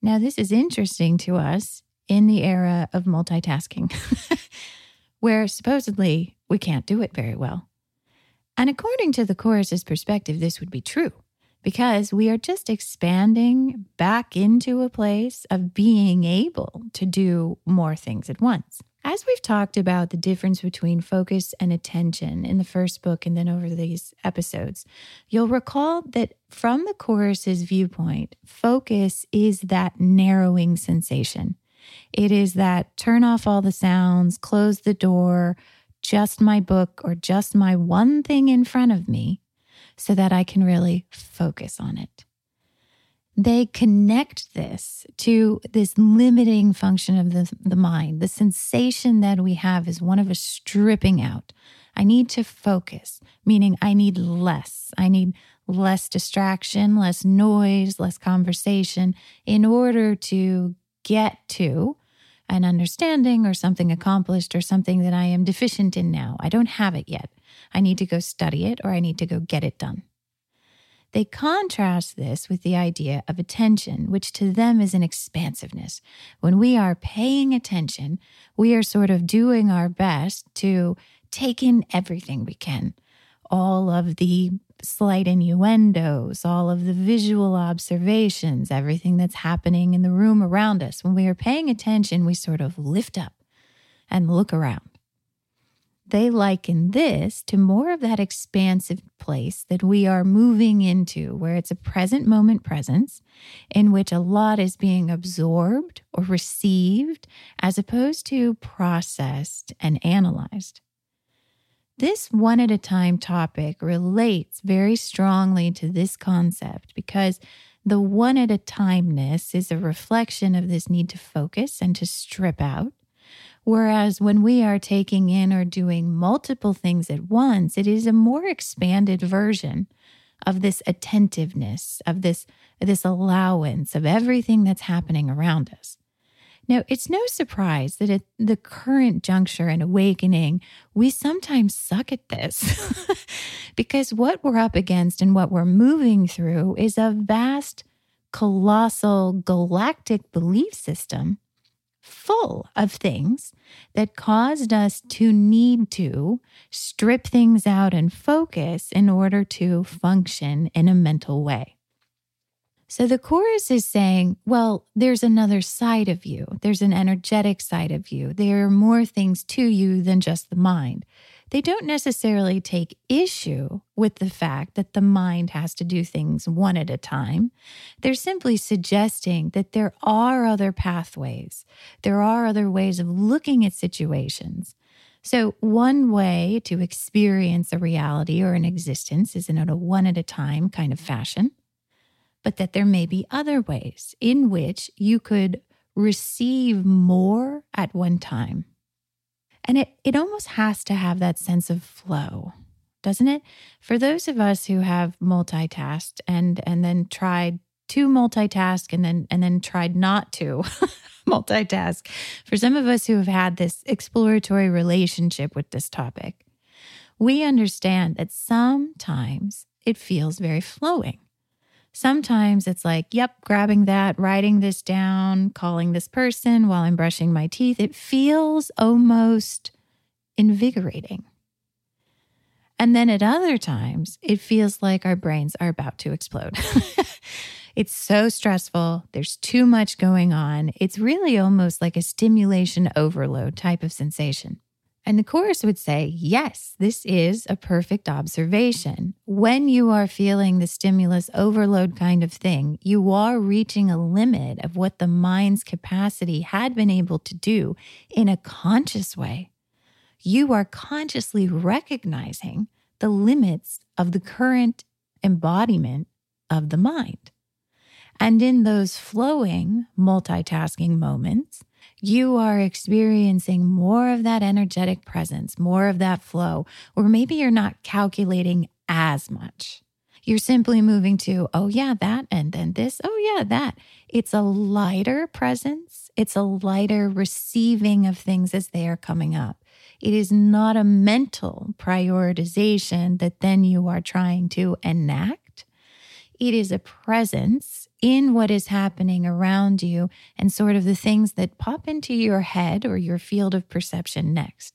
Now, 0.02 0.19
this 0.19 0.38
is 0.38 0.52
interesting 0.52 1.17
to 1.19 1.36
us 1.38 1.82
in 2.08 2.28
the 2.28 2.43
era 2.43 2.89
of 2.91 3.04
multitasking, 3.04 3.93
where 5.19 5.47
supposedly 5.47 6.36
we 6.49 6.58
can't 6.58 6.86
do 6.86 7.02
it 7.02 7.13
very 7.13 7.36
well. 7.36 7.69
And 8.58 8.69
according 8.69 9.13
to 9.13 9.25
the 9.25 9.36
Chorus's 9.36 9.84
perspective, 9.84 10.39
this 10.39 10.60
would 10.60 10.71
be 10.71 10.82
true 10.82 11.13
because 11.63 12.13
we 12.13 12.30
are 12.30 12.38
just 12.38 12.69
expanding 12.69 13.86
back 13.98 14.36
into 14.36 14.82
a 14.82 14.89
place 14.89 15.45
of 15.52 15.74
being 15.74 16.24
able 16.24 16.84
to 16.93 17.06
do 17.06 17.58
more 17.65 17.95
things 17.95 18.30
at 18.30 18.41
once. 18.41 18.82
As 19.04 19.26
we've 19.26 19.41
talked 19.41 19.78
about 19.78 20.10
the 20.10 20.17
difference 20.17 20.62
between 20.62 21.00
focus 21.00 21.54
and 21.60 21.72
attention 21.72 22.45
in 22.45 22.58
the 22.58 22.65
first 22.65 23.02
book 23.02 23.26
and 23.26 23.36
then 23.36 23.48
over 23.48 23.69
these 23.69 24.13
episodes, 24.24 24.86
you'll 25.30 25.48
recall 25.48 26.02
that 26.10 26.34
from 26.50 26.84
the 26.86 26.93
Chorus's 26.93 27.63
viewpoint, 27.63 28.36
focus 28.45 29.26
is 29.32 29.62
that 29.62 30.00
narrowing 30.00 30.76
sensation. 30.76 31.56
It 32.12 32.32
is 32.32 32.56
that 32.56 32.95
turn 32.98 33.24
off 33.24 33.48
all 33.48 33.62
the 33.62 33.72
sounds, 33.72 34.38
close 34.38 34.82
the 34.82 34.93
door, 34.93 35.56
just 36.02 36.41
my 36.41 36.60
book 36.60 37.02
or 37.04 37.15
just 37.15 37.56
my 37.56 37.76
one 37.76 38.22
thing 38.22 38.50
in 38.50 38.63
front 38.63 38.91
of 38.91 39.08
me 39.08 39.41
so 40.00 40.16
that 40.16 40.32
I 40.32 40.44
can 40.44 40.64
really 40.64 41.06
focus 41.12 41.80
on 41.80 41.98
it. 41.98 42.26
They 43.36 43.68
connect 43.68 44.54
this 44.54 45.06
to 45.18 45.62
this 45.72 45.98
limiting 45.98 46.74
function 46.74 47.18
of 47.18 47.32
the, 47.32 47.50
the 47.60 47.76
mind. 47.76 48.22
The 48.22 48.28
sensation 48.28 49.22
that 49.22 49.40
we 49.40 49.54
have 49.54 49.88
is 49.88 50.02
one 50.02 50.20
of 50.20 50.30
a 50.30 50.36
stripping 50.36 51.22
out. 51.22 51.54
I 51.96 52.04
need 52.04 52.30
to 52.32 52.44
focus, 52.44 53.22
meaning 53.46 53.78
I 53.82 53.94
need 53.94 54.18
less. 54.18 54.92
I 54.98 55.08
need 55.08 55.36
less 55.68 56.10
distraction, 56.10 56.98
less 56.98 57.24
noise, 57.24 58.00
less 58.00 58.18
conversation 58.18 59.16
in 59.46 59.64
order 59.64 60.16
to 60.16 60.76
get 61.04 61.38
to 61.50 61.96
an 62.50 62.66
understanding 62.66 63.46
or 63.46 63.54
something 63.54 63.92
accomplished 63.92 64.56
or 64.56 64.62
something 64.62 65.02
that 65.04 65.14
I 65.14 65.26
am 65.26 65.44
deficient 65.44 65.96
in 65.96 66.12
now. 66.12 66.36
I 66.40 66.50
don't 66.50 66.66
have 66.66 66.96
it 66.96 67.08
yet. 67.08 67.30
I 67.74 67.82
need 67.82 67.98
to 68.00 68.06
go 68.06 68.20
study 68.20 68.66
it 68.66 68.80
or 68.84 68.92
I 68.92 69.00
need 69.00 69.18
to 69.20 69.26
go 69.26 69.40
get 69.40 69.64
it 69.64 69.78
done. 69.78 70.04
They 71.12 71.26
contrast 71.26 72.18
this 72.18 72.50
with 72.50 72.62
the 72.62 72.76
idea 72.76 73.24
of 73.28 73.40
attention, 73.40 74.12
which 74.12 74.32
to 74.34 74.52
them 74.52 74.80
is 74.80 74.94
an 74.94 75.02
expansiveness. 75.02 76.02
When 76.40 76.60
we 76.60 76.78
are 76.78 76.94
paying 76.94 77.54
attention, 77.54 78.20
we 78.56 78.76
are 78.76 78.84
sort 78.84 79.10
of 79.10 79.26
doing 79.26 79.72
our 79.72 79.90
best 79.90 80.46
to 80.56 80.96
take 81.32 81.64
in 81.64 81.84
everything 81.92 82.46
we 82.46 82.54
can. 82.54 82.94
All 83.50 83.90
of 83.90 84.18
the 84.18 84.52
slight 84.84 85.28
innuendos, 85.28 86.46
all 86.46 86.70
of 86.70 86.86
the 86.86 86.94
visual 86.94 87.56
observations, 87.56 88.70
everything 88.70 89.18
that's 89.18 89.36
happening 89.36 89.96
in 89.96 90.04
the 90.04 90.12
room 90.12 90.44
around 90.44 90.84
us. 90.84 91.04
When 91.04 91.16
we 91.16 91.28
are 91.28 91.36
paying 91.36 91.70
attention, 91.70 92.24
we 92.24 92.36
sort 92.36 92.62
of 92.62 92.78
lift 92.78 93.18
up 93.18 93.34
and 94.10 94.30
look 94.30 94.54
around. 94.54 94.99
They 96.10 96.32
liken 96.32 96.89
this 96.91 97.43
to 97.43 97.58
more 97.58 97.91
of 97.91 98.00
that 98.02 98.19
expansive 98.19 99.02
place 99.19 99.63
that 99.69 99.84
we 99.84 100.08
are 100.08 100.24
moving 100.24 100.82
into, 100.82 101.36
where 101.36 101.56
it's 101.56 101.69
a 101.69 101.76
present 101.76 102.26
moment 102.26 102.63
presence 102.63 103.22
in 103.69 103.91
which 103.91 104.12
a 104.12 104.19
lot 104.19 104.58
is 104.58 104.76
being 104.76 105.12
absorbed 105.12 106.02
or 106.12 106.24
received 106.24 107.28
as 107.62 107.78
opposed 107.78 108.26
to 108.28 108.56
processed 108.56 109.72
and 109.80 110.04
analyzed. 110.04 110.82
This 112.00 112.32
one 112.32 112.60
at 112.60 112.72
a 112.72 112.80
time 112.80 113.19
topic 113.19 113.80
relates 113.80 114.62
very 114.62 114.95
strongly 114.95 115.69
to 115.74 115.89
this 115.91 116.17
concept 116.17 116.95
because 116.95 117.39
the 117.86 118.02
one 118.02 118.38
at 118.38 118.50
a 118.50 118.58
timeness 118.58 119.54
is 119.54 119.69
a 119.69 119.78
reflection 119.78 120.56
of 120.56 120.69
this 120.69 120.89
need 120.89 121.10
to 121.10 121.19
focus 121.19 121.82
and 121.84 121.95
to 121.98 122.08
strip 122.08 122.62
out. 122.62 122.93
Whereas 123.63 124.22
when 124.22 124.41
we 124.41 124.63
are 124.63 124.80
taking 124.80 125.30
in 125.30 125.54
or 125.54 125.65
doing 125.65 126.13
multiple 126.13 126.74
things 126.74 127.10
at 127.10 127.30
once, 127.30 127.78
it 127.78 127.88
is 127.88 128.08
a 128.08 128.13
more 128.13 128.45
expanded 128.45 129.22
version 129.22 129.88
of 130.45 130.62
this 130.62 130.82
attentiveness, 130.88 132.02
of 132.08 132.22
this, 132.22 132.48
this 132.80 133.04
allowance 133.04 133.95
of 133.95 134.06
everything 134.06 134.63
that's 134.63 134.82
happening 134.82 135.30
around 135.30 135.76
us. 135.78 135.98
Now, 136.67 136.84
it's 136.88 137.10
no 137.10 137.19
surprise 137.26 137.95
that 137.95 138.12
at 138.12 138.22
the 138.38 138.56
current 138.56 139.24
juncture 139.24 139.67
and 139.67 139.82
awakening, 139.82 140.62
we 140.93 141.10
sometimes 141.10 141.76
suck 141.76 142.12
at 142.12 142.30
this 142.30 143.08
because 143.76 144.13
what 144.13 144.43
we're 144.43 144.58
up 144.58 144.76
against 144.76 145.19
and 145.19 145.34
what 145.34 145.52
we're 145.52 145.65
moving 145.65 146.28
through 146.28 146.76
is 146.78 146.95
a 146.98 147.15
vast, 147.17 147.86
colossal, 148.32 149.34
galactic 149.34 150.32
belief 150.32 150.76
system 150.76 151.39
full 152.10 152.67
of 152.76 152.91
things 152.91 153.54
that 153.93 154.15
caused 154.15 154.74
us 154.74 155.02
to 155.10 155.32
need 155.32 155.91
to 155.91 156.41
strip 156.69 157.26
things 157.26 157.65
out 157.65 157.93
and 157.93 158.12
focus 158.12 158.91
in 158.91 159.10
order 159.10 159.43
to 159.43 159.84
function 159.84 160.67
in 160.74 160.88
a 160.88 160.95
mental 160.95 161.43
way. 161.43 161.76
So 162.91 163.06
the 163.06 163.19
chorus 163.19 163.69
is 163.69 163.86
saying, 163.86 164.38
well, 164.48 164.88
there's 164.95 165.22
another 165.22 165.62
side 165.62 166.10
of 166.10 166.26
you. 166.26 166.48
There's 166.62 166.82
an 166.82 166.91
energetic 166.91 167.62
side 167.62 167.91
of 167.91 168.12
you. 168.12 168.34
There 168.34 168.65
are 168.65 168.72
more 168.72 169.06
things 169.06 169.43
to 169.43 169.62
you 169.62 170.02
than 170.02 170.22
just 170.22 170.50
the 170.50 170.56
mind. 170.56 171.06
They 171.52 171.62
don't 171.62 171.86
necessarily 171.86 172.62
take 172.62 172.98
issue 173.08 173.82
with 173.96 174.16
the 174.16 174.30
fact 174.30 174.76
that 174.76 174.94
the 174.94 175.02
mind 175.02 175.52
has 175.52 175.74
to 175.76 175.84
do 175.84 176.04
things 176.04 176.48
one 176.48 176.78
at 176.78 176.90
a 176.90 176.98
time. 176.98 177.52
They're 178.02 178.14
simply 178.14 178.58
suggesting 178.58 179.50
that 179.52 179.72
there 179.72 179.94
are 180.04 180.46
other 180.46 180.72
pathways. 180.72 181.66
There 182.04 182.22
are 182.22 182.46
other 182.46 182.70
ways 182.70 183.00
of 183.00 183.10
looking 183.10 183.66
at 183.66 183.74
situations. 183.74 184.76
So, 185.22 185.56
one 185.60 186.12
way 186.12 186.62
to 186.66 186.80
experience 186.80 187.74
a 187.74 187.78
reality 187.78 188.42
or 188.42 188.54
an 188.54 188.64
existence 188.64 189.36
is 189.36 189.50
in 189.50 189.58
a 189.58 189.76
one 189.76 190.08
at 190.08 190.18
a 190.18 190.24
time 190.24 190.70
kind 190.70 190.94
of 190.94 191.00
fashion 191.00 191.52
but 192.44 192.58
that 192.58 192.74
there 192.74 192.86
may 192.86 193.06
be 193.06 193.26
other 193.32 193.62
ways 193.62 194.16
in 194.20 194.50
which 194.50 194.90
you 194.98 195.20
could 195.20 195.62
receive 195.96 196.86
more 196.86 197.64
at 197.74 197.94
one 197.94 198.18
time. 198.18 198.66
And 199.65 199.78
it, 199.78 199.89
it 200.04 200.15
almost 200.15 200.48
has 200.50 200.84
to 200.86 200.93
have 200.93 201.19
that 201.19 201.38
sense 201.38 201.69
of 201.69 201.84
flow, 201.84 202.54
doesn't 203.04 203.28
it? 203.28 203.41
For 203.80 203.98
those 203.98 204.28
of 204.28 204.39
us 204.39 204.65
who 204.65 204.80
have 204.80 205.17
multitasked 205.22 206.22
and 206.28 206.62
and 206.65 206.84
then 206.84 207.08
tried 207.10 207.60
to 207.89 208.08
multitask 208.08 208.93
and 208.93 209.04
then 209.04 209.28
and 209.30 209.43
then 209.43 209.60
tried 209.60 209.95
not 209.95 210.32
to 210.34 210.63
multitask, 211.28 212.08
for 212.45 212.58
some 212.58 212.76
of 212.76 212.88
us 212.88 213.08
who 213.08 213.17
have 213.17 213.28
had 213.28 213.58
this 213.58 213.84
exploratory 213.86 214.69
relationship 214.69 215.56
with 215.56 215.69
this 215.72 215.89
topic, 215.89 216.45
we 217.19 217.43
understand 217.43 218.15
that 218.15 218.32
sometimes 218.32 219.65
it 219.86 219.98
feels 219.98 220.39
very 220.39 220.62
flowing. 220.62 221.19
Sometimes 222.00 222.66
it's 222.66 222.86
like, 222.86 223.08
yep, 223.12 223.42
grabbing 223.44 223.84
that, 223.84 224.18
writing 224.18 224.62
this 224.62 224.82
down, 224.82 225.50
calling 225.50 225.92
this 225.92 226.08
person 226.08 226.70
while 226.70 226.84
I'm 226.84 226.96
brushing 226.96 227.34
my 227.34 227.48
teeth. 227.48 227.78
It 227.78 227.94
feels 227.94 228.72
almost 228.78 229.72
invigorating. 230.38 231.26
And 232.80 232.96
then 232.96 233.10
at 233.10 233.22
other 233.22 233.58
times, 233.58 234.18
it 234.22 234.40
feels 234.40 234.82
like 234.82 235.06
our 235.06 235.18
brains 235.18 235.58
are 235.60 235.68
about 235.68 235.98
to 235.98 236.14
explode. 236.14 236.58
it's 237.76 237.94
so 237.94 238.30
stressful. 238.30 239.04
There's 239.12 239.36
too 239.36 239.66
much 239.66 239.98
going 239.98 240.32
on. 240.32 240.72
It's 240.78 241.00
really 241.00 241.38
almost 241.38 241.82
like 241.82 241.98
a 241.98 242.02
stimulation 242.02 242.90
overload 242.96 243.58
type 243.58 243.84
of 243.84 243.92
sensation. 243.92 244.62
And 245.10 245.17
the 245.17 245.24
chorus 245.24 245.63
would 245.63 245.80
say, 245.80 246.13
yes, 246.15 246.76
this 246.78 247.04
is 247.04 247.48
a 247.50 247.56
perfect 247.56 248.08
observation. 248.08 249.15
When 249.26 249.67
you 249.67 249.89
are 249.89 250.06
feeling 250.06 250.60
the 250.60 250.67
stimulus 250.67 251.32
overload 251.34 251.95
kind 251.95 252.24
of 252.24 252.32
thing, 252.32 252.78
you 252.84 253.10
are 253.10 253.39
reaching 253.39 253.89
a 253.89 253.98
limit 253.98 254.63
of 254.63 254.76
what 254.76 255.00
the 255.00 255.08
mind's 255.08 255.63
capacity 255.63 256.41
had 256.41 256.76
been 256.76 256.91
able 256.91 257.17
to 257.17 257.34
do 257.34 257.76
in 258.12 258.30
a 258.30 258.38
conscious 258.38 259.17
way. 259.17 259.50
You 260.19 260.54
are 260.54 260.63
consciously 260.63 261.48
recognizing 261.48 262.67
the 263.00 263.10
limits 263.10 263.80
of 263.98 264.12
the 264.12 264.19
current 264.19 264.86
embodiment 265.24 266.08
of 266.52 266.69
the 266.69 266.78
mind. 266.78 267.32
And 268.19 268.43
in 268.43 268.62
those 268.62 268.98
flowing 268.98 269.88
multitasking 269.98 271.00
moments, 271.00 271.63
you 272.02 272.38
are 272.38 272.60
experiencing 272.60 273.66
more 273.66 274.10
of 274.10 274.24
that 274.24 274.44
energetic 274.44 275.06
presence, 275.06 275.60
more 275.60 275.88
of 275.88 276.00
that 276.00 276.24
flow, 276.24 276.66
or 276.96 277.10
maybe 277.10 277.36
you're 277.36 277.52
not 277.52 277.82
calculating 277.84 278.70
as 278.88 279.30
much. 279.30 279.84
You're 280.24 280.38
simply 280.38 280.82
moving 280.82 281.18
to, 281.20 281.48
oh, 281.54 281.68
yeah, 281.68 281.96
that, 282.02 282.28
and 282.30 282.52
then 282.52 282.74
this, 282.74 283.02
oh, 283.04 283.36
yeah, 283.36 283.44
that. 283.46 283.78
It's 284.08 284.34
a 284.34 284.42
lighter 284.42 285.28
presence, 285.28 286.10
it's 286.16 286.36
a 286.36 286.42
lighter 286.42 287.10
receiving 287.10 288.06
of 288.06 288.18
things 288.18 288.54
as 288.54 288.68
they 288.68 288.88
are 288.88 288.98
coming 288.98 289.36
up. 289.36 289.64
It 290.02 290.14
is 290.14 290.32
not 290.32 290.78
a 290.78 290.84
mental 290.84 291.74
prioritization 291.78 293.20
that 293.20 293.40
then 293.40 293.64
you 293.64 293.88
are 293.88 294.02
trying 294.02 294.50
to 294.50 294.78
enact. 294.84 295.66
It 296.40 296.54
is 296.54 296.72
a 296.72 296.80
presence 296.80 297.79
in 298.02 298.34
what 298.34 298.50
is 298.52 298.68
happening 298.68 299.26
around 299.26 299.84
you 299.84 300.10
and 300.38 300.52
sort 300.52 300.76
of 300.76 300.86
the 300.86 300.96
things 300.96 301.34
that 301.34 301.58
pop 301.58 301.88
into 301.88 302.14
your 302.14 302.42
head 302.42 302.86
or 302.86 302.98
your 302.98 303.18
field 303.18 303.54
of 303.54 303.70
perception 303.70 304.34
next. 304.34 304.74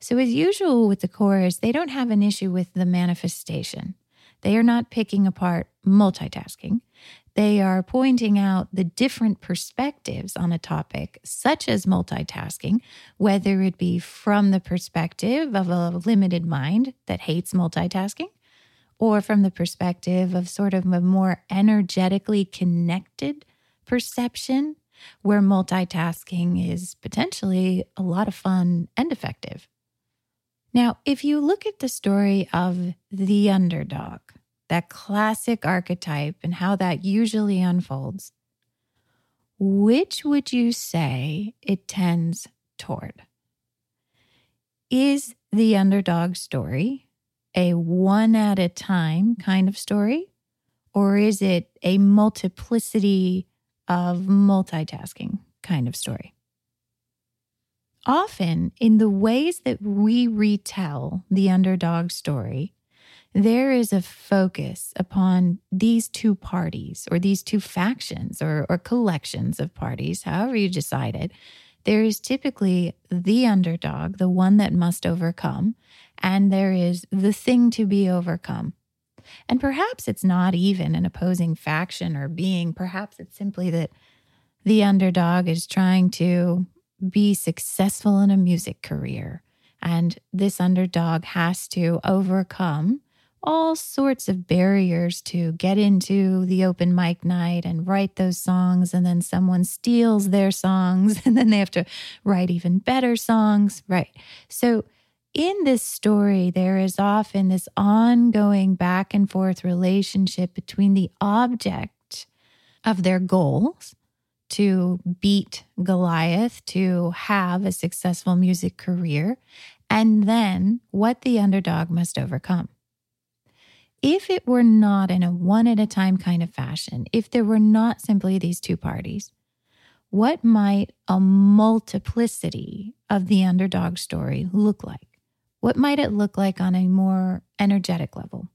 So, 0.00 0.18
as 0.18 0.32
usual 0.32 0.88
with 0.88 1.00
the 1.00 1.08
chorus, 1.08 1.58
they 1.58 1.72
don't 1.72 1.88
have 1.88 2.10
an 2.10 2.22
issue 2.22 2.50
with 2.50 2.72
the 2.74 2.86
manifestation. 2.86 3.94
They 4.42 4.56
are 4.56 4.62
not 4.62 4.90
picking 4.90 5.26
apart 5.26 5.68
multitasking. 5.86 6.80
They 7.34 7.60
are 7.60 7.82
pointing 7.82 8.38
out 8.38 8.68
the 8.72 8.84
different 8.84 9.40
perspectives 9.40 10.36
on 10.36 10.52
a 10.52 10.58
topic, 10.58 11.18
such 11.24 11.68
as 11.68 11.84
multitasking, 11.84 12.80
whether 13.18 13.60
it 13.62 13.76
be 13.76 13.98
from 13.98 14.50
the 14.50 14.60
perspective 14.60 15.54
of 15.54 15.68
a 15.68 15.90
limited 15.90 16.46
mind 16.46 16.94
that 17.06 17.22
hates 17.22 17.52
multitasking, 17.52 18.28
or 18.98 19.20
from 19.20 19.42
the 19.42 19.50
perspective 19.50 20.34
of 20.34 20.48
sort 20.48 20.74
of 20.74 20.86
a 20.86 21.00
more 21.00 21.42
energetically 21.50 22.44
connected 22.44 23.44
perception 23.84 24.76
where 25.22 25.40
multitasking 25.40 26.72
is 26.72 26.94
potentially 26.96 27.84
a 27.96 28.02
lot 28.02 28.28
of 28.28 28.34
fun 28.34 28.88
and 28.96 29.12
effective. 29.12 29.68
Now, 30.72 30.98
if 31.04 31.24
you 31.24 31.40
look 31.40 31.66
at 31.66 31.78
the 31.78 31.88
story 31.88 32.48
of 32.52 32.94
the 33.10 33.50
underdog, 33.50 34.20
that 34.68 34.88
classic 34.88 35.64
archetype 35.64 36.36
and 36.42 36.54
how 36.54 36.76
that 36.76 37.04
usually 37.04 37.62
unfolds, 37.62 38.32
which 39.58 40.24
would 40.24 40.52
you 40.52 40.72
say 40.72 41.54
it 41.62 41.88
tends 41.88 42.48
toward? 42.78 43.22
Is 44.90 45.34
the 45.52 45.76
underdog 45.76 46.36
story 46.36 47.05
a 47.56 47.74
one 47.74 48.36
at 48.36 48.58
a 48.58 48.68
time 48.68 49.34
kind 49.36 49.68
of 49.68 49.78
story? 49.78 50.32
Or 50.94 51.16
is 51.16 51.42
it 51.42 51.70
a 51.82 51.98
multiplicity 51.98 53.46
of 53.88 54.18
multitasking 54.20 55.38
kind 55.62 55.88
of 55.88 55.96
story? 55.96 56.34
Often, 58.06 58.72
in 58.78 58.98
the 58.98 59.10
ways 59.10 59.60
that 59.64 59.82
we 59.82 60.28
retell 60.28 61.24
the 61.28 61.50
underdog 61.50 62.12
story, 62.12 62.72
there 63.34 63.72
is 63.72 63.92
a 63.92 64.00
focus 64.00 64.94
upon 64.96 65.58
these 65.72 66.08
two 66.08 66.34
parties 66.34 67.08
or 67.10 67.18
these 67.18 67.42
two 67.42 67.60
factions 67.60 68.40
or, 68.40 68.64
or 68.68 68.78
collections 68.78 69.58
of 69.58 69.74
parties, 69.74 70.22
however 70.22 70.56
you 70.56 70.68
decide 70.68 71.16
it. 71.16 71.32
There 71.84 72.02
is 72.02 72.18
typically 72.18 72.94
the 73.10 73.46
underdog, 73.46 74.18
the 74.18 74.28
one 74.28 74.56
that 74.56 74.72
must 74.72 75.04
overcome, 75.04 75.74
and 76.18 76.52
there 76.52 76.72
is 76.72 77.06
the 77.10 77.32
thing 77.32 77.70
to 77.72 77.86
be 77.86 78.08
overcome. 78.08 78.74
And 79.48 79.60
perhaps 79.60 80.08
it's 80.08 80.24
not 80.24 80.54
even 80.54 80.94
an 80.94 81.04
opposing 81.04 81.54
faction 81.54 82.16
or 82.16 82.28
being, 82.28 82.72
perhaps 82.72 83.18
it's 83.18 83.36
simply 83.36 83.70
that 83.70 83.90
the 84.64 84.82
underdog 84.84 85.48
is 85.48 85.66
trying 85.66 86.10
to 86.10 86.66
be 87.08 87.34
successful 87.34 88.20
in 88.20 88.30
a 88.30 88.36
music 88.36 88.82
career. 88.82 89.42
And 89.82 90.18
this 90.32 90.60
underdog 90.60 91.24
has 91.24 91.68
to 91.68 92.00
overcome 92.04 93.00
all 93.42 93.76
sorts 93.76 94.28
of 94.28 94.46
barriers 94.46 95.22
to 95.22 95.52
get 95.52 95.78
into 95.78 96.44
the 96.46 96.64
open 96.64 96.94
mic 96.94 97.24
night 97.24 97.64
and 97.64 97.86
write 97.86 98.16
those 98.16 98.38
songs. 98.38 98.92
And 98.92 99.06
then 99.06 99.22
someone 99.22 99.62
steals 99.64 100.30
their 100.30 100.50
songs 100.50 101.20
and 101.24 101.36
then 101.36 101.50
they 101.50 101.58
have 101.58 101.70
to 101.72 101.84
write 102.24 102.50
even 102.50 102.78
better 102.78 103.14
songs. 103.14 103.82
Right. 103.86 104.10
So 104.48 104.84
in 105.36 105.64
this 105.64 105.82
story, 105.82 106.50
there 106.50 106.78
is 106.78 106.98
often 106.98 107.48
this 107.48 107.68
ongoing 107.76 108.74
back 108.74 109.12
and 109.12 109.30
forth 109.30 109.64
relationship 109.64 110.54
between 110.54 110.94
the 110.94 111.10
object 111.20 112.26
of 112.86 113.02
their 113.02 113.18
goals 113.18 113.94
to 114.48 114.98
beat 115.20 115.64
Goliath, 115.82 116.64
to 116.66 117.10
have 117.10 117.66
a 117.66 117.72
successful 117.72 118.34
music 118.34 118.78
career, 118.78 119.36
and 119.90 120.24
then 120.24 120.80
what 120.90 121.20
the 121.20 121.38
underdog 121.38 121.90
must 121.90 122.16
overcome. 122.16 122.70
If 124.00 124.30
it 124.30 124.46
were 124.46 124.62
not 124.62 125.10
in 125.10 125.22
a 125.22 125.32
one 125.32 125.66
at 125.66 125.78
a 125.78 125.86
time 125.86 126.16
kind 126.16 126.42
of 126.42 126.48
fashion, 126.48 127.04
if 127.12 127.28
there 127.28 127.44
were 127.44 127.58
not 127.58 128.00
simply 128.00 128.38
these 128.38 128.58
two 128.58 128.78
parties, 128.78 129.32
what 130.08 130.42
might 130.42 130.92
a 131.08 131.20
multiplicity 131.20 132.94
of 133.10 133.26
the 133.26 133.44
underdog 133.44 133.98
story 133.98 134.48
look 134.50 134.82
like? 134.82 135.15
What 135.66 135.76
might 135.76 135.98
it 135.98 136.12
look 136.12 136.38
like 136.38 136.60
on 136.60 136.76
a 136.76 136.86
more 136.86 137.42
energetic 137.58 138.14
level? 138.14 138.46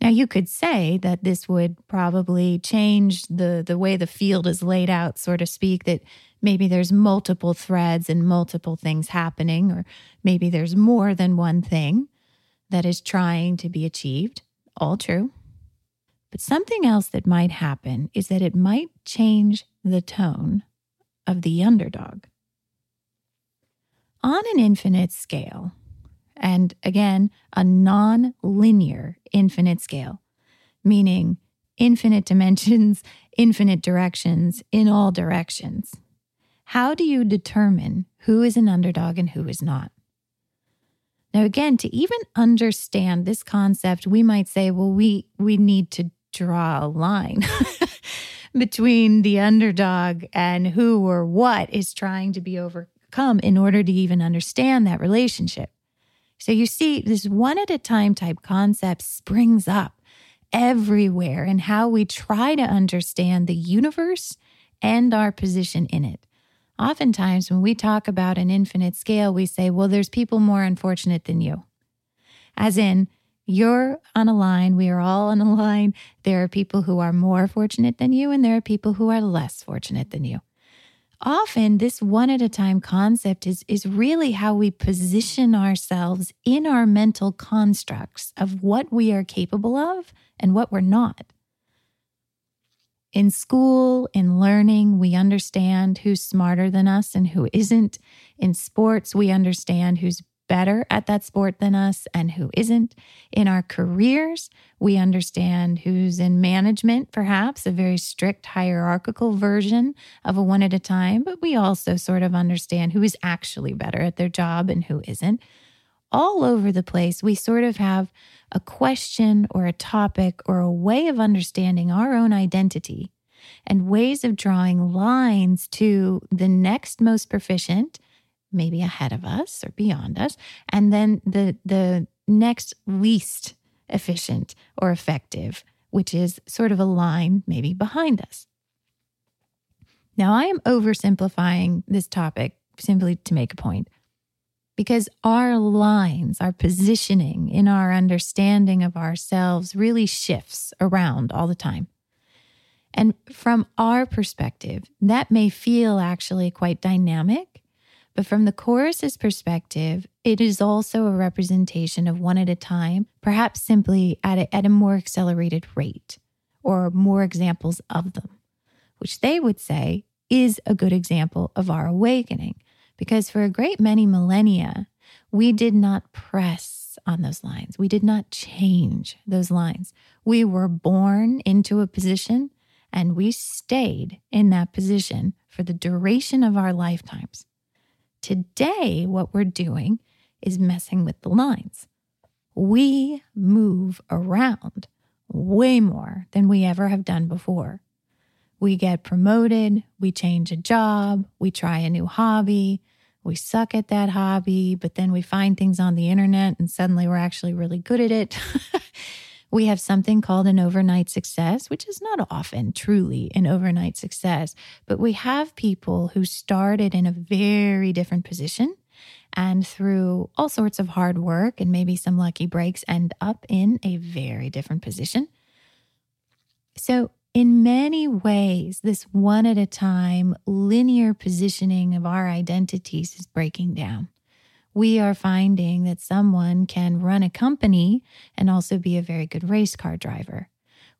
Now, 0.00 0.08
you 0.08 0.26
could 0.26 0.48
say 0.48 0.98
that 1.02 1.22
this 1.22 1.48
would 1.48 1.76
probably 1.86 2.58
change 2.58 3.22
the, 3.28 3.62
the 3.64 3.78
way 3.78 3.96
the 3.96 4.08
field 4.08 4.48
is 4.48 4.64
laid 4.64 4.90
out, 4.90 5.16
so 5.16 5.36
to 5.36 5.46
speak, 5.46 5.84
that 5.84 6.02
maybe 6.42 6.66
there's 6.66 6.90
multiple 6.90 7.54
threads 7.54 8.10
and 8.10 8.26
multiple 8.26 8.74
things 8.74 9.10
happening, 9.10 9.70
or 9.70 9.84
maybe 10.24 10.50
there's 10.50 10.74
more 10.74 11.14
than 11.14 11.36
one 11.36 11.62
thing 11.62 12.08
that 12.70 12.84
is 12.84 13.00
trying 13.00 13.56
to 13.58 13.68
be 13.68 13.84
achieved. 13.84 14.42
All 14.76 14.96
true. 14.96 15.30
But 16.32 16.40
something 16.40 16.84
else 16.84 17.06
that 17.10 17.28
might 17.28 17.52
happen 17.52 18.10
is 18.12 18.26
that 18.26 18.42
it 18.42 18.56
might 18.56 18.88
change 19.04 19.66
the 19.84 20.02
tone 20.02 20.64
of 21.28 21.42
the 21.42 21.62
underdog 21.62 22.24
on 24.22 24.42
an 24.52 24.58
infinite 24.58 25.12
scale, 25.12 25.72
and 26.36 26.74
again, 26.82 27.30
a 27.56 27.64
non 27.64 28.34
linear 28.42 29.18
infinite 29.32 29.80
scale, 29.80 30.22
meaning 30.84 31.38
infinite 31.76 32.24
dimensions, 32.24 33.02
infinite 33.36 33.82
directions 33.82 34.62
in 34.72 34.88
all 34.88 35.12
directions. 35.12 35.94
How 36.64 36.94
do 36.94 37.04
you 37.04 37.24
determine 37.24 38.06
who 38.20 38.42
is 38.42 38.56
an 38.56 38.68
underdog 38.68 39.18
and 39.18 39.30
who 39.30 39.48
is 39.48 39.62
not? 39.62 39.90
Now, 41.32 41.44
again, 41.44 41.76
to 41.78 41.94
even 41.94 42.18
understand 42.36 43.24
this 43.24 43.42
concept, 43.42 44.06
we 44.06 44.22
might 44.22 44.48
say, 44.48 44.70
well, 44.70 44.90
we, 44.90 45.26
we 45.38 45.56
need 45.56 45.90
to 45.92 46.10
draw 46.32 46.84
a 46.84 46.88
line 46.88 47.44
between 48.52 49.22
the 49.22 49.40
underdog 49.40 50.24
and 50.32 50.68
who 50.68 51.06
or 51.06 51.24
what 51.24 51.72
is 51.72 51.94
trying 51.94 52.32
to 52.32 52.40
be 52.40 52.58
over, 52.58 52.88
come 53.10 53.38
in 53.40 53.56
order 53.56 53.82
to 53.82 53.92
even 53.92 54.22
understand 54.22 54.86
that 54.86 55.00
relationship. 55.00 55.70
So 56.38 56.52
you 56.52 56.66
see, 56.66 57.00
this 57.00 57.26
one 57.26 57.58
at 57.58 57.70
a 57.70 57.78
time 57.78 58.14
type 58.14 58.42
concept 58.42 59.02
springs 59.02 59.66
up 59.66 60.00
everywhere 60.52 61.44
in 61.44 61.60
how 61.60 61.88
we 61.88 62.04
try 62.04 62.54
to 62.54 62.62
understand 62.62 63.46
the 63.46 63.54
universe 63.54 64.36
and 64.80 65.12
our 65.12 65.32
position 65.32 65.86
in 65.86 66.04
it. 66.04 66.26
Oftentimes, 66.78 67.50
when 67.50 67.60
we 67.60 67.74
talk 67.74 68.06
about 68.06 68.38
an 68.38 68.50
infinite 68.50 68.94
scale, 68.94 69.34
we 69.34 69.46
say, 69.46 69.68
well, 69.68 69.88
there's 69.88 70.08
people 70.08 70.38
more 70.38 70.62
unfortunate 70.62 71.24
than 71.24 71.40
you. 71.40 71.64
As 72.56 72.78
in, 72.78 73.08
you're 73.46 73.98
on 74.14 74.28
a 74.28 74.36
line, 74.36 74.76
we 74.76 74.88
are 74.88 75.00
all 75.00 75.28
on 75.28 75.40
a 75.40 75.54
line. 75.54 75.92
There 76.22 76.42
are 76.44 76.48
people 76.48 76.82
who 76.82 77.00
are 77.00 77.12
more 77.12 77.48
fortunate 77.48 77.98
than 77.98 78.12
you, 78.12 78.30
and 78.30 78.44
there 78.44 78.56
are 78.56 78.60
people 78.60 78.94
who 78.94 79.10
are 79.10 79.20
less 79.20 79.62
fortunate 79.62 80.12
than 80.12 80.24
you 80.24 80.40
often 81.20 81.78
this 81.78 82.00
one 82.00 82.30
at 82.30 82.42
a 82.42 82.48
time 82.48 82.80
concept 82.80 83.46
is, 83.46 83.64
is 83.68 83.86
really 83.86 84.32
how 84.32 84.54
we 84.54 84.70
position 84.70 85.54
ourselves 85.54 86.32
in 86.44 86.66
our 86.66 86.86
mental 86.86 87.32
constructs 87.32 88.32
of 88.36 88.62
what 88.62 88.92
we 88.92 89.12
are 89.12 89.24
capable 89.24 89.76
of 89.76 90.12
and 90.38 90.54
what 90.54 90.70
we're 90.70 90.80
not. 90.80 91.32
In 93.12 93.30
school, 93.30 94.08
in 94.12 94.38
learning, 94.38 94.98
we 94.98 95.14
understand 95.14 95.98
who's 95.98 96.22
smarter 96.22 96.70
than 96.70 96.86
us 96.86 97.14
and 97.14 97.28
who 97.28 97.48
isn't. 97.52 97.98
In 98.38 98.52
sports, 98.52 99.14
we 99.14 99.30
understand 99.30 99.98
who's 99.98 100.22
better 100.48 100.86
at 100.90 101.06
that 101.06 101.22
sport 101.22 101.58
than 101.58 101.74
us 101.74 102.08
and 102.12 102.32
who 102.32 102.50
isn't. 102.54 102.94
In 103.30 103.46
our 103.46 103.62
careers, 103.62 104.50
we 104.80 104.96
understand 104.96 105.80
who's 105.80 106.18
in 106.18 106.40
management, 106.40 107.12
perhaps 107.12 107.66
a 107.66 107.70
very 107.70 107.98
strict 107.98 108.46
hierarchical 108.46 109.36
version 109.36 109.94
of 110.24 110.36
a 110.36 110.42
one 110.42 110.62
at 110.62 110.72
a 110.74 110.78
time, 110.78 111.22
but 111.22 111.40
we 111.40 111.54
also 111.54 111.96
sort 111.96 112.22
of 112.22 112.34
understand 112.34 112.92
who 112.92 113.02
is 113.02 113.16
actually 113.22 113.74
better 113.74 114.00
at 114.00 114.16
their 114.16 114.28
job 114.28 114.70
and 114.70 114.84
who 114.84 115.02
isn't. 115.06 115.40
All 116.10 116.42
over 116.42 116.72
the 116.72 116.82
place, 116.82 117.22
we 117.22 117.34
sort 117.34 117.64
of 117.64 117.76
have 117.76 118.10
a 118.50 118.60
question 118.60 119.46
or 119.50 119.66
a 119.66 119.72
topic 119.72 120.40
or 120.46 120.58
a 120.58 120.72
way 120.72 121.06
of 121.08 121.20
understanding 121.20 121.92
our 121.92 122.14
own 122.14 122.32
identity 122.32 123.12
and 123.66 123.88
ways 123.88 124.24
of 124.24 124.36
drawing 124.36 124.92
lines 124.92 125.68
to 125.68 126.22
the 126.30 126.48
next 126.48 127.00
most 127.00 127.28
proficient 127.28 127.98
maybe 128.52 128.80
ahead 128.82 129.12
of 129.12 129.24
us 129.24 129.62
or 129.64 129.70
beyond 129.70 130.18
us 130.18 130.36
and 130.68 130.92
then 130.92 131.20
the 131.24 131.56
the 131.64 132.06
next 132.26 132.74
least 132.86 133.54
efficient, 133.88 134.54
or 134.76 134.90
effective, 134.90 135.64
which 135.90 136.14
is 136.14 136.40
sort 136.46 136.72
of 136.72 136.80
a 136.80 136.84
line 136.84 137.42
maybe 137.46 137.72
behind 137.72 138.20
us. 138.20 138.46
Now, 140.16 140.34
I 140.34 140.44
am 140.44 140.60
oversimplifying 140.60 141.84
this 141.86 142.06
topic 142.06 142.56
simply 142.78 143.16
to 143.16 143.34
make 143.34 143.52
a 143.52 143.56
point 143.56 143.88
because 144.76 145.08
our 145.24 145.56
lines, 145.58 146.40
our 146.40 146.52
positioning 146.52 147.48
in 147.48 147.66
our 147.66 147.92
understanding 147.92 148.82
of 148.82 148.96
ourselves 148.96 149.74
really 149.74 150.06
shifts 150.06 150.72
around 150.80 151.32
all 151.32 151.46
the 151.46 151.54
time. 151.54 151.88
And 152.94 153.14
from 153.32 153.66
our 153.76 154.06
perspective, 154.06 154.84
that 155.00 155.30
may 155.30 155.48
feel 155.50 155.98
actually 155.98 156.50
quite 156.50 156.80
dynamic, 156.80 157.62
but 158.18 158.26
from 158.26 158.46
the 158.46 158.52
chorus's 158.52 159.16
perspective, 159.16 160.04
it 160.24 160.40
is 160.40 160.60
also 160.60 161.06
a 161.06 161.12
representation 161.12 162.08
of 162.08 162.18
one 162.18 162.36
at 162.36 162.48
a 162.48 162.56
time, 162.56 163.06
perhaps 163.20 163.62
simply 163.62 164.18
at 164.24 164.38
a, 164.38 164.52
at 164.52 164.66
a 164.66 164.68
more 164.68 164.96
accelerated 164.96 165.64
rate 165.76 166.18
or 166.64 166.90
more 166.90 167.22
examples 167.22 167.80
of 167.88 168.14
them, 168.14 168.28
which 168.96 169.20
they 169.20 169.38
would 169.38 169.60
say 169.60 170.04
is 170.28 170.60
a 170.66 170.74
good 170.74 170.92
example 170.92 171.52
of 171.54 171.70
our 171.70 171.86
awakening 171.86 172.56
because 172.96 173.30
for 173.30 173.44
a 173.44 173.48
great 173.48 173.78
many 173.78 174.04
millennia, 174.04 174.88
we 175.30 175.52
did 175.52 175.74
not 175.74 176.10
press 176.10 176.98
on 177.06 177.22
those 177.22 177.44
lines. 177.44 177.78
We 177.78 177.86
did 177.86 178.02
not 178.02 178.32
change 178.32 179.16
those 179.28 179.52
lines. 179.52 179.92
We 180.24 180.44
were 180.44 180.66
born 180.66 181.38
into 181.44 181.82
a 181.82 181.86
position 181.86 182.50
and 182.92 183.14
we 183.14 183.30
stayed 183.30 184.18
in 184.32 184.50
that 184.50 184.72
position 184.72 185.34
for 185.48 185.62
the 185.62 185.72
duration 185.72 186.42
of 186.42 186.56
our 186.56 186.72
lifetimes. 186.72 187.44
Today, 188.22 189.06
what 189.06 189.32
we're 189.32 189.44
doing 189.44 190.00
is 190.42 190.58
messing 190.58 191.04
with 191.04 191.20
the 191.22 191.28
lines. 191.28 191.86
We 192.54 193.22
move 193.34 194.00
around 194.10 194.88
way 195.28 195.80
more 195.80 196.26
than 196.32 196.48
we 196.48 196.64
ever 196.64 196.88
have 196.88 197.04
done 197.04 197.28
before. 197.28 197.80
We 198.60 198.76
get 198.76 199.04
promoted, 199.04 199.84
we 200.00 200.10
change 200.10 200.50
a 200.50 200.56
job, 200.56 201.26
we 201.38 201.50
try 201.50 201.78
a 201.78 201.90
new 201.90 202.06
hobby, 202.06 202.82
we 203.22 203.36
suck 203.36 203.74
at 203.74 203.88
that 203.88 204.08
hobby, 204.10 204.74
but 204.74 204.94
then 204.94 205.12
we 205.12 205.22
find 205.22 205.56
things 205.56 205.78
on 205.78 205.94
the 205.94 206.08
internet 206.08 206.58
and 206.58 206.70
suddenly 206.70 207.06
we're 207.06 207.16
actually 207.16 207.54
really 207.54 207.78
good 207.78 208.00
at 208.00 208.10
it. 208.10 208.38
we 209.50 209.66
have 209.66 209.80
something 209.80 210.20
called 210.20 210.46
an 210.46 210.60
overnight 210.60 211.08
success, 211.08 211.70
which 211.70 211.88
is 211.88 212.02
not 212.02 212.26
often 212.30 212.72
truly 212.72 213.30
an 213.34 213.46
overnight 213.46 213.96
success, 213.96 214.54
but 214.86 214.98
we 214.98 215.12
have 215.12 215.56
people 215.56 216.08
who 216.08 216.24
started 216.24 216.94
in 216.94 217.06
a 217.06 217.12
very 217.12 217.92
different 217.92 218.24
position 218.24 218.74
and 219.32 219.66
through 219.66 220.30
all 220.36 220.48
sorts 220.48 220.78
of 220.78 220.88
hard 220.88 221.18
work 221.18 221.60
and 221.60 221.70
maybe 221.70 221.96
some 221.96 222.18
lucky 222.18 222.46
breaks 222.46 222.84
end 222.88 223.14
up 223.20 223.46
in 223.48 223.78
a 223.82 223.96
very 223.96 224.50
different 224.50 224.82
position. 224.82 225.28
So 226.76 227.10
in 227.34 227.62
many 227.62 228.08
ways, 228.08 228.80
this 228.82 229.04
one 229.12 229.46
at 229.46 229.58
a 229.58 229.66
time 229.66 230.34
linear 230.46 231.14
positioning 231.14 231.94
of 231.94 232.04
our 232.06 232.28
identities 232.28 233.18
is 233.18 233.26
breaking 233.26 233.74
down. 233.74 234.08
We 234.78 235.00
are 235.00 235.12
finding 235.12 235.82
that 235.82 236.00
someone 236.00 236.64
can 236.64 237.00
run 237.00 237.24
a 237.24 237.30
company 237.30 238.04
and 238.36 238.48
also 238.48 238.78
be 238.78 238.96
a 238.96 239.02
very 239.02 239.26
good 239.26 239.50
race 239.50 239.74
car 239.74 239.96
driver. 239.96 240.50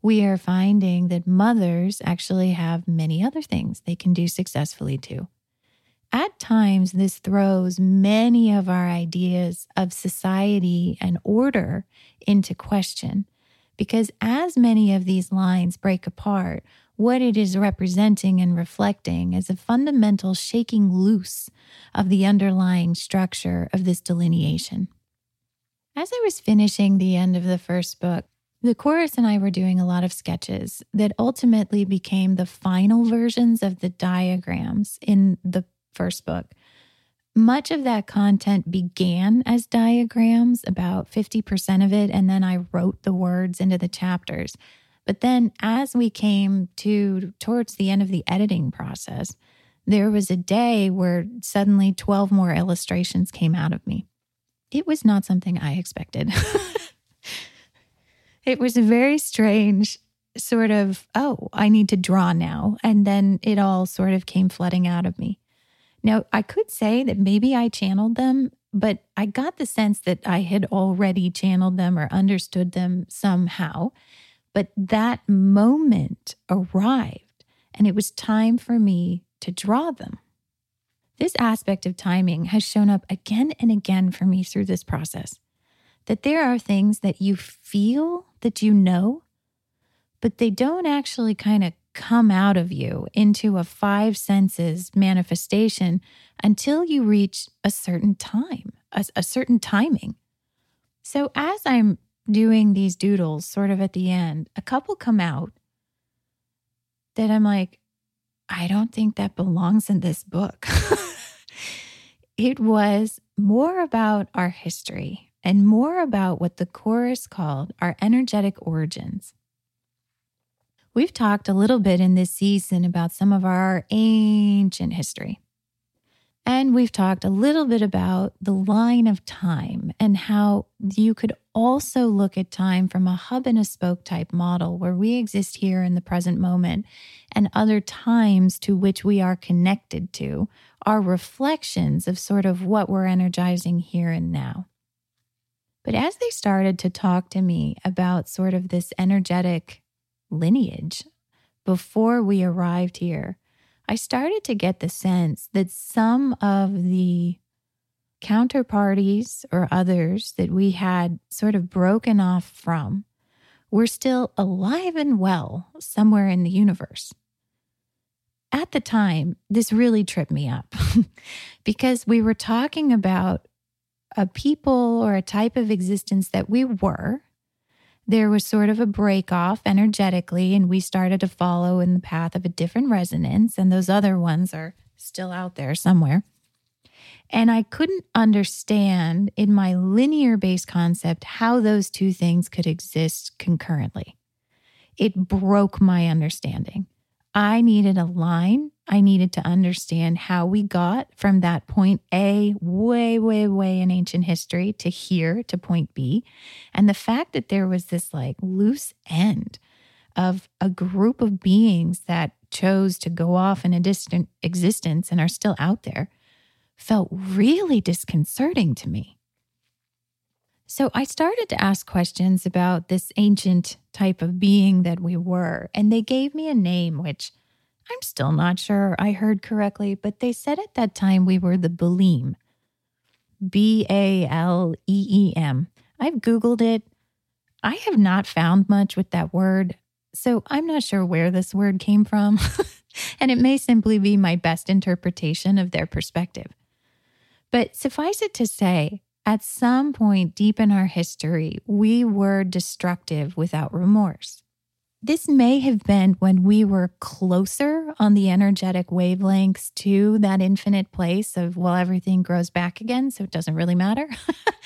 We 0.03 0.25
are 0.25 0.37
finding 0.37 1.07
that 1.09 1.29
mothers 1.29 2.03
actually 2.05 2.51
have 2.51 2.89
many 2.89 3.23
other 3.23 3.41
things 3.41 3.83
they 3.87 3.95
can 3.95 4.13
do 4.13 4.27
successfully 4.27 4.99
too. 4.99 5.29
At 6.13 6.41
times, 6.41 6.91
this 6.91 7.19
throws 7.19 7.79
many 7.79 8.53
of 8.53 8.69
our 8.69 8.89
ideas 8.89 9.69
of 9.77 9.93
society 9.93 10.99
and 11.01 11.17
order 11.23 11.85
into 12.27 12.57
question 12.57 13.27
because 13.77 14.11
as 14.21 14.59
many 14.59 14.93
of 14.93 15.05
these 15.05 15.31
lines 15.31 15.77
break 15.77 16.05
apart, 16.05 16.65
what 16.99 17.23
it 17.23 17.37
is 17.37 17.57
representing 17.57 18.41
and 18.41 18.57
reflecting 18.57 19.33
is 19.33 19.49
a 19.49 19.55
fundamental 19.55 20.35
shaking 20.35 20.93
loose 20.93 21.49
of 21.95 22.09
the 22.09 22.27
underlying 22.27 22.93
structure 22.93 23.69
of 23.73 23.85
this 23.85 24.01
delineation. 24.01 24.89
As 25.95 26.11
I 26.13 26.21
was 26.25 26.41
finishing 26.41 26.99
the 26.99 27.15
end 27.15 27.37
of 27.37 27.45
the 27.45 27.57
first 27.57 28.01
book, 28.01 28.25
the 28.63 28.75
chorus 28.75 29.17
and 29.17 29.29
I 29.29 29.39
were 29.39 29.49
doing 29.49 29.79
a 29.79 29.87
lot 29.87 30.03
of 30.03 30.13
sketches 30.13 30.83
that 30.93 31.13
ultimately 31.21 31.85
became 31.85 32.35
the 32.35 32.47
final 32.47 33.05
versions 33.05 33.63
of 33.63 33.79
the 33.79 33.91
diagrams 33.91 34.99
in 35.01 35.39
the 35.45 35.65
first 35.95 36.27
book. 36.27 36.47
Much 37.33 37.71
of 37.71 37.85
that 37.85 38.09
content 38.09 38.73
began 38.73 39.45
as 39.47 39.69
diagrams, 39.69 40.65
about 40.67 41.09
50% 41.09 41.85
of 41.85 41.93
it, 41.93 42.11
and 42.11 42.29
then 42.29 42.43
I 42.43 42.67
wrote 42.73 43.05
the 43.05 43.13
words 43.13 43.61
into 43.61 43.79
the 43.79 43.87
chapters. 43.87 44.57
But 45.09 45.23
then 45.23 45.53
as 45.63 45.95
we 45.95 46.11
came 46.11 46.69
to 46.77 47.33
towards 47.41 47.77
the 47.77 47.89
end 47.89 48.03
of 48.03 48.09
the 48.09 48.23
editing 48.29 48.71
process, 48.71 49.35
there 49.87 50.11
was 50.11 50.31
a 50.31 50.37
day 50.37 50.91
where 50.91 51.25
suddenly 51.41 51.95
12 51.95 52.31
more 52.31 52.53
illustrations 52.53 53.31
came 53.31 53.55
out 53.55 53.73
of 53.73 53.87
me. 53.87 54.05
It 54.71 54.87
was 54.87 55.07
not 55.07 55.25
something 55.25 55.59
I 55.59 55.77
expected. 55.79 56.31
it 58.45 58.59
was 58.59 58.77
a 58.77 58.83
very 58.83 59.17
strange 59.17 59.99
sort 60.37 60.71
of, 60.71 61.07
oh, 61.15 61.49
I 61.55 61.71
need 61.71 61.89
to 61.89 61.97
draw 61.97 62.35
now. 62.35 62.77
And 62.83 63.07
then 63.07 63.41
it 63.43 63.59
all 63.59 63.87
sort 63.87 64.13
of 64.13 64.27
came 64.27 64.51
flooding 64.51 64.87
out 64.87 65.07
of 65.07 65.19
me. 65.19 65.41
Now, 66.03 66.27
I 66.35 66.43
could 66.43 66.71
say 66.71 67.03
that 67.05 67.17
maybe 67.17 67.57
I 67.57 67.71
channeled 67.71 68.17
them, 68.17 68.51
but 68.75 69.05
I 69.17 69.25
got 69.25 69.57
the 69.57 69.65
sense 69.65 70.01
that 70.01 70.19
I 70.27 70.43
had 70.43 70.67
already 70.67 71.31
channeled 71.31 71.79
them 71.79 71.99
or 71.99 72.09
understood 72.13 72.73
them 72.73 73.07
somehow. 73.09 73.93
But 74.59 74.73
that 74.77 75.21
moment 75.29 76.35
arrived, 76.51 77.45
and 77.73 77.87
it 77.87 77.95
was 77.95 78.11
time 78.11 78.59
for 78.59 78.81
me 78.81 79.23
to 79.41 79.53
draw 79.53 79.93
them. 79.93 80.19
This 81.21 81.33
aspect 81.39 81.87
of 81.87 81.97
timing 81.97 82.47
has 82.47 82.65
shown 82.65 82.91
up 82.91 83.07
again 83.09 83.53
and 83.61 83.71
again 83.71 84.11
for 84.11 84.25
me 84.25 84.43
through 84.43 84.65
this 84.65 84.83
process. 84.83 85.39
That 86.07 86.25
there 86.25 86.43
are 86.43 86.59
things 86.59 86.99
that 87.01 87.21
you 87.21 87.37
feel 87.37 88.27
that 88.41 88.61
you 88.61 88.75
know, 88.75 89.23
but 90.21 90.39
they 90.39 90.51
don't 90.51 90.87
actually 90.87 91.37
kind 91.37 91.63
of 91.63 91.73
come 91.95 92.33
out 92.33 92.57
of 92.57 92.73
you 92.73 93.07
into 93.15 93.59
a 93.59 93.63
five 93.63 94.17
senses 94.17 94.91
manifestation 94.93 96.01
until 96.43 96.85
you 96.85 97.05
reach 97.05 97.47
a 97.63 97.71
certain 97.71 98.17
time, 98.17 98.73
a, 98.91 99.05
a, 99.15 99.23
certain 99.23 99.61
timing. 99.61 100.17
So, 101.05 101.31
as 101.37 101.61
I'm 101.65 101.99
doing 102.31 102.73
these 102.73 102.97
doodles 102.97 103.47
sort 103.47 103.71
of 103.71 103.81
at 103.81 103.93
the 103.93 104.11
end, 104.11 104.49
a 104.57 104.63
couple 104.63 104.95
come 104.95 105.21
out 105.21 105.53
that 107.17 107.31
I'm 107.31 107.45
like, 107.45 107.79
I 108.49 108.67
don't 108.67 108.93
think 108.93 109.17
that 109.17 109.37
belongs 109.37 109.91
in 109.91 110.01
this 110.01 110.25
book. 110.25 110.67
it 112.37 112.61
was 112.61 113.21
more 113.37 113.81
about 113.81 114.29
our 114.35 114.51
history 114.51 115.33
and 115.43 115.67
more 115.67 116.01
about 116.01 116.41
what 116.41 116.57
the 116.57 116.67
chorus 116.67 117.27
called 117.27 117.73
our 117.81 117.97
energetic 118.01 118.55
origins. 118.67 119.35
We've 120.95 121.13
talked 121.13 121.49
a 121.49 121.55
little 121.55 121.79
bit 121.79 122.01
in 122.01 122.15
this 122.15 122.31
season 122.31 122.85
about 122.85 123.13
some 123.13 123.33
of 123.33 123.45
our 123.45 123.85
ancient 123.91 124.95
history. 124.95 125.41
And 126.49 126.75
we've 126.75 126.91
talked 126.91 127.27
a 127.27 127.29
little 127.29 127.67
bit 127.67 127.83
about 127.83 128.33
the 128.41 128.55
line 128.55 129.07
of 129.07 129.23
time 129.27 129.93
and 130.01 130.17
how 130.17 130.65
you 130.81 131.13
could 131.13 131.35
also 131.55 132.07
look 132.07 132.39
at 132.39 132.51
time 132.51 132.89
from 132.89 133.07
a 133.07 133.17
hub 133.17 133.47
and 133.47 133.59
a 133.59 133.67
spoke 133.67 134.03
type 134.03 134.33
model 134.33 134.79
where 134.79 134.95
we 134.95 135.17
exist 135.17 135.59
here 135.59 135.83
in 135.83 135.95
the 135.95 136.01
present 136.01 136.41
moment 136.41 136.87
and 137.33 137.51
other 137.53 137.83
times 137.83 138.59
to 138.61 138.75
which 138.75 139.05
we 139.05 139.21
are 139.21 139.37
connected 139.37 140.11
to 140.15 140.49
are 140.87 141.03
reflections 141.03 142.09
of 142.09 142.19
sort 142.19 142.47
of 142.47 142.65
what 142.65 142.89
we're 142.89 143.05
energizing 143.05 143.81
here 143.81 144.11
and 144.11 144.33
now. 144.33 144.69
But 145.85 145.95
as 145.95 146.17
they 146.17 146.31
started 146.31 146.79
to 146.79 146.89
talk 146.89 147.29
to 147.31 147.43
me 147.43 147.77
about 147.85 148.27
sort 148.27 148.55
of 148.55 148.71
this 148.71 148.95
energetic 148.99 149.83
lineage 150.31 151.05
before 151.67 152.23
we 152.23 152.43
arrived 152.43 152.97
here, 152.97 153.37
I 153.89 153.95
started 153.95 154.45
to 154.45 154.55
get 154.55 154.81
the 154.81 154.91
sense 154.91 155.49
that 155.55 155.71
some 155.71 156.37
of 156.43 156.85
the 156.85 157.39
counterparties 158.23 159.47
or 159.51 159.69
others 159.71 160.35
that 160.37 160.51
we 160.51 160.73
had 160.73 161.19
sort 161.31 161.55
of 161.55 161.71
broken 161.71 162.21
off 162.21 162.51
from 162.51 163.05
were 163.71 163.87
still 163.87 164.33
alive 164.37 164.97
and 164.97 165.19
well 165.19 165.69
somewhere 165.79 166.29
in 166.29 166.43
the 166.43 166.51
universe. 166.51 167.15
At 168.53 168.73
the 168.73 168.81
time, 168.81 169.37
this 169.49 169.73
really 169.73 170.05
tripped 170.05 170.31
me 170.31 170.49
up 170.49 170.75
because 171.65 172.07
we 172.07 172.21
were 172.21 172.35
talking 172.35 172.93
about 172.93 173.47
a 174.17 174.27
people 174.27 175.03
or 175.03 175.15
a 175.15 175.23
type 175.23 175.57
of 175.57 175.71
existence 175.71 176.29
that 176.31 176.51
we 176.51 176.65
were 176.65 177.23
there 178.09 178.31
was 178.31 178.47
sort 178.47 178.71
of 178.71 178.81
a 178.81 178.87
break 178.87 179.31
off 179.31 179.61
energetically, 179.67 180.55
and 180.55 180.67
we 180.69 180.81
started 180.81 181.21
to 181.21 181.29
follow 181.29 181.79
in 181.79 181.93
the 181.93 182.01
path 182.01 182.35
of 182.35 182.47
a 182.47 182.49
different 182.49 182.89
resonance. 182.89 183.59
And 183.59 183.71
those 183.71 183.91
other 183.91 184.19
ones 184.19 184.55
are 184.55 184.75
still 184.97 185.31
out 185.31 185.57
there 185.57 185.75
somewhere. 185.75 186.25
And 187.29 187.51
I 187.51 187.63
couldn't 187.65 188.07
understand 188.15 189.31
in 189.37 189.53
my 189.53 189.75
linear 189.75 190.39
based 190.39 190.67
concept 190.67 191.25
how 191.25 191.61
those 191.61 191.91
two 191.91 192.15
things 192.15 192.49
could 192.49 192.67
exist 192.67 193.39
concurrently. 193.39 194.17
It 194.97 195.15
broke 195.15 195.79
my 195.79 196.09
understanding. 196.09 196.87
I 197.35 197.61
needed 197.61 197.99
a 197.99 198.07
line. 198.07 198.73
I 198.89 199.01
needed 199.01 199.33
to 199.35 199.47
understand 199.47 200.19
how 200.19 200.47
we 200.47 200.63
got 200.63 201.09
from 201.15 201.41
that 201.41 201.67
point 201.67 202.01
A, 202.13 202.55
way, 202.61 203.19
way, 203.19 203.47
way 203.47 203.81
in 203.81 203.91
ancient 203.91 204.25
history, 204.25 204.73
to 204.75 204.89
here, 204.89 205.43
to 205.45 205.59
point 205.59 205.93
B. 205.95 206.25
And 206.73 206.89
the 206.89 206.95
fact 206.95 207.33
that 207.35 207.49
there 207.49 207.69
was 207.69 207.87
this 207.87 208.15
like 208.15 208.37
loose 208.41 208.95
end 209.09 209.59
of 210.17 210.49
a 210.61 210.71
group 210.71 211.21
of 211.21 211.41
beings 211.41 212.01
that 212.07 212.33
chose 212.51 212.99
to 212.99 213.11
go 213.11 213.35
off 213.35 213.65
in 213.65 213.75
a 213.75 213.81
distant 213.81 214.29
existence 214.43 215.13
and 215.13 215.21
are 215.21 215.29
still 215.29 215.55
out 215.59 215.83
there 215.83 216.09
felt 216.77 217.09
really 217.13 217.81
disconcerting 217.81 218.75
to 218.75 218.89
me. 218.89 219.19
So 220.67 220.91
I 220.95 221.05
started 221.05 221.49
to 221.49 221.63
ask 221.63 221.87
questions 221.87 222.45
about 222.45 222.89
this 222.89 223.11
ancient 223.17 223.79
type 223.93 224.21
of 224.21 224.39
being 224.39 224.83
that 224.83 225.01
we 225.01 225.17
were, 225.17 225.71
and 225.75 225.91
they 225.91 226.03
gave 226.03 226.35
me 226.35 226.49
a 226.49 226.55
name 226.55 227.03
which 227.03 227.33
I'm 227.91 228.03
still 228.03 228.33
not 228.33 228.59
sure 228.59 228.95
I 228.99 229.13
heard 229.13 229.43
correctly, 229.43 229.95
but 229.95 230.21
they 230.21 230.33
said 230.33 230.59
at 230.59 230.75
that 230.75 230.95
time 230.95 231.25
we 231.25 231.39
were 231.39 231.57
the 231.57 231.71
Baleem. 231.71 232.35
B 233.47 233.87
A 233.89 234.27
L 234.27 234.75
E 234.87 235.07
E 235.09 235.33
M. 235.37 235.69
I've 235.99 236.17
Googled 236.17 236.61
it. 236.61 236.83
I 237.63 237.75
have 237.75 237.99
not 237.99 238.27
found 238.27 238.69
much 238.69 238.97
with 238.97 239.11
that 239.11 239.33
word, 239.33 239.77
so 240.15 240.43
I'm 240.47 240.67
not 240.67 240.83
sure 240.83 241.05
where 241.05 241.31
this 241.31 241.55
word 241.55 241.79
came 241.81 242.05
from. 242.05 242.39
and 243.21 243.31
it 243.31 243.39
may 243.39 243.57
simply 243.57 243.99
be 243.99 244.17
my 244.17 244.37
best 244.37 244.69
interpretation 244.69 245.59
of 245.59 245.71
their 245.71 245.87
perspective. 245.87 246.53
But 247.51 247.75
suffice 247.75 248.23
it 248.23 248.35
to 248.35 248.47
say, 248.47 249.03
at 249.25 249.43
some 249.43 249.93
point 249.93 250.35
deep 250.35 250.61
in 250.61 250.71
our 250.71 250.87
history, 250.87 251.59
we 251.67 252.05
were 252.05 252.45
destructive 252.45 253.37
without 253.37 253.75
remorse. 253.75 254.43
This 255.01 255.29
may 255.29 255.61
have 255.61 255.85
been 255.85 256.15
when 256.15 256.43
we 256.43 256.65
were 256.65 256.91
closer 256.99 257.95
on 258.01 258.15
the 258.15 258.29
energetic 258.31 258.89
wavelengths 258.89 259.73
to 259.77 260.19
that 260.19 260.43
infinite 260.43 260.91
place 260.91 261.37
of, 261.37 261.57
well, 261.57 261.77
everything 261.77 262.25
grows 262.25 262.51
back 262.51 262.81
again, 262.81 263.13
so 263.13 263.23
it 263.23 263.31
doesn't 263.31 263.55
really 263.55 263.77
matter. 263.77 264.09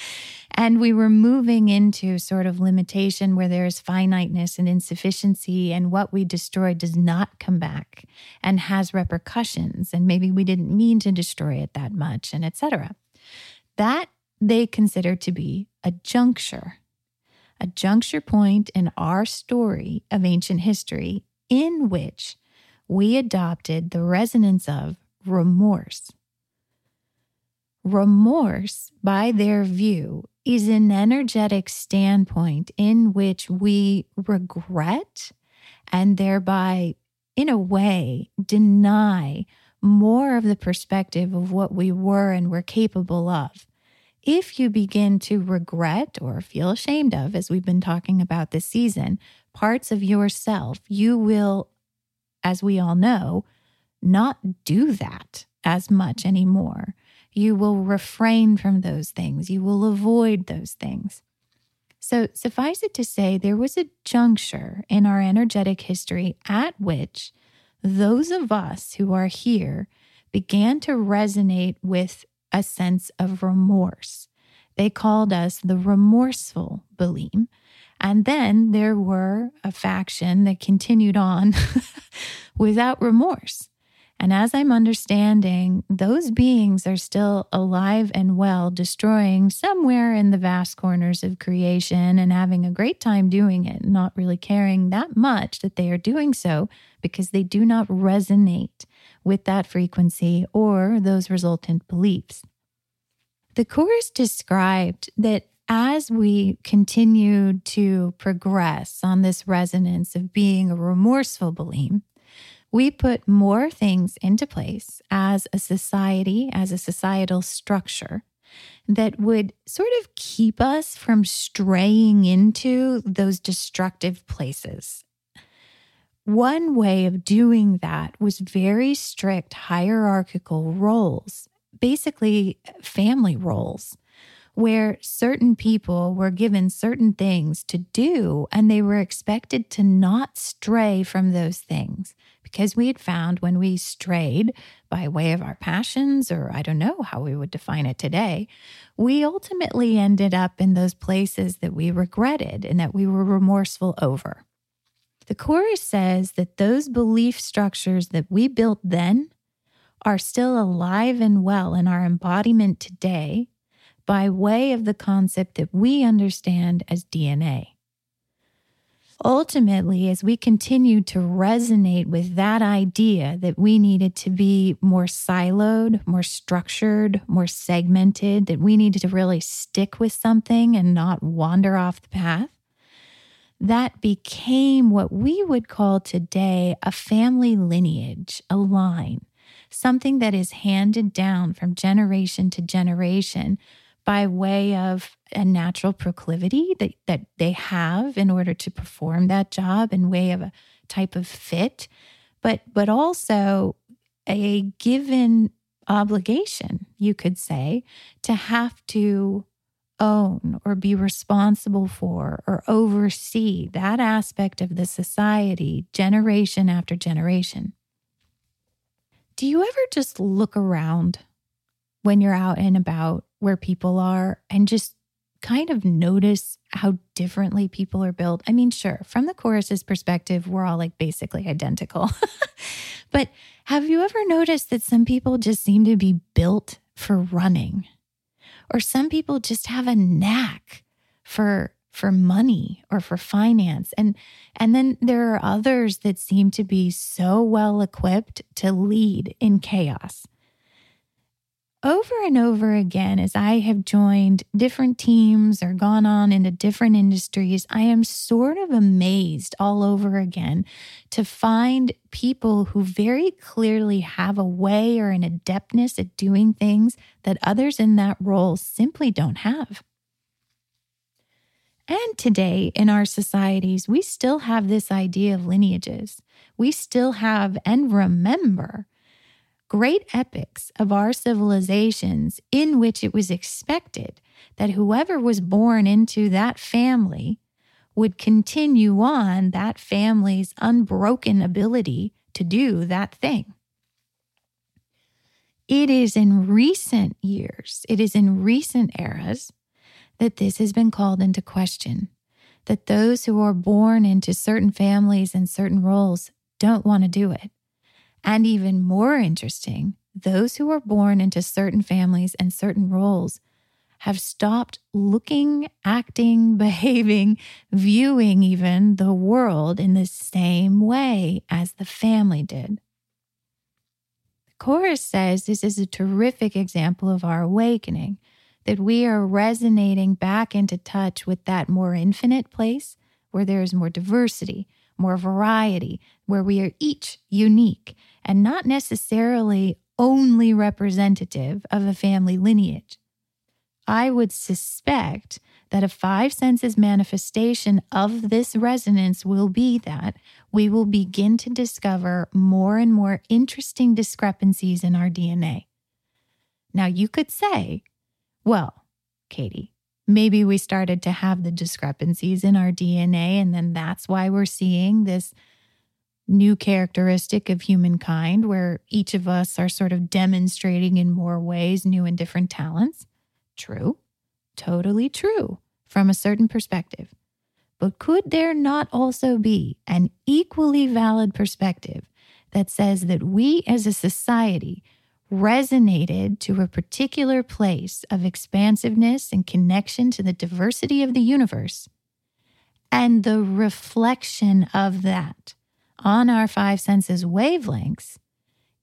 and 0.53 0.81
we 0.81 0.91
were 0.95 1.11
moving 1.11 1.69
into 1.69 2.19
sort 2.19 2.47
of 2.47 2.61
limitation 2.61 3.37
where 3.37 3.49
there's 3.49 3.79
finiteness 3.79 4.59
and 4.59 4.71
insufficiency, 4.71 5.71
and 5.71 5.93
what 5.93 6.15
we 6.15 6.25
destroy 6.25 6.73
does 6.73 6.97
not 6.97 7.39
come 7.39 7.59
back 7.59 8.07
and 8.43 8.59
has 8.59 8.95
repercussions. 8.95 9.93
And 9.93 10.07
maybe 10.07 10.31
we 10.31 10.45
didn't 10.45 10.75
mean 10.75 10.99
to 11.01 11.13
destroy 11.13 11.57
it 11.57 11.75
that 11.75 11.93
much, 11.93 12.33
and 12.33 12.43
etc. 12.43 12.97
That 13.77 14.09
they 14.41 14.67
consider 14.67 15.15
to 15.15 15.31
be 15.31 15.69
a 15.85 15.91
juncture 15.91 16.79
a 17.63 17.69
juncture 17.69 18.21
point 18.21 18.71
in 18.71 18.91
our 18.97 19.25
story 19.25 20.03
of 20.11 20.25
ancient 20.25 20.61
history 20.61 21.23
in 21.49 21.89
which 21.89 22.37
we 22.89 23.17
adopted 23.17 23.91
the 23.91 24.03
resonance 24.03 24.69
of 24.69 24.97
remorse. 25.25 26.11
Remorse, 27.85 28.91
by 29.03 29.31
their 29.31 29.63
view, 29.63 30.25
is 30.45 30.67
an 30.69 30.91
energetic 30.91 31.69
standpoint 31.69 32.73
in 32.77 33.13
which 33.13 33.49
we 33.49 34.07
regret 34.17 35.31
and 35.93 36.17
thereby, 36.17 36.97
in 37.37 37.49
a 37.49 37.59
way, 37.59 38.31
deny 38.45 39.47
more 39.81 40.37
of 40.37 40.43
the 40.43 40.57
perspective 40.57 41.33
of 41.33 41.53
what 41.53 41.73
we 41.73 41.93
were 41.93 42.33
and 42.33 42.51
were 42.51 42.63
capable 42.63 43.29
of 43.29 43.67
if 44.23 44.59
you 44.59 44.71
begin 44.71 45.19
to 45.21 45.41
regret 45.43 46.19
or 46.21 46.41
feel 46.41 46.71
ashamed 46.71 47.15
of, 47.15 47.35
as 47.35 47.51
we've 47.51 47.65
been 47.65 47.81
talking 47.81 48.21
about 48.21 48.51
this 48.51 48.65
season, 48.65 49.19
parts 49.53 49.91
of 49.91 50.03
yourself, 50.03 50.79
you 50.89 51.19
will, 51.19 51.69
as 52.45 52.63
we 52.63 52.79
all 52.79 52.95
know, 52.95 53.45
not 54.01 54.65
do 54.65 54.93
that 54.93 55.47
as 55.65 55.91
much 55.91 56.25
anymore. 56.25 56.95
You 57.33 57.55
will 57.55 57.77
refrain 57.79 58.57
from 58.57 58.81
those 58.81 59.11
things, 59.11 59.51
you 59.51 59.63
will 59.63 59.85
avoid 59.85 60.47
those 60.47 60.73
things. 60.73 61.23
So, 61.99 62.27
suffice 62.35 62.83
it 62.83 62.95
to 62.95 63.05
say, 63.05 63.39
there 63.39 63.57
was 63.57 63.77
a 63.77 63.89
juncture 64.05 64.83
in 64.89 65.07
our 65.07 65.21
energetic 65.21 65.83
history 65.83 66.37
at 66.49 66.79
which 66.81 67.33
those 67.81 68.31
of 68.31 68.51
us 68.51 68.95
who 68.95 69.13
are 69.13 69.29
here 69.29 69.89
began 70.33 70.81
to 70.81 70.93
resonate 70.93 71.77
with 71.83 72.25
a 72.53 72.63
sense 72.63 73.11
of 73.19 73.43
remorse. 73.43 74.29
They 74.77 74.91
called 74.91 75.33
us 75.33 75.61
the 75.63 75.77
remorseful 75.77 76.85
Baleem. 76.97 77.49
And 78.01 78.25
then 78.25 78.73
there 78.73 78.97
were 78.97 79.51
a 79.63 79.71
faction 79.71 80.45
that 80.45 80.61
continued 80.61 81.17
on 81.17 81.55
without 82.59 83.01
remorse. 83.01 83.69
And 84.19 84.33
as 84.33 84.55
I'm 84.55 84.71
understanding, 84.71 85.83
those 85.91 86.31
beings 86.31 86.87
are 86.87 86.97
still 86.97 87.49
alive 87.53 88.13
and 88.15 88.37
well, 88.37 88.71
destroying 88.71 89.51
somewhere 89.51 90.15
in 90.15 90.31
the 90.31 90.39
vast 90.39 90.77
corners 90.77 91.25
of 91.25 91.41
creation 91.41 92.21
and 92.21 92.33
having 92.33 92.65
a 92.65 92.71
great 92.71 93.01
time 93.01 93.29
doing 93.29 93.65
it, 93.65 93.85
not 93.85 94.13
really 94.15 94.37
caring 94.37 94.91
that 94.91 95.17
much 95.17 95.59
that 95.59 95.75
they 95.75 95.91
are 95.91 95.99
doing 95.99 96.35
so 96.35 96.69
because 97.01 97.31
they 97.31 97.43
do 97.43 97.67
not 97.67 97.89
resonate 97.89 98.85
with 99.25 99.45
that 99.45 99.67
frequency 99.67 100.47
or 100.53 100.99
those 101.01 101.31
resultant 101.31 101.87
beliefs. 101.89 102.43
The 103.55 103.65
Chorus 103.65 104.11
described 104.11 105.11
that 105.17 105.49
as 105.69 106.11
we 106.11 106.59
continued 106.65 107.65
to 107.65 108.15
progress 108.19 109.01
on 109.03 109.23
this 109.23 109.47
resonance 109.47 110.15
of 110.15 110.33
being 110.33 110.71
a 110.71 110.77
remorseful 110.77 111.53
Baleem, 111.53 112.03
we 112.71 112.91
put 112.91 113.29
more 113.29 113.71
things 113.71 114.17
into 114.23 114.47
place 114.47 115.03
as 115.11 115.47
a 115.53 115.59
society, 115.59 116.49
as 116.53 116.73
a 116.73 116.79
societal 116.79 117.43
structure 117.43 118.25
that 118.89 119.21
would 119.21 119.53
sort 119.67 119.89
of 120.01 120.15
keep 120.15 120.61
us 120.61 120.97
from 120.97 121.25
straying 121.25 122.25
into 122.25 123.03
those 123.03 123.39
destructive 123.39 124.27
places 124.27 125.05
one 126.25 126.75
way 126.75 127.07
of 127.07 127.25
doing 127.25 127.79
that 127.79 128.15
was 128.21 128.39
very 128.39 128.95
strict 128.95 129.55
hierarchical 129.55 130.73
roles, 130.73 131.49
basically 131.81 132.59
family 132.81 133.37
roles, 133.37 133.97
where 134.55 134.99
certain 135.01 135.57
people 135.57 136.15
were 136.15 136.31
given 136.31 136.69
certain 136.69 137.13
things 137.13 137.65
to 137.65 137.79
do 137.79 138.47
and 138.53 138.71
they 138.71 138.83
were 138.83 138.99
expected 138.99 139.71
to 139.71 139.83
not 139.83 140.37
stray 140.37 141.03
from 141.03 141.33
those 141.33 141.59
things. 141.59 142.15
Because 142.43 142.77
we 142.77 142.87
had 142.87 142.99
found 142.99 143.39
when 143.39 143.59
we 143.59 143.79
strayed 143.79 144.53
by 144.91 145.09
way 145.09 145.33
of 145.33 145.41
our 145.41 145.55
passions, 145.55 146.31
or 146.31 146.51
I 146.53 146.61
don't 146.61 146.79
know 146.79 147.01
how 147.01 147.21
we 147.21 147.35
would 147.35 147.51
define 147.51 147.87
it 147.87 147.97
today, 147.97 148.47
we 148.97 149.25
ultimately 149.25 149.99
ended 149.99 150.35
up 150.35 150.61
in 150.61 150.75
those 150.75 150.93
places 150.93 151.57
that 151.59 151.73
we 151.73 151.91
regretted 151.91 152.67
and 152.67 152.79
that 152.79 152.95
we 152.95 153.07
were 153.07 153.25
remorseful 153.25 153.95
over. 154.03 154.45
The 155.27 155.35
chorus 155.35 155.81
says 155.81 156.33
that 156.33 156.57
those 156.57 156.89
belief 156.89 157.41
structures 157.41 158.09
that 158.09 158.27
we 158.29 158.49
built 158.49 158.81
then 158.83 159.31
are 160.05 160.19
still 160.19 160.61
alive 160.61 161.21
and 161.21 161.45
well 161.45 161.75
in 161.75 161.87
our 161.87 162.05
embodiment 162.05 162.81
today 162.81 163.49
by 164.05 164.29
way 164.29 164.73
of 164.73 164.85
the 164.85 164.95
concept 164.95 165.55
that 165.55 165.73
we 165.73 166.03
understand 166.03 166.83
as 166.89 167.05
DNA. 167.05 167.69
Ultimately, 169.25 170.09
as 170.11 170.25
we 170.25 170.37
continued 170.37 171.07
to 171.09 171.21
resonate 171.21 172.07
with 172.07 172.35
that 172.35 172.61
idea 172.61 173.37
that 173.39 173.57
we 173.57 173.79
needed 173.79 174.17
to 174.17 174.31
be 174.31 174.77
more 174.81 175.05
siloed, 175.05 176.05
more 176.05 176.25
structured, 176.25 177.21
more 177.29 177.47
segmented, 177.47 178.47
that 178.47 178.59
we 178.59 178.77
needed 178.77 179.03
to 179.03 179.09
really 179.09 179.39
stick 179.39 180.01
with 180.01 180.13
something 180.13 180.77
and 180.77 180.93
not 180.93 181.23
wander 181.23 181.77
off 181.77 182.03
the 182.03 182.09
path, 182.09 182.51
that 183.63 184.01
became 184.01 184.91
what 184.91 185.13
we 185.13 185.45
would 185.45 185.69
call 185.69 186.01
today 186.01 186.75
a 186.83 186.91
family 186.91 187.55
lineage, 187.55 188.43
a 188.51 188.57
line, 188.57 189.25
something 189.71 190.19
that 190.19 190.35
is 190.35 190.51
handed 190.51 191.13
down 191.13 191.55
from 191.55 191.77
generation 191.77 192.51
to 192.51 192.61
generation 192.61 193.57
by 194.05 194.27
way 194.27 194.75
of 194.75 195.17
a 195.33 195.45
natural 195.45 195.93
proclivity 195.93 196.75
that, 196.81 196.91
that 197.07 197.21
they 197.39 197.53
have 197.53 198.19
in 198.19 198.31
order 198.31 198.53
to 198.53 198.69
perform 198.69 199.29
that 199.29 199.53
job 199.53 199.93
in 199.93 200.11
way 200.11 200.33
of 200.33 200.43
a 200.43 200.53
type 200.89 201.15
of 201.15 201.29
fit, 201.29 201.87
but 202.43 202.63
but 202.73 202.89
also 202.89 203.77
a 204.29 204.63
given 204.81 205.51
obligation, 205.87 206.87
you 206.99 207.15
could 207.15 207.39
say, 207.39 207.85
to 208.23 208.35
have 208.35 208.85
to 208.87 209.45
own 210.03 210.61
or 210.65 210.75
be 210.75 210.95
responsible 210.95 211.87
for 211.87 212.43
or 212.47 212.65
oversee 212.67 213.69
that 213.73 214.01
aspect 214.01 214.61
of 214.61 214.75
the 214.75 214.85
society 214.85 215.87
generation 215.93 216.69
after 216.69 216.97
generation. 216.97 217.73
Do 219.37 219.47
you 219.47 219.63
ever 219.63 219.81
just 219.93 220.21
look 220.21 220.57
around 220.57 221.21
when 222.03 222.21
you're 222.21 222.35
out 222.35 222.59
and 222.59 222.77
about 222.77 223.25
where 223.39 223.57
people 223.57 223.99
are 223.99 224.43
and 224.51 224.67
just 224.67 224.97
kind 225.41 225.71
of 225.71 225.85
notice 225.85 226.59
how 226.73 226.99
differently 227.15 227.69
people 227.69 228.05
are 228.05 228.13
built? 228.13 228.43
I 228.49 228.53
mean, 228.53 228.71
sure, 228.71 229.01
from 229.05 229.27
the 229.27 229.35
chorus's 229.35 229.85
perspective, 229.85 230.49
we're 230.49 230.67
all 230.67 230.79
like 230.79 230.99
basically 230.99 231.47
identical. 231.47 232.11
but 233.13 233.29
have 233.65 233.89
you 233.89 234.03
ever 234.03 234.27
noticed 234.27 234.71
that 234.71 234.83
some 234.83 235.05
people 235.05 235.39
just 235.39 235.63
seem 235.63 235.85
to 235.85 235.97
be 235.97 236.21
built 236.35 236.81
for 236.97 237.19
running? 237.19 237.87
Or 238.73 238.81
some 238.81 239.09
people 239.09 239.39
just 239.41 239.67
have 239.67 239.87
a 239.87 239.95
knack 239.97 240.85
for 241.23 241.75
for 241.93 242.11
money 242.11 242.83
or 242.91 243.01
for 243.01 243.17
finance. 243.19 243.93
And 243.99 244.17
and 244.57 244.75
then 244.75 244.97
there 245.01 245.35
are 245.35 245.41
others 245.43 245.99
that 245.99 246.19
seem 246.19 246.51
to 246.53 246.65
be 246.65 246.91
so 246.91 247.43
well 247.43 247.83
equipped 247.83 248.43
to 248.57 248.73
lead 248.73 249.37
in 249.41 249.61
chaos 249.61 250.27
over 251.85 252.15
and 252.25 252.39
over 252.39 252.75
again, 252.75 253.19
as 253.19 253.35
I 253.35 253.59
have 253.59 253.85
joined 253.85 254.45
different 254.57 254.99
teams 254.99 255.63
or 255.63 255.73
gone 255.73 256.07
on 256.07 256.31
into 256.31 256.51
different 256.51 256.95
industries, 256.95 257.67
I 257.69 257.81
am 257.81 258.05
sort 258.05 258.57
of 258.57 258.71
amazed 258.71 259.57
all 259.59 259.83
over 259.83 260.19
again 260.19 260.65
to 261.11 261.25
find 261.25 261.93
people 262.13 262.67
who 262.67 262.83
very 262.83 263.33
clearly 263.33 264.01
have 264.01 264.39
a 264.39 264.45
way 264.45 265.01
or 265.01 265.11
an 265.11 265.23
adeptness 265.23 265.99
at 265.99 266.17
doing 266.17 266.55
things 266.55 266.97
that 267.25 267.39
others 267.43 267.81
in 267.81 267.97
that 267.97 268.17
role 268.21 268.57
simply 268.57 269.11
don't 269.11 269.39
have. 269.39 269.83
And 271.89 272.17
today 272.17 272.71
in 272.77 272.89
our 272.89 273.05
societies, 273.05 273.89
we 273.89 274.03
still 274.03 274.41
have 274.41 274.69
this 274.69 274.93
idea 274.93 275.35
of 275.35 275.47
lineages. 275.47 276.23
We 276.57 276.71
still 276.71 277.13
have 277.13 277.59
and 277.67 277.93
remember 277.93 278.87
great 279.73 280.07
epics 280.13 280.71
of 280.79 280.93
our 280.93 281.15
civilizations 281.15 282.43
in 282.53 282.79
which 282.79 283.03
it 283.03 283.15
was 283.15 283.31
expected 283.31 284.21
that 284.59 284.69
whoever 284.69 285.19
was 285.19 285.41
born 285.41 285.87
into 285.87 286.29
that 286.29 286.59
family 286.59 287.39
would 287.95 288.19
continue 288.19 289.01
on 289.01 289.51
that 289.53 289.79
family's 289.79 290.53
unbroken 290.61 291.41
ability 291.41 292.13
to 292.35 292.45
do 292.45 292.85
that 292.85 293.15
thing. 293.15 293.55
It 295.69 295.89
is 295.89 296.19
in 296.19 296.47
recent 296.47 297.17
years, 297.23 297.87
it 297.89 297.99
is 297.99 298.15
in 298.15 298.43
recent 298.43 298.91
eras 298.99 299.55
that 300.19 300.37
this 300.37 300.59
has 300.59 300.75
been 300.75 300.91
called 300.91 301.23
into 301.23 301.41
question. 301.41 302.11
That 302.67 302.89
those 302.89 303.25
who 303.25 303.41
are 303.41 303.55
born 303.55 304.05
into 304.05 304.35
certain 304.35 304.71
families 304.71 305.35
and 305.35 305.49
certain 305.49 305.83
roles 305.83 306.31
don't 306.61 306.85
want 306.85 307.05
to 307.05 307.09
do 307.09 307.31
it. 307.31 307.51
And 308.25 308.47
even 308.47 308.81
more 308.83 309.17
interesting, 309.17 309.97
those 310.15 310.57
who 310.57 310.67
were 310.67 310.81
born 310.81 311.21
into 311.21 311.43
certain 311.43 311.83
families 311.83 312.35
and 312.37 312.53
certain 312.53 312.91
roles 312.91 313.41
have 314.01 314.21
stopped 314.21 314.81
looking, 314.93 315.69
acting, 315.85 316.57
behaving, 316.59 317.39
viewing 317.71 318.43
even 318.43 318.97
the 318.97 319.13
world 319.13 319.79
in 319.79 319.95
the 319.95 320.07
same 320.07 320.81
way 320.81 321.43
as 321.49 321.73
the 321.75 321.85
family 321.85 322.43
did. 322.43 322.81
The 324.47 324.53
chorus 324.59 325.01
says 325.01 325.47
this 325.47 325.63
is 325.65 325.79
a 325.79 325.87
terrific 325.87 326.57
example 326.57 327.11
of 327.11 327.25
our 327.25 327.43
awakening, 327.43 328.19
that 328.65 328.79
we 328.79 329.07
are 329.07 329.27
resonating 329.27 330.15
back 330.15 330.55
into 330.55 330.79
touch 330.79 331.27
with 331.27 331.45
that 331.45 331.69
more 331.69 331.95
infinite 331.95 332.51
place 332.51 332.97
where 333.31 333.45
there 333.45 333.63
is 333.63 333.75
more 333.75 333.91
diversity, 333.91 334.69
more 334.99 335.17
variety, 335.17 336.01
where 336.27 336.43
we 336.43 336.61
are 336.61 336.73
each 336.79 337.19
unique 337.29 337.97
and 338.25 338.43
not 338.43 338.67
necessarily 338.67 339.79
only 339.99 340.53
representative 340.55 341.65
of 341.71 341.87
a 341.87 341.95
family 341.95 342.39
lineage. 342.39 342.99
I 343.87 344.11
would 344.11 344.33
suspect 344.33 345.41
that 345.71 345.83
a 345.83 345.89
five 345.89 346.33
senses 346.33 346.79
manifestation 346.79 347.83
of 347.91 348.31
this 348.31 348.55
resonance 348.55 349.25
will 349.25 349.49
be 349.49 349.79
that 349.79 350.17
we 350.53 350.69
will 350.69 350.85
begin 350.85 351.37
to 351.39 351.51
discover 351.51 352.29
more 352.33 352.79
and 352.79 352.93
more 352.93 353.23
interesting 353.29 353.95
discrepancies 353.95 354.85
in 354.85 354.95
our 354.95 355.09
DNA. 355.09 355.67
Now, 356.75 356.87
you 356.87 357.09
could 357.09 357.31
say, 357.31 357.83
well, 358.45 358.85
Katie, 359.29 359.73
maybe 360.07 360.45
we 360.45 360.59
started 360.59 361.03
to 361.03 361.11
have 361.11 361.43
the 361.43 361.51
discrepancies 361.51 362.45
in 362.45 362.57
our 362.57 362.71
DNA, 362.71 363.41
and 363.41 363.55
then 363.55 363.73
that's 363.73 364.09
why 364.09 364.29
we're 364.29 364.47
seeing 364.47 365.05
this 365.05 365.35
new 366.29 366.57
characteristic 366.57 367.51
of 367.51 367.63
humankind 367.63 368.47
where 368.49 368.81
each 368.89 369.15
of 369.15 369.29
us 369.29 369.59
are 369.59 369.69
sort 369.69 369.93
of 369.93 370.09
demonstrating 370.09 370.97
in 370.97 371.11
more 371.11 371.41
ways 371.41 371.85
new 371.85 372.05
and 372.05 372.17
different 372.17 372.51
talents. 372.51 373.07
True, 373.57 373.99
totally 374.57 375.09
true 375.09 375.59
from 375.87 376.09
a 376.09 376.15
certain 376.15 376.49
perspective. 376.49 377.15
But 377.79 377.99
could 377.99 378.31
there 378.31 378.55
not 378.55 378.89
also 378.93 379.39
be 379.39 379.77
an 379.87 380.11
equally 380.25 380.87
valid 380.87 381.35
perspective 381.35 382.05
that 382.53 382.71
says 382.71 383.07
that 383.07 383.23
we 383.23 383.63
as 383.67 383.87
a 383.87 383.93
society 383.93 384.83
resonated 385.33 386.39
to 386.39 386.61
a 386.61 386.69
particular 386.69 387.43
place 387.43 388.05
of 388.11 388.25
expansiveness 388.25 389.33
and 389.33 389.47
connection 389.47 390.11
to 390.13 390.23
the 390.23 390.33
diversity 390.33 391.03
of 391.03 391.15
the 391.15 391.21
universe? 391.21 391.89
And 392.93 393.25
the 393.25 393.43
reflection 393.43 394.69
of 394.75 395.03
that 395.03 395.55
on 396.05 396.29
our 396.29 396.49
five 396.49 396.81
senses 396.81 397.25
wavelengths 397.25 398.19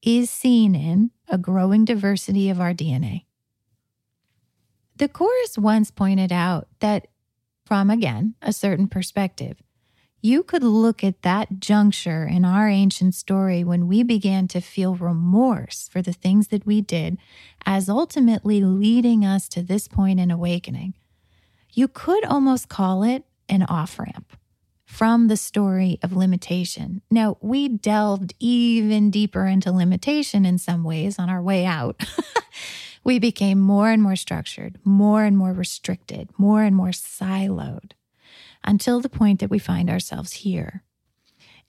is 0.02 0.30
seen 0.30 0.76
in 0.76 1.12
a 1.28 1.38
growing 1.38 1.86
diversity 1.86 2.50
of 2.50 2.60
our 2.60 2.74
DNA. 2.74 3.26
The 4.98 5.10
chorus 5.10 5.58
once 5.58 5.92
pointed 5.92 6.32
out 6.32 6.68
that, 6.80 7.08
from 7.66 7.90
again 7.90 8.36
a 8.42 8.52
certain 8.52 8.88
perspective, 8.88 9.62
you 10.22 10.44
could 10.44 10.64
look 10.64 11.04
at 11.04 11.22
that 11.22 11.60
juncture 11.60 12.26
in 12.26 12.44
our 12.44 12.68
ancient 12.68 13.16
story 13.16 13.64
when 13.64 13.88
we 13.88 14.04
began 14.04 14.50
to 14.50 14.60
feel 14.60 14.96
remorse 14.96 15.88
for 15.88 16.02
the 16.02 16.12
things 16.12 16.50
that 16.50 16.66
we 16.66 16.82
did 16.82 17.18
as 17.66 17.88
ultimately 17.88 18.62
leading 18.62 19.24
us 19.24 19.48
to 19.48 19.62
this 19.62 19.88
point 19.88 20.20
in 20.20 20.30
awakening. 20.30 20.94
You 21.72 21.88
could 21.88 22.26
almost 22.26 22.68
call 22.68 23.04
it 23.04 23.24
an 23.48 23.64
off 23.64 23.98
ramp 23.98 24.36
from 24.90 25.28
the 25.28 25.38
story 25.38 26.00
of 26.02 26.16
limitation. 26.16 27.00
Now, 27.12 27.38
we 27.42 27.68
delved 27.70 28.34
even 28.40 29.12
deeper 29.12 29.46
into 29.46 29.72
limitation 29.72 30.48
in 30.48 30.58
some 30.58 30.84
ways 30.84 31.20
on 31.20 31.30
our 31.30 31.44
way 31.44 31.64
out. 31.64 32.02
we 33.04 33.20
became 33.20 33.60
more 33.60 33.92
and 33.92 34.02
more 34.02 34.16
structured, 34.16 34.80
more 34.84 35.24
and 35.24 35.38
more 35.38 35.54
restricted, 35.54 36.32
more 36.40 36.64
and 36.64 36.76
more 36.76 36.90
siloed 36.90 37.92
until 38.64 39.00
the 39.00 39.10
point 39.10 39.40
that 39.40 39.52
we 39.52 39.60
find 39.60 39.92
ourselves 39.92 40.34
here. 40.34 40.84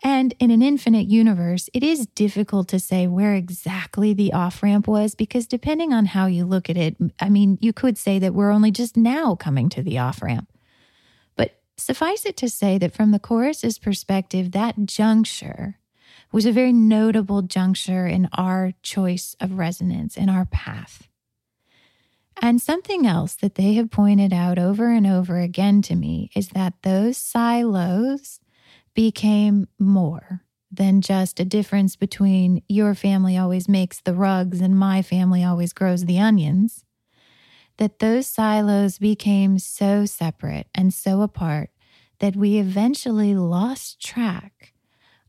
And 0.02 0.32
in 0.38 0.50
an 0.50 0.62
infinite 0.62 1.06
universe, 1.06 1.68
it 1.74 1.82
is 1.82 2.06
difficult 2.06 2.68
to 2.68 2.80
say 2.80 3.06
where 3.06 3.34
exactly 3.34 4.14
the 4.14 4.32
off 4.32 4.62
ramp 4.62 4.88
was 4.88 5.14
because 5.14 5.46
depending 5.46 5.92
on 5.92 6.06
how 6.06 6.24
you 6.24 6.46
look 6.46 6.70
at 6.70 6.78
it, 6.78 6.96
I 7.20 7.28
mean, 7.28 7.58
you 7.60 7.74
could 7.74 7.98
say 7.98 8.18
that 8.18 8.32
we're 8.32 8.50
only 8.50 8.70
just 8.70 8.96
now 8.96 9.34
coming 9.34 9.68
to 9.68 9.82
the 9.82 9.98
off 9.98 10.22
ramp. 10.22 10.49
Suffice 11.80 12.26
it 12.26 12.36
to 12.36 12.48
say 12.48 12.76
that 12.76 12.94
from 12.94 13.10
the 13.10 13.18
chorus's 13.18 13.78
perspective, 13.78 14.52
that 14.52 14.84
juncture 14.84 15.78
was 16.30 16.44
a 16.44 16.52
very 16.52 16.74
notable 16.74 17.40
juncture 17.40 18.06
in 18.06 18.28
our 18.34 18.74
choice 18.82 19.34
of 19.40 19.58
resonance, 19.58 20.16
in 20.16 20.28
our 20.28 20.44
path. 20.44 21.08
And 22.42 22.60
something 22.60 23.06
else 23.06 23.34
that 23.36 23.54
they 23.54 23.74
have 23.74 23.90
pointed 23.90 24.32
out 24.32 24.58
over 24.58 24.90
and 24.92 25.06
over 25.06 25.38
again 25.38 25.80
to 25.82 25.94
me 25.94 26.30
is 26.34 26.50
that 26.50 26.74
those 26.82 27.16
silos 27.16 28.40
became 28.94 29.66
more 29.78 30.42
than 30.70 31.00
just 31.00 31.40
a 31.40 31.44
difference 31.44 31.96
between 31.96 32.62
your 32.68 32.94
family 32.94 33.38
always 33.38 33.68
makes 33.68 34.00
the 34.00 34.14
rugs 34.14 34.60
and 34.60 34.78
my 34.78 35.00
family 35.00 35.42
always 35.42 35.72
grows 35.72 36.04
the 36.04 36.20
onions 36.20 36.84
that 37.80 37.98
those 37.98 38.26
silos 38.26 38.98
became 38.98 39.58
so 39.58 40.04
separate 40.04 40.66
and 40.74 40.92
so 40.92 41.22
apart 41.22 41.70
that 42.18 42.36
we 42.36 42.58
eventually 42.58 43.34
lost 43.34 43.98
track 43.98 44.74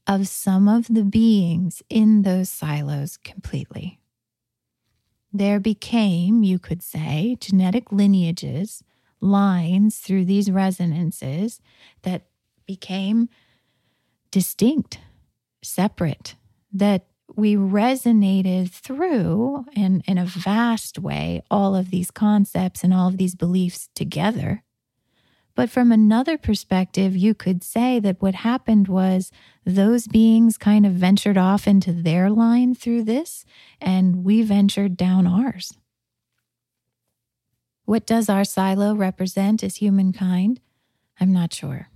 of 0.05 0.27
some 0.27 0.67
of 0.67 0.85
the 0.93 1.05
beings 1.05 1.81
in 1.89 2.23
those 2.23 2.49
silos 2.49 3.15
completely. 3.15 4.01
There 5.31 5.61
became, 5.61 6.43
you 6.43 6.59
could 6.59 6.83
say, 6.83 7.37
genetic 7.39 7.89
lineages, 7.89 8.83
lines 9.21 9.99
through 9.99 10.25
these 10.25 10.51
resonances 10.51 11.61
that 12.01 12.23
became 12.65 13.29
distinct, 14.29 14.99
separate, 15.63 16.35
that 16.73 17.05
we 17.35 17.55
resonated 17.55 18.69
through 18.69 19.65
in, 19.75 20.01
in 20.07 20.17
a 20.17 20.25
vast 20.25 20.99
way 20.99 21.41
all 21.49 21.75
of 21.75 21.89
these 21.89 22.11
concepts 22.11 22.83
and 22.83 22.93
all 22.93 23.07
of 23.07 23.17
these 23.17 23.35
beliefs 23.35 23.89
together. 23.95 24.63
But 25.53 25.69
from 25.69 25.91
another 25.91 26.37
perspective, 26.37 27.15
you 27.15 27.33
could 27.33 27.63
say 27.63 27.99
that 27.99 28.21
what 28.21 28.35
happened 28.35 28.87
was 28.87 29.31
those 29.65 30.07
beings 30.07 30.57
kind 30.57 30.85
of 30.85 30.93
ventured 30.93 31.37
off 31.37 31.67
into 31.67 31.91
their 31.91 32.29
line 32.29 32.73
through 32.73 33.03
this, 33.03 33.45
and 33.79 34.23
we 34.23 34.41
ventured 34.43 34.95
down 34.95 35.27
ours. 35.27 35.73
What 37.85 38.05
does 38.05 38.29
our 38.29 38.45
silo 38.45 38.95
represent 38.95 39.63
as 39.63 39.77
humankind? 39.77 40.61
I'm 41.19 41.33
not 41.33 41.53
sure. 41.53 41.90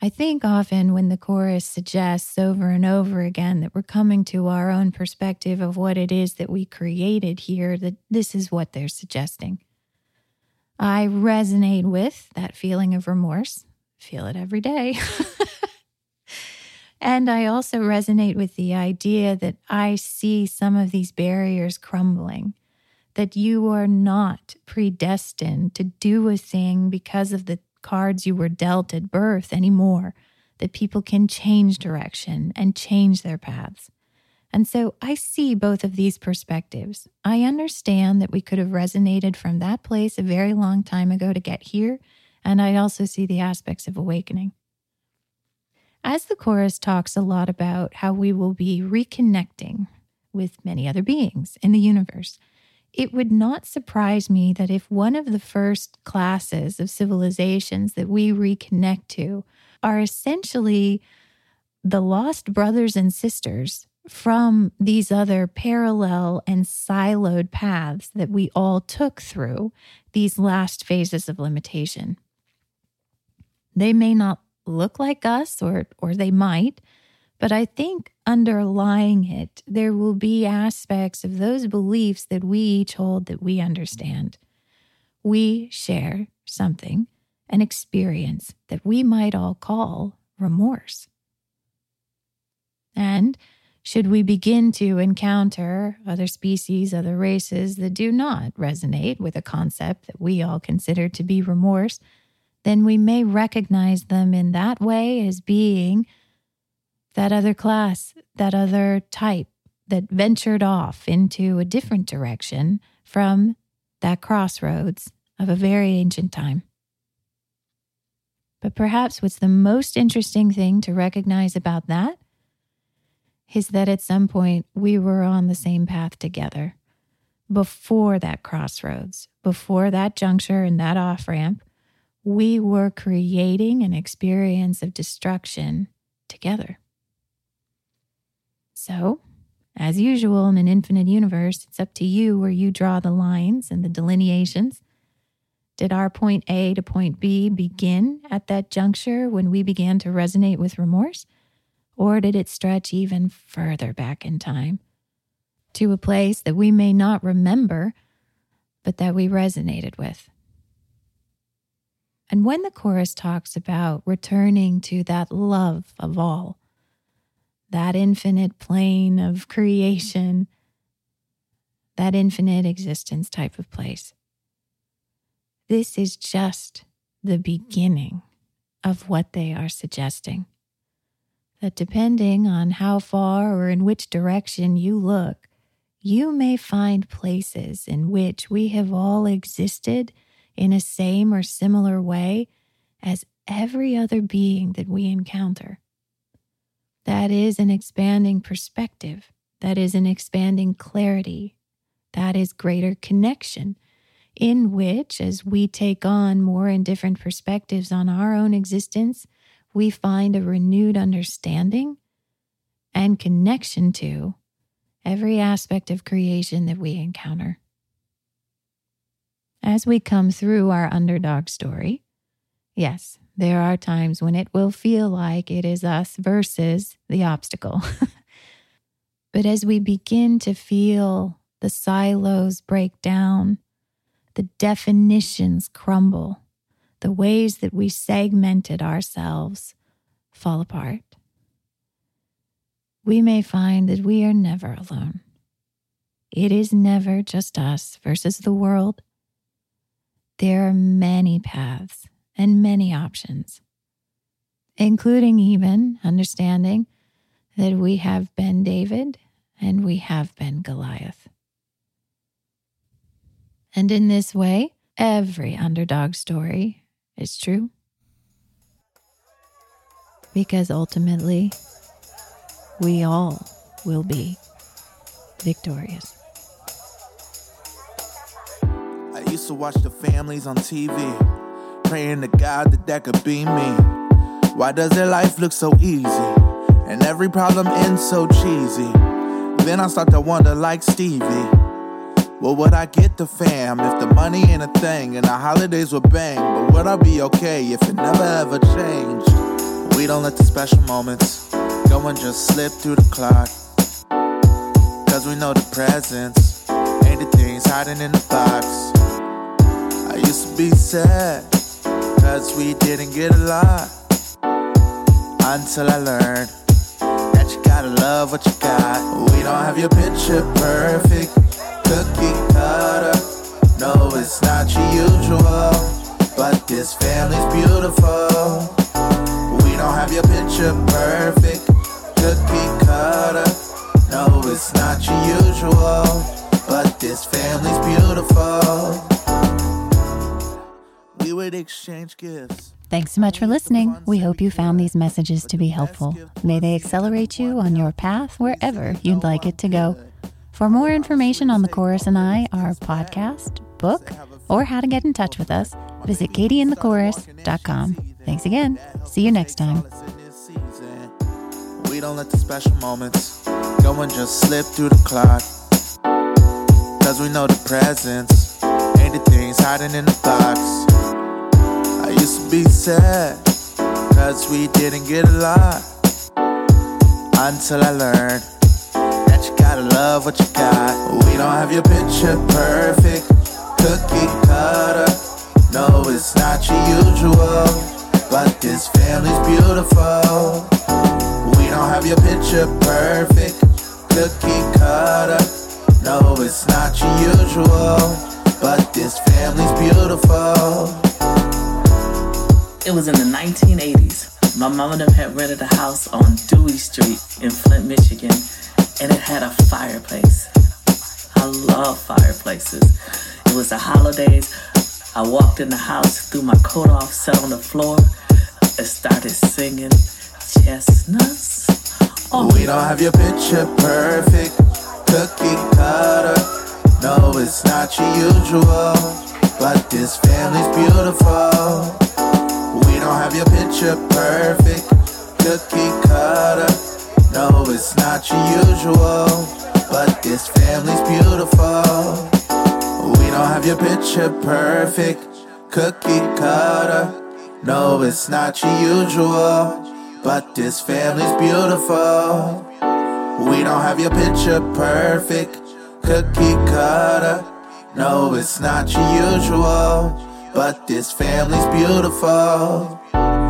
I 0.00 0.08
think 0.08 0.44
often 0.44 0.92
when 0.92 1.08
the 1.08 1.16
chorus 1.16 1.64
suggests 1.64 2.38
over 2.38 2.70
and 2.70 2.86
over 2.86 3.22
again 3.22 3.60
that 3.60 3.74
we're 3.74 3.82
coming 3.82 4.24
to 4.26 4.46
our 4.46 4.70
own 4.70 4.92
perspective 4.92 5.60
of 5.60 5.76
what 5.76 5.98
it 5.98 6.12
is 6.12 6.34
that 6.34 6.48
we 6.48 6.64
created 6.64 7.40
here, 7.40 7.76
that 7.78 7.96
this 8.08 8.32
is 8.32 8.52
what 8.52 8.72
they're 8.72 8.86
suggesting. 8.86 9.58
I 10.78 11.08
resonate 11.08 11.82
with 11.82 12.28
that 12.36 12.54
feeling 12.54 12.94
of 12.94 13.08
remorse, 13.08 13.64
feel 13.98 14.26
it 14.26 14.36
every 14.36 14.60
day. 14.60 14.96
and 17.00 17.28
I 17.28 17.46
also 17.46 17.78
resonate 17.80 18.36
with 18.36 18.54
the 18.54 18.74
idea 18.74 19.34
that 19.34 19.56
I 19.68 19.96
see 19.96 20.46
some 20.46 20.76
of 20.76 20.92
these 20.92 21.10
barriers 21.10 21.76
crumbling, 21.76 22.54
that 23.14 23.34
you 23.34 23.66
are 23.66 23.88
not 23.88 24.54
predestined 24.64 25.74
to 25.74 25.82
do 25.82 26.28
a 26.28 26.36
thing 26.36 26.88
because 26.88 27.32
of 27.32 27.46
the 27.46 27.58
cards 27.82 28.26
you 28.26 28.34
were 28.34 28.48
dealt 28.48 28.92
at 28.94 29.10
birth 29.10 29.52
anymore, 29.52 30.14
that 30.58 30.72
people 30.72 31.02
can 31.02 31.28
change 31.28 31.78
direction 31.78 32.52
and 32.56 32.76
change 32.76 33.22
their 33.22 33.38
paths. 33.38 33.90
And 34.52 34.66
so 34.66 34.94
I 35.02 35.14
see 35.14 35.54
both 35.54 35.84
of 35.84 35.96
these 35.96 36.18
perspectives. 36.18 37.06
I 37.24 37.42
understand 37.42 38.22
that 38.22 38.32
we 38.32 38.40
could 38.40 38.58
have 38.58 38.68
resonated 38.68 39.36
from 39.36 39.58
that 39.58 39.82
place 39.82 40.18
a 40.18 40.22
very 40.22 40.54
long 40.54 40.82
time 40.82 41.10
ago 41.10 41.32
to 41.32 41.40
get 41.40 41.64
here, 41.64 41.98
and 42.44 42.62
I 42.62 42.76
also 42.76 43.04
see 43.04 43.26
the 43.26 43.40
aspects 43.40 43.86
of 43.86 43.96
awakening. 43.96 44.52
As 46.02 46.24
the 46.24 46.36
chorus 46.36 46.78
talks 46.78 47.16
a 47.16 47.20
lot 47.20 47.48
about 47.48 47.94
how 47.94 48.12
we 48.12 48.32
will 48.32 48.54
be 48.54 48.80
reconnecting 48.80 49.86
with 50.32 50.64
many 50.64 50.88
other 50.88 51.02
beings 51.02 51.58
in 51.60 51.72
the 51.72 51.78
universe, 51.78 52.38
it 52.98 53.14
would 53.14 53.30
not 53.30 53.64
surprise 53.64 54.28
me 54.28 54.52
that 54.52 54.70
if 54.70 54.90
one 54.90 55.14
of 55.14 55.26
the 55.26 55.38
first 55.38 55.96
classes 56.02 56.80
of 56.80 56.90
civilizations 56.90 57.94
that 57.94 58.08
we 58.08 58.32
reconnect 58.32 59.06
to 59.06 59.44
are 59.84 60.00
essentially 60.00 61.00
the 61.84 62.00
lost 62.00 62.52
brothers 62.52 62.96
and 62.96 63.14
sisters 63.14 63.86
from 64.08 64.72
these 64.80 65.12
other 65.12 65.46
parallel 65.46 66.42
and 66.44 66.64
siloed 66.64 67.52
paths 67.52 68.10
that 68.16 68.30
we 68.30 68.50
all 68.52 68.80
took 68.80 69.20
through 69.20 69.72
these 70.12 70.36
last 70.36 70.84
phases 70.84 71.28
of 71.28 71.38
limitation. 71.38 72.18
They 73.76 73.92
may 73.92 74.12
not 74.12 74.40
look 74.66 74.98
like 74.98 75.24
us, 75.24 75.62
or, 75.62 75.86
or 75.98 76.16
they 76.16 76.32
might, 76.32 76.80
but 77.38 77.52
I 77.52 77.64
think 77.64 78.12
underlying 78.26 79.24
it, 79.24 79.62
there 79.66 79.92
will 79.92 80.14
be 80.14 80.44
aspects 80.44 81.24
of 81.24 81.38
those 81.38 81.66
beliefs 81.66 82.24
that 82.26 82.42
we 82.42 82.58
each 82.58 82.94
hold 82.94 83.26
that 83.26 83.42
we 83.42 83.60
understand. 83.60 84.38
We 85.22 85.68
share 85.70 86.26
something, 86.44 87.06
an 87.48 87.60
experience 87.60 88.54
that 88.68 88.84
we 88.84 89.02
might 89.02 89.34
all 89.34 89.54
call 89.54 90.18
remorse. 90.38 91.08
And 92.96 93.38
should 93.82 94.08
we 94.08 94.22
begin 94.22 94.72
to 94.72 94.98
encounter 94.98 95.98
other 96.06 96.26
species, 96.26 96.92
other 96.92 97.16
races 97.16 97.76
that 97.76 97.94
do 97.94 98.10
not 98.10 98.52
resonate 98.54 99.20
with 99.20 99.36
a 99.36 99.42
concept 99.42 100.08
that 100.08 100.20
we 100.20 100.42
all 100.42 100.58
consider 100.58 101.08
to 101.08 101.22
be 101.22 101.40
remorse, 101.40 102.00
then 102.64 102.84
we 102.84 102.98
may 102.98 103.22
recognize 103.22 104.06
them 104.06 104.34
in 104.34 104.52
that 104.52 104.80
way 104.80 105.26
as 105.26 105.40
being 105.40 106.04
that 107.18 107.32
other 107.32 107.52
class, 107.52 108.14
that 108.36 108.54
other 108.54 109.02
type 109.10 109.48
that 109.88 110.08
ventured 110.08 110.62
off 110.62 111.08
into 111.08 111.58
a 111.58 111.64
different 111.64 112.06
direction 112.06 112.80
from 113.02 113.56
that 114.02 114.20
crossroads 114.20 115.10
of 115.36 115.48
a 115.48 115.56
very 115.56 115.94
ancient 115.94 116.30
time. 116.30 116.62
But 118.62 118.76
perhaps 118.76 119.20
what's 119.20 119.40
the 119.40 119.48
most 119.48 119.96
interesting 119.96 120.52
thing 120.52 120.80
to 120.82 120.94
recognize 120.94 121.56
about 121.56 121.88
that 121.88 122.18
is 123.52 123.66
that 123.68 123.88
at 123.88 124.00
some 124.00 124.28
point 124.28 124.66
we 124.72 124.96
were 124.96 125.24
on 125.24 125.48
the 125.48 125.56
same 125.56 125.86
path 125.86 126.20
together 126.20 126.76
before 127.50 128.20
that 128.20 128.44
crossroads, 128.44 129.26
before 129.42 129.90
that 129.90 130.14
juncture 130.14 130.62
and 130.62 130.78
that 130.78 130.96
off 130.96 131.26
ramp. 131.26 131.64
We 132.22 132.60
were 132.60 132.92
creating 132.92 133.82
an 133.82 133.92
experience 133.92 134.84
of 134.84 134.94
destruction 134.94 135.88
together. 136.28 136.78
So, 138.80 139.18
as 139.76 140.00
usual 140.00 140.48
in 140.48 140.56
an 140.56 140.68
infinite 140.68 141.08
universe, 141.08 141.66
it's 141.66 141.80
up 141.80 141.94
to 141.94 142.04
you 142.04 142.38
where 142.38 142.48
you 142.48 142.70
draw 142.70 143.00
the 143.00 143.10
lines 143.10 143.72
and 143.72 143.84
the 143.84 143.88
delineations. 143.88 144.82
Did 145.76 145.92
our 145.92 146.08
point 146.08 146.44
A 146.46 146.74
to 146.74 146.82
point 146.82 147.18
B 147.18 147.48
begin 147.48 148.20
at 148.30 148.46
that 148.46 148.70
juncture 148.70 149.28
when 149.28 149.50
we 149.50 149.64
began 149.64 149.98
to 149.98 150.10
resonate 150.10 150.58
with 150.58 150.78
remorse? 150.78 151.26
Or 151.96 152.20
did 152.20 152.36
it 152.36 152.48
stretch 152.48 152.94
even 152.94 153.28
further 153.28 153.92
back 153.92 154.24
in 154.24 154.38
time 154.38 154.78
to 155.72 155.90
a 155.90 155.98
place 155.98 156.40
that 156.42 156.54
we 156.54 156.70
may 156.70 156.92
not 156.92 157.24
remember, 157.24 157.94
but 158.84 158.98
that 158.98 159.12
we 159.12 159.26
resonated 159.26 159.98
with? 159.98 160.30
And 162.30 162.44
when 162.44 162.62
the 162.62 162.70
chorus 162.70 163.12
talks 163.12 163.56
about 163.56 164.04
returning 164.06 164.80
to 164.82 165.02
that 165.02 165.32
love 165.32 165.94
of 165.98 166.16
all, 166.16 166.60
that 167.70 167.94
infinite 167.94 168.58
plane 168.58 169.18
of 169.18 169.48
creation, 169.48 170.46
that 171.96 172.14
infinite 172.14 172.64
existence 172.64 173.28
type 173.28 173.58
of 173.58 173.70
place. 173.70 174.14
This 175.68 175.98
is 175.98 176.16
just 176.16 176.84
the 177.22 177.38
beginning 177.38 178.22
of 178.84 179.08
what 179.08 179.32
they 179.32 179.52
are 179.52 179.68
suggesting. 179.68 180.46
That 181.60 181.74
depending 181.74 182.46
on 182.46 182.70
how 182.70 183.00
far 183.00 183.54
or 183.54 183.68
in 183.68 183.84
which 183.84 184.08
direction 184.08 184.76
you 184.76 184.98
look, 184.98 185.48
you 186.00 186.32
may 186.32 186.56
find 186.56 187.08
places 187.08 187.88
in 187.88 188.10
which 188.10 188.48
we 188.48 188.68
have 188.68 188.92
all 188.92 189.26
existed 189.26 190.12
in 190.56 190.72
a 190.72 190.80
same 190.80 191.34
or 191.34 191.42
similar 191.42 192.00
way 192.00 192.48
as 193.02 193.26
every 193.46 193.96
other 193.96 194.22
being 194.22 194.72
that 194.72 194.88
we 194.88 195.06
encounter. 195.06 195.80
That 197.08 197.30
is 197.30 197.58
an 197.58 197.70
expanding 197.70 198.42
perspective. 198.42 199.32
That 199.62 199.78
is 199.78 199.94
an 199.94 200.04
expanding 200.04 200.74
clarity. 200.74 201.56
That 202.12 202.36
is 202.36 202.52
greater 202.52 202.96
connection, 203.00 203.78
in 204.36 204.72
which, 204.72 205.18
as 205.18 205.42
we 205.42 205.68
take 205.68 206.04
on 206.04 206.42
more 206.42 206.68
and 206.68 206.84
different 206.84 207.18
perspectives 207.18 207.90
on 207.90 208.10
our 208.10 208.34
own 208.34 208.52
existence, 208.52 209.26
we 209.72 209.88
find 209.88 210.36
a 210.36 210.42
renewed 210.42 210.98
understanding 210.98 211.96
and 212.92 213.18
connection 213.18 213.90
to 213.94 214.34
every 215.02 215.40
aspect 215.40 215.90
of 215.90 216.04
creation 216.04 216.66
that 216.66 216.76
we 216.76 216.96
encounter. 216.96 217.58
As 219.62 219.86
we 219.86 219.98
come 219.98 220.30
through 220.30 220.68
our 220.68 220.92
underdog 220.92 221.48
story, 221.48 222.02
yes, 222.76 223.18
there 223.38 223.62
are 223.62 223.76
times 223.76 224.20
when 224.20 224.34
it 224.34 224.48
will 224.52 224.72
feel 224.72 225.08
like 225.08 225.48
it 225.48 225.64
is 225.64 225.84
us 225.84 226.16
versus 226.16 226.96
the 227.08 227.22
obstacle. 227.22 227.80
but 229.32 229.46
as 229.46 229.64
we 229.64 229.78
begin 229.78 230.40
to 230.40 230.54
feel 230.54 231.38
the 231.60 231.70
silos 231.70 232.60
break 232.60 233.00
down, 233.00 233.58
the 234.34 234.42
definitions 234.58 235.70
crumble, 235.72 236.40
the 236.98 237.12
ways 237.12 237.58
that 237.58 237.72
we 237.72 237.88
segmented 237.88 238.82
ourselves 238.82 239.76
fall 240.32 240.60
apart, 240.60 241.02
we 243.04 243.22
may 243.22 243.40
find 243.40 243.88
that 243.88 244.00
we 244.00 244.24
are 244.24 244.34
never 244.34 244.72
alone. 244.74 245.20
It 246.32 246.50
is 246.50 246.72
never 246.72 247.22
just 247.22 247.56
us 247.56 248.00
versus 248.02 248.38
the 248.38 248.52
world. 248.52 249.00
There 250.38 250.68
are 250.68 250.74
many 250.74 251.38
paths 251.38 252.08
and 252.38 252.62
many 252.62 252.94
options, 252.94 253.60
including 254.76 255.40
even 255.40 255.98
understanding 256.04 256.86
that 257.56 257.72
we 257.72 257.96
have 257.96 258.34
been 258.36 258.62
David 258.62 259.18
and 259.60 259.84
we 259.84 259.96
have 259.96 260.34
been 260.36 260.62
Goliath. 260.62 261.28
And 263.74 263.90
in 263.90 264.06
this 264.06 264.34
way, 264.34 264.74
every 264.96 265.56
underdog 265.56 266.14
story 266.14 266.84
is 267.16 267.36
true. 267.36 267.70
Because 270.32 270.70
ultimately, 270.70 271.50
we 272.80 273.02
all 273.02 273.44
will 273.84 274.04
be 274.04 274.36
victorious. 275.42 276.14
I 278.62 279.24
used 279.28 279.48
to 279.48 279.54
watch 279.54 279.74
the 279.76 279.90
families 279.90 280.46
on 280.46 280.56
TV 280.56 281.37
praying 281.88 282.20
to 282.20 282.28
God 282.28 282.70
that 282.72 282.86
that 282.86 283.04
could 283.04 283.24
be 283.24 283.44
me. 283.44 283.70
Why 284.54 284.72
does 284.72 284.90
their 284.90 285.06
life 285.06 285.38
look 285.38 285.52
so 285.52 285.72
easy? 285.80 286.32
And 286.86 287.02
every 287.02 287.30
problem 287.30 287.66
ends 287.66 288.08
so 288.08 288.26
cheesy. 288.26 288.92
Then 289.64 289.80
I 289.80 289.88
start 289.88 290.10
to 290.10 290.20
wonder, 290.20 290.54
like 290.54 290.82
Stevie, 290.82 291.48
What 292.40 292.56
would 292.58 292.72
I 292.72 292.86
get 292.86 293.16
the 293.16 293.26
fam 293.26 293.80
if 293.80 293.98
the 293.98 294.06
money 294.14 294.44
ain't 294.44 294.62
a 294.62 294.68
thing 294.78 295.16
and 295.16 295.24
the 295.24 295.32
holidays 295.32 295.92
were 295.92 296.00
bang? 296.00 296.36
But 296.36 296.72
would 296.72 296.86
I 296.86 296.96
be 296.96 297.20
okay 297.22 297.64
if 297.72 297.82
it 297.82 297.94
never 297.94 298.22
ever 298.22 298.60
changed? 298.60 299.28
We 299.96 300.06
don't 300.06 300.22
let 300.22 300.36
the 300.36 300.44
special 300.44 300.80
moments 300.82 301.50
go 301.88 302.06
and 302.06 302.16
just 302.16 302.46
slip 302.46 302.70
through 302.70 302.94
the 302.94 303.08
clock. 303.10 303.48
Cause 305.08 305.26
we 305.26 305.34
know 305.34 305.52
the 305.52 305.66
presents 305.72 306.70
ain't 307.06 307.18
the 307.18 307.26
things 307.36 307.66
hiding 307.66 308.00
in 308.00 308.12
the 308.12 308.24
box. 308.30 308.66
I 310.12 310.16
used 310.24 310.48
to 310.48 310.56
be 310.56 310.70
sad, 310.70 311.42
cause 312.28 312.54
we 312.58 312.74
didn't 312.74 313.12
get 313.14 313.30
a 313.34 313.42
lot. 313.54 313.88
Until 315.50 315.88
I 315.88 315.98
learned 316.10 316.50
that 317.34 317.46
you 317.50 317.60
gotta 317.62 317.88
love 317.88 318.32
what 318.32 318.44
you 318.44 318.52
got. 318.60 319.00
We 319.32 319.42
don't 319.42 319.62
have 319.68 319.78
your 319.78 319.88
picture 319.88 320.42
perfect 320.60 321.32
cookie 321.88 322.36
cutter. 322.52 323.16
No, 323.80 323.92
it's 324.20 324.42
not 324.42 324.66
your 324.74 324.88
usual, 325.06 325.72
but 326.36 326.68
this 326.68 326.92
family's 326.92 327.48
beautiful. 327.58 328.52
We 329.64 329.72
don't 329.80 329.96
have 330.00 330.12
your 330.12 330.26
picture 330.34 330.74
perfect, 330.92 331.64
cookie 332.20 332.68
cutter. 332.84 333.48
No, 334.12 334.42
it's 334.52 334.74
not 334.74 334.98
your 335.08 335.22
usual, 335.40 336.04
but 336.68 337.00
this 337.00 337.24
family's 337.24 337.80
beautiful. 337.88 339.17
We 341.28 341.34
would 341.34 341.54
exchange 341.54 342.16
gifts. 342.16 342.72
Thanks 342.88 343.12
so 343.12 343.20
much 343.20 343.38
for 343.38 343.46
listening. 343.46 343.94
We 344.06 344.16
hope 344.16 344.40
you 344.40 344.50
found 344.50 344.80
these 344.80 344.96
messages 344.96 345.44
to 345.48 345.58
be 345.58 345.68
helpful. 345.68 346.16
May 346.42 346.58
they 346.58 346.74
accelerate 346.74 347.38
you 347.38 347.58
on 347.58 347.76
your 347.76 347.92
path 347.92 348.40
wherever 348.40 348.96
you'd 349.02 349.22
like 349.22 349.44
it 349.44 349.58
to 349.58 349.68
go. 349.68 349.94
For 350.52 350.70
more 350.70 350.88
information 350.88 351.50
on 351.50 351.60
the 351.60 351.68
chorus 351.68 352.06
and 352.06 352.16
I, 352.16 352.46
our 352.50 352.72
podcast, 352.72 353.60
book, 353.76 354.10
or 354.48 354.64
how 354.64 354.80
to 354.80 354.86
get 354.86 355.04
in 355.04 355.12
touch 355.12 355.38
with 355.38 355.50
us, 355.50 355.76
visit 356.06 356.32
katieandthechorus.com. 356.32 358.16
Thanks 358.24 358.46
again. 358.46 358.78
See 359.04 359.20
you 359.20 359.30
next 359.30 359.56
time. 359.56 359.82
We 361.90 362.00
don't 362.00 362.16
let 362.16 362.30
the 362.30 362.38
special 362.38 362.74
moments 362.76 363.44
go 363.82 364.00
and 364.00 364.10
just 364.10 364.40
slip 364.40 364.64
through 364.64 364.88
the 364.88 365.02
clock. 365.04 365.42
Cause 367.02 367.20
we 367.20 367.28
know 367.28 367.46
the 367.46 367.62
presents 367.66 368.48
ain't 369.08 369.24
the 369.24 369.30
things 369.30 369.58
hiding 369.58 369.94
in 369.94 370.04
the 370.04 370.18
box. 370.22 370.87
Be 372.50 372.64
sad, 372.64 373.36
cause 374.14 374.48
we 374.50 374.68
didn't 374.68 375.06
get 375.06 375.26
a 375.28 375.32
lot. 375.32 375.82
Until 377.36 377.84
I 377.84 377.90
learned 377.90 378.42
that 379.28 379.44
you 379.44 379.54
gotta 379.58 379.82
love 379.82 380.24
what 380.24 380.40
you 380.40 380.46
got. 380.54 381.26
We 381.26 381.36
don't 381.36 381.52
have 381.52 381.70
your 381.70 381.82
picture 381.82 382.36
perfect, 382.48 383.28
cookie 383.76 384.28
cutter. 384.48 385.12
No, 385.74 386.02
it's 386.08 386.34
not 386.36 386.66
your 386.66 386.80
usual, 387.04 387.68
but 388.30 388.58
this 388.62 388.88
family's 388.88 389.38
beautiful. 389.46 390.64
We 391.58 391.68
don't 391.68 391.90
have 391.92 392.06
your 392.06 392.16
picture 392.16 392.66
perfect, 392.80 393.60
cookie 394.08 394.64
cutter. 394.78 395.44
No, 396.02 396.34
it's 396.38 396.66
not 396.66 396.98
your 396.98 397.12
usual, 397.28 398.16
but 398.62 398.94
this 398.94 399.18
family's 399.28 399.72
beautiful. 399.78 400.98
It 402.86 402.92
was 402.92 403.08
in 403.08 403.14
the 403.14 403.24
1980s. 403.36 404.58
My 404.58 404.68
mom 404.68 404.92
and 404.92 405.00
them 405.00 405.12
had 405.12 405.36
rented 405.36 405.60
a 405.60 405.74
house 405.76 406.08
on 406.08 406.36
Dewey 406.46 406.78
Street 406.78 407.20
in 407.42 407.50
Flint, 407.50 407.86
Michigan, 407.86 408.30
and 409.00 409.12
it 409.12 409.20
had 409.20 409.42
a 409.42 409.50
fireplace. 409.50 410.48
I 411.36 411.44
love 411.44 411.98
fireplaces. 411.98 412.82
It 413.46 413.54
was 413.54 413.68
the 413.70 413.78
holidays. 413.78 414.54
I 415.14 415.22
walked 415.22 415.60
in 415.60 415.68
the 415.68 415.76
house, 415.76 416.28
threw 416.30 416.42
my 416.42 416.54
coat 416.64 416.88
off, 416.88 417.12
sat 417.12 417.42
on 417.42 417.50
the 417.50 417.58
floor, 417.58 417.96
and 418.60 418.86
started 418.86 419.30
singing 419.30 419.90
chestnuts. 420.48 421.68
Oh, 422.32 422.50
We 422.54 422.64
don't 422.66 422.84
have 422.84 423.00
your 423.00 423.12
picture 423.12 423.66
perfect, 423.78 424.56
cookie 425.06 425.56
cutter. 425.76 426.40
No, 427.02 427.32
it's 427.36 427.64
not 427.64 427.96
your 427.98 428.32
usual, 428.32 428.94
but 429.60 429.90
this 429.90 430.16
family's 430.18 430.68
beautiful. 430.76 432.07
We 433.08 433.14
don't 433.14 433.22
have 433.22 433.34
your 433.34 433.46
picture 433.46 433.96
perfect, 434.10 434.86
cookie 435.38 436.08
cutter. 436.08 436.68
No, 437.32 437.64
it's 437.68 437.96
not 437.96 438.28
your 438.28 438.68
usual, 438.68 439.48
but 439.90 440.22
this 440.22 440.46
family's 440.48 441.00
beautiful. 441.08 442.28
We 443.16 443.30
don't 443.30 443.48
have 443.48 443.64
your 443.64 443.78
picture 443.78 444.28
perfect, 444.42 445.26
cookie 445.70 446.20
cutter. 446.36 447.10
No, 447.62 448.02
it's 448.02 448.28
not 448.28 448.62
your 448.62 448.78
usual, 448.78 450.20
but 450.22 450.54
this 450.54 450.82
family's 450.82 451.32
beautiful. 451.40 452.62
We 453.48 453.62
don't 453.64 453.80
have 453.80 453.98
your 453.98 454.10
picture 454.10 454.60
perfect, 454.74 455.54
cookie 456.02 456.56
cutter. 456.68 457.42
No, 457.96 458.34
it's 458.34 458.60
not 458.60 458.92
your 458.92 459.32
usual, 459.32 460.12
but 460.52 460.86
this 460.86 461.10
family's 461.10 461.64
beautiful. 461.74 462.97
Bye. 463.12 463.47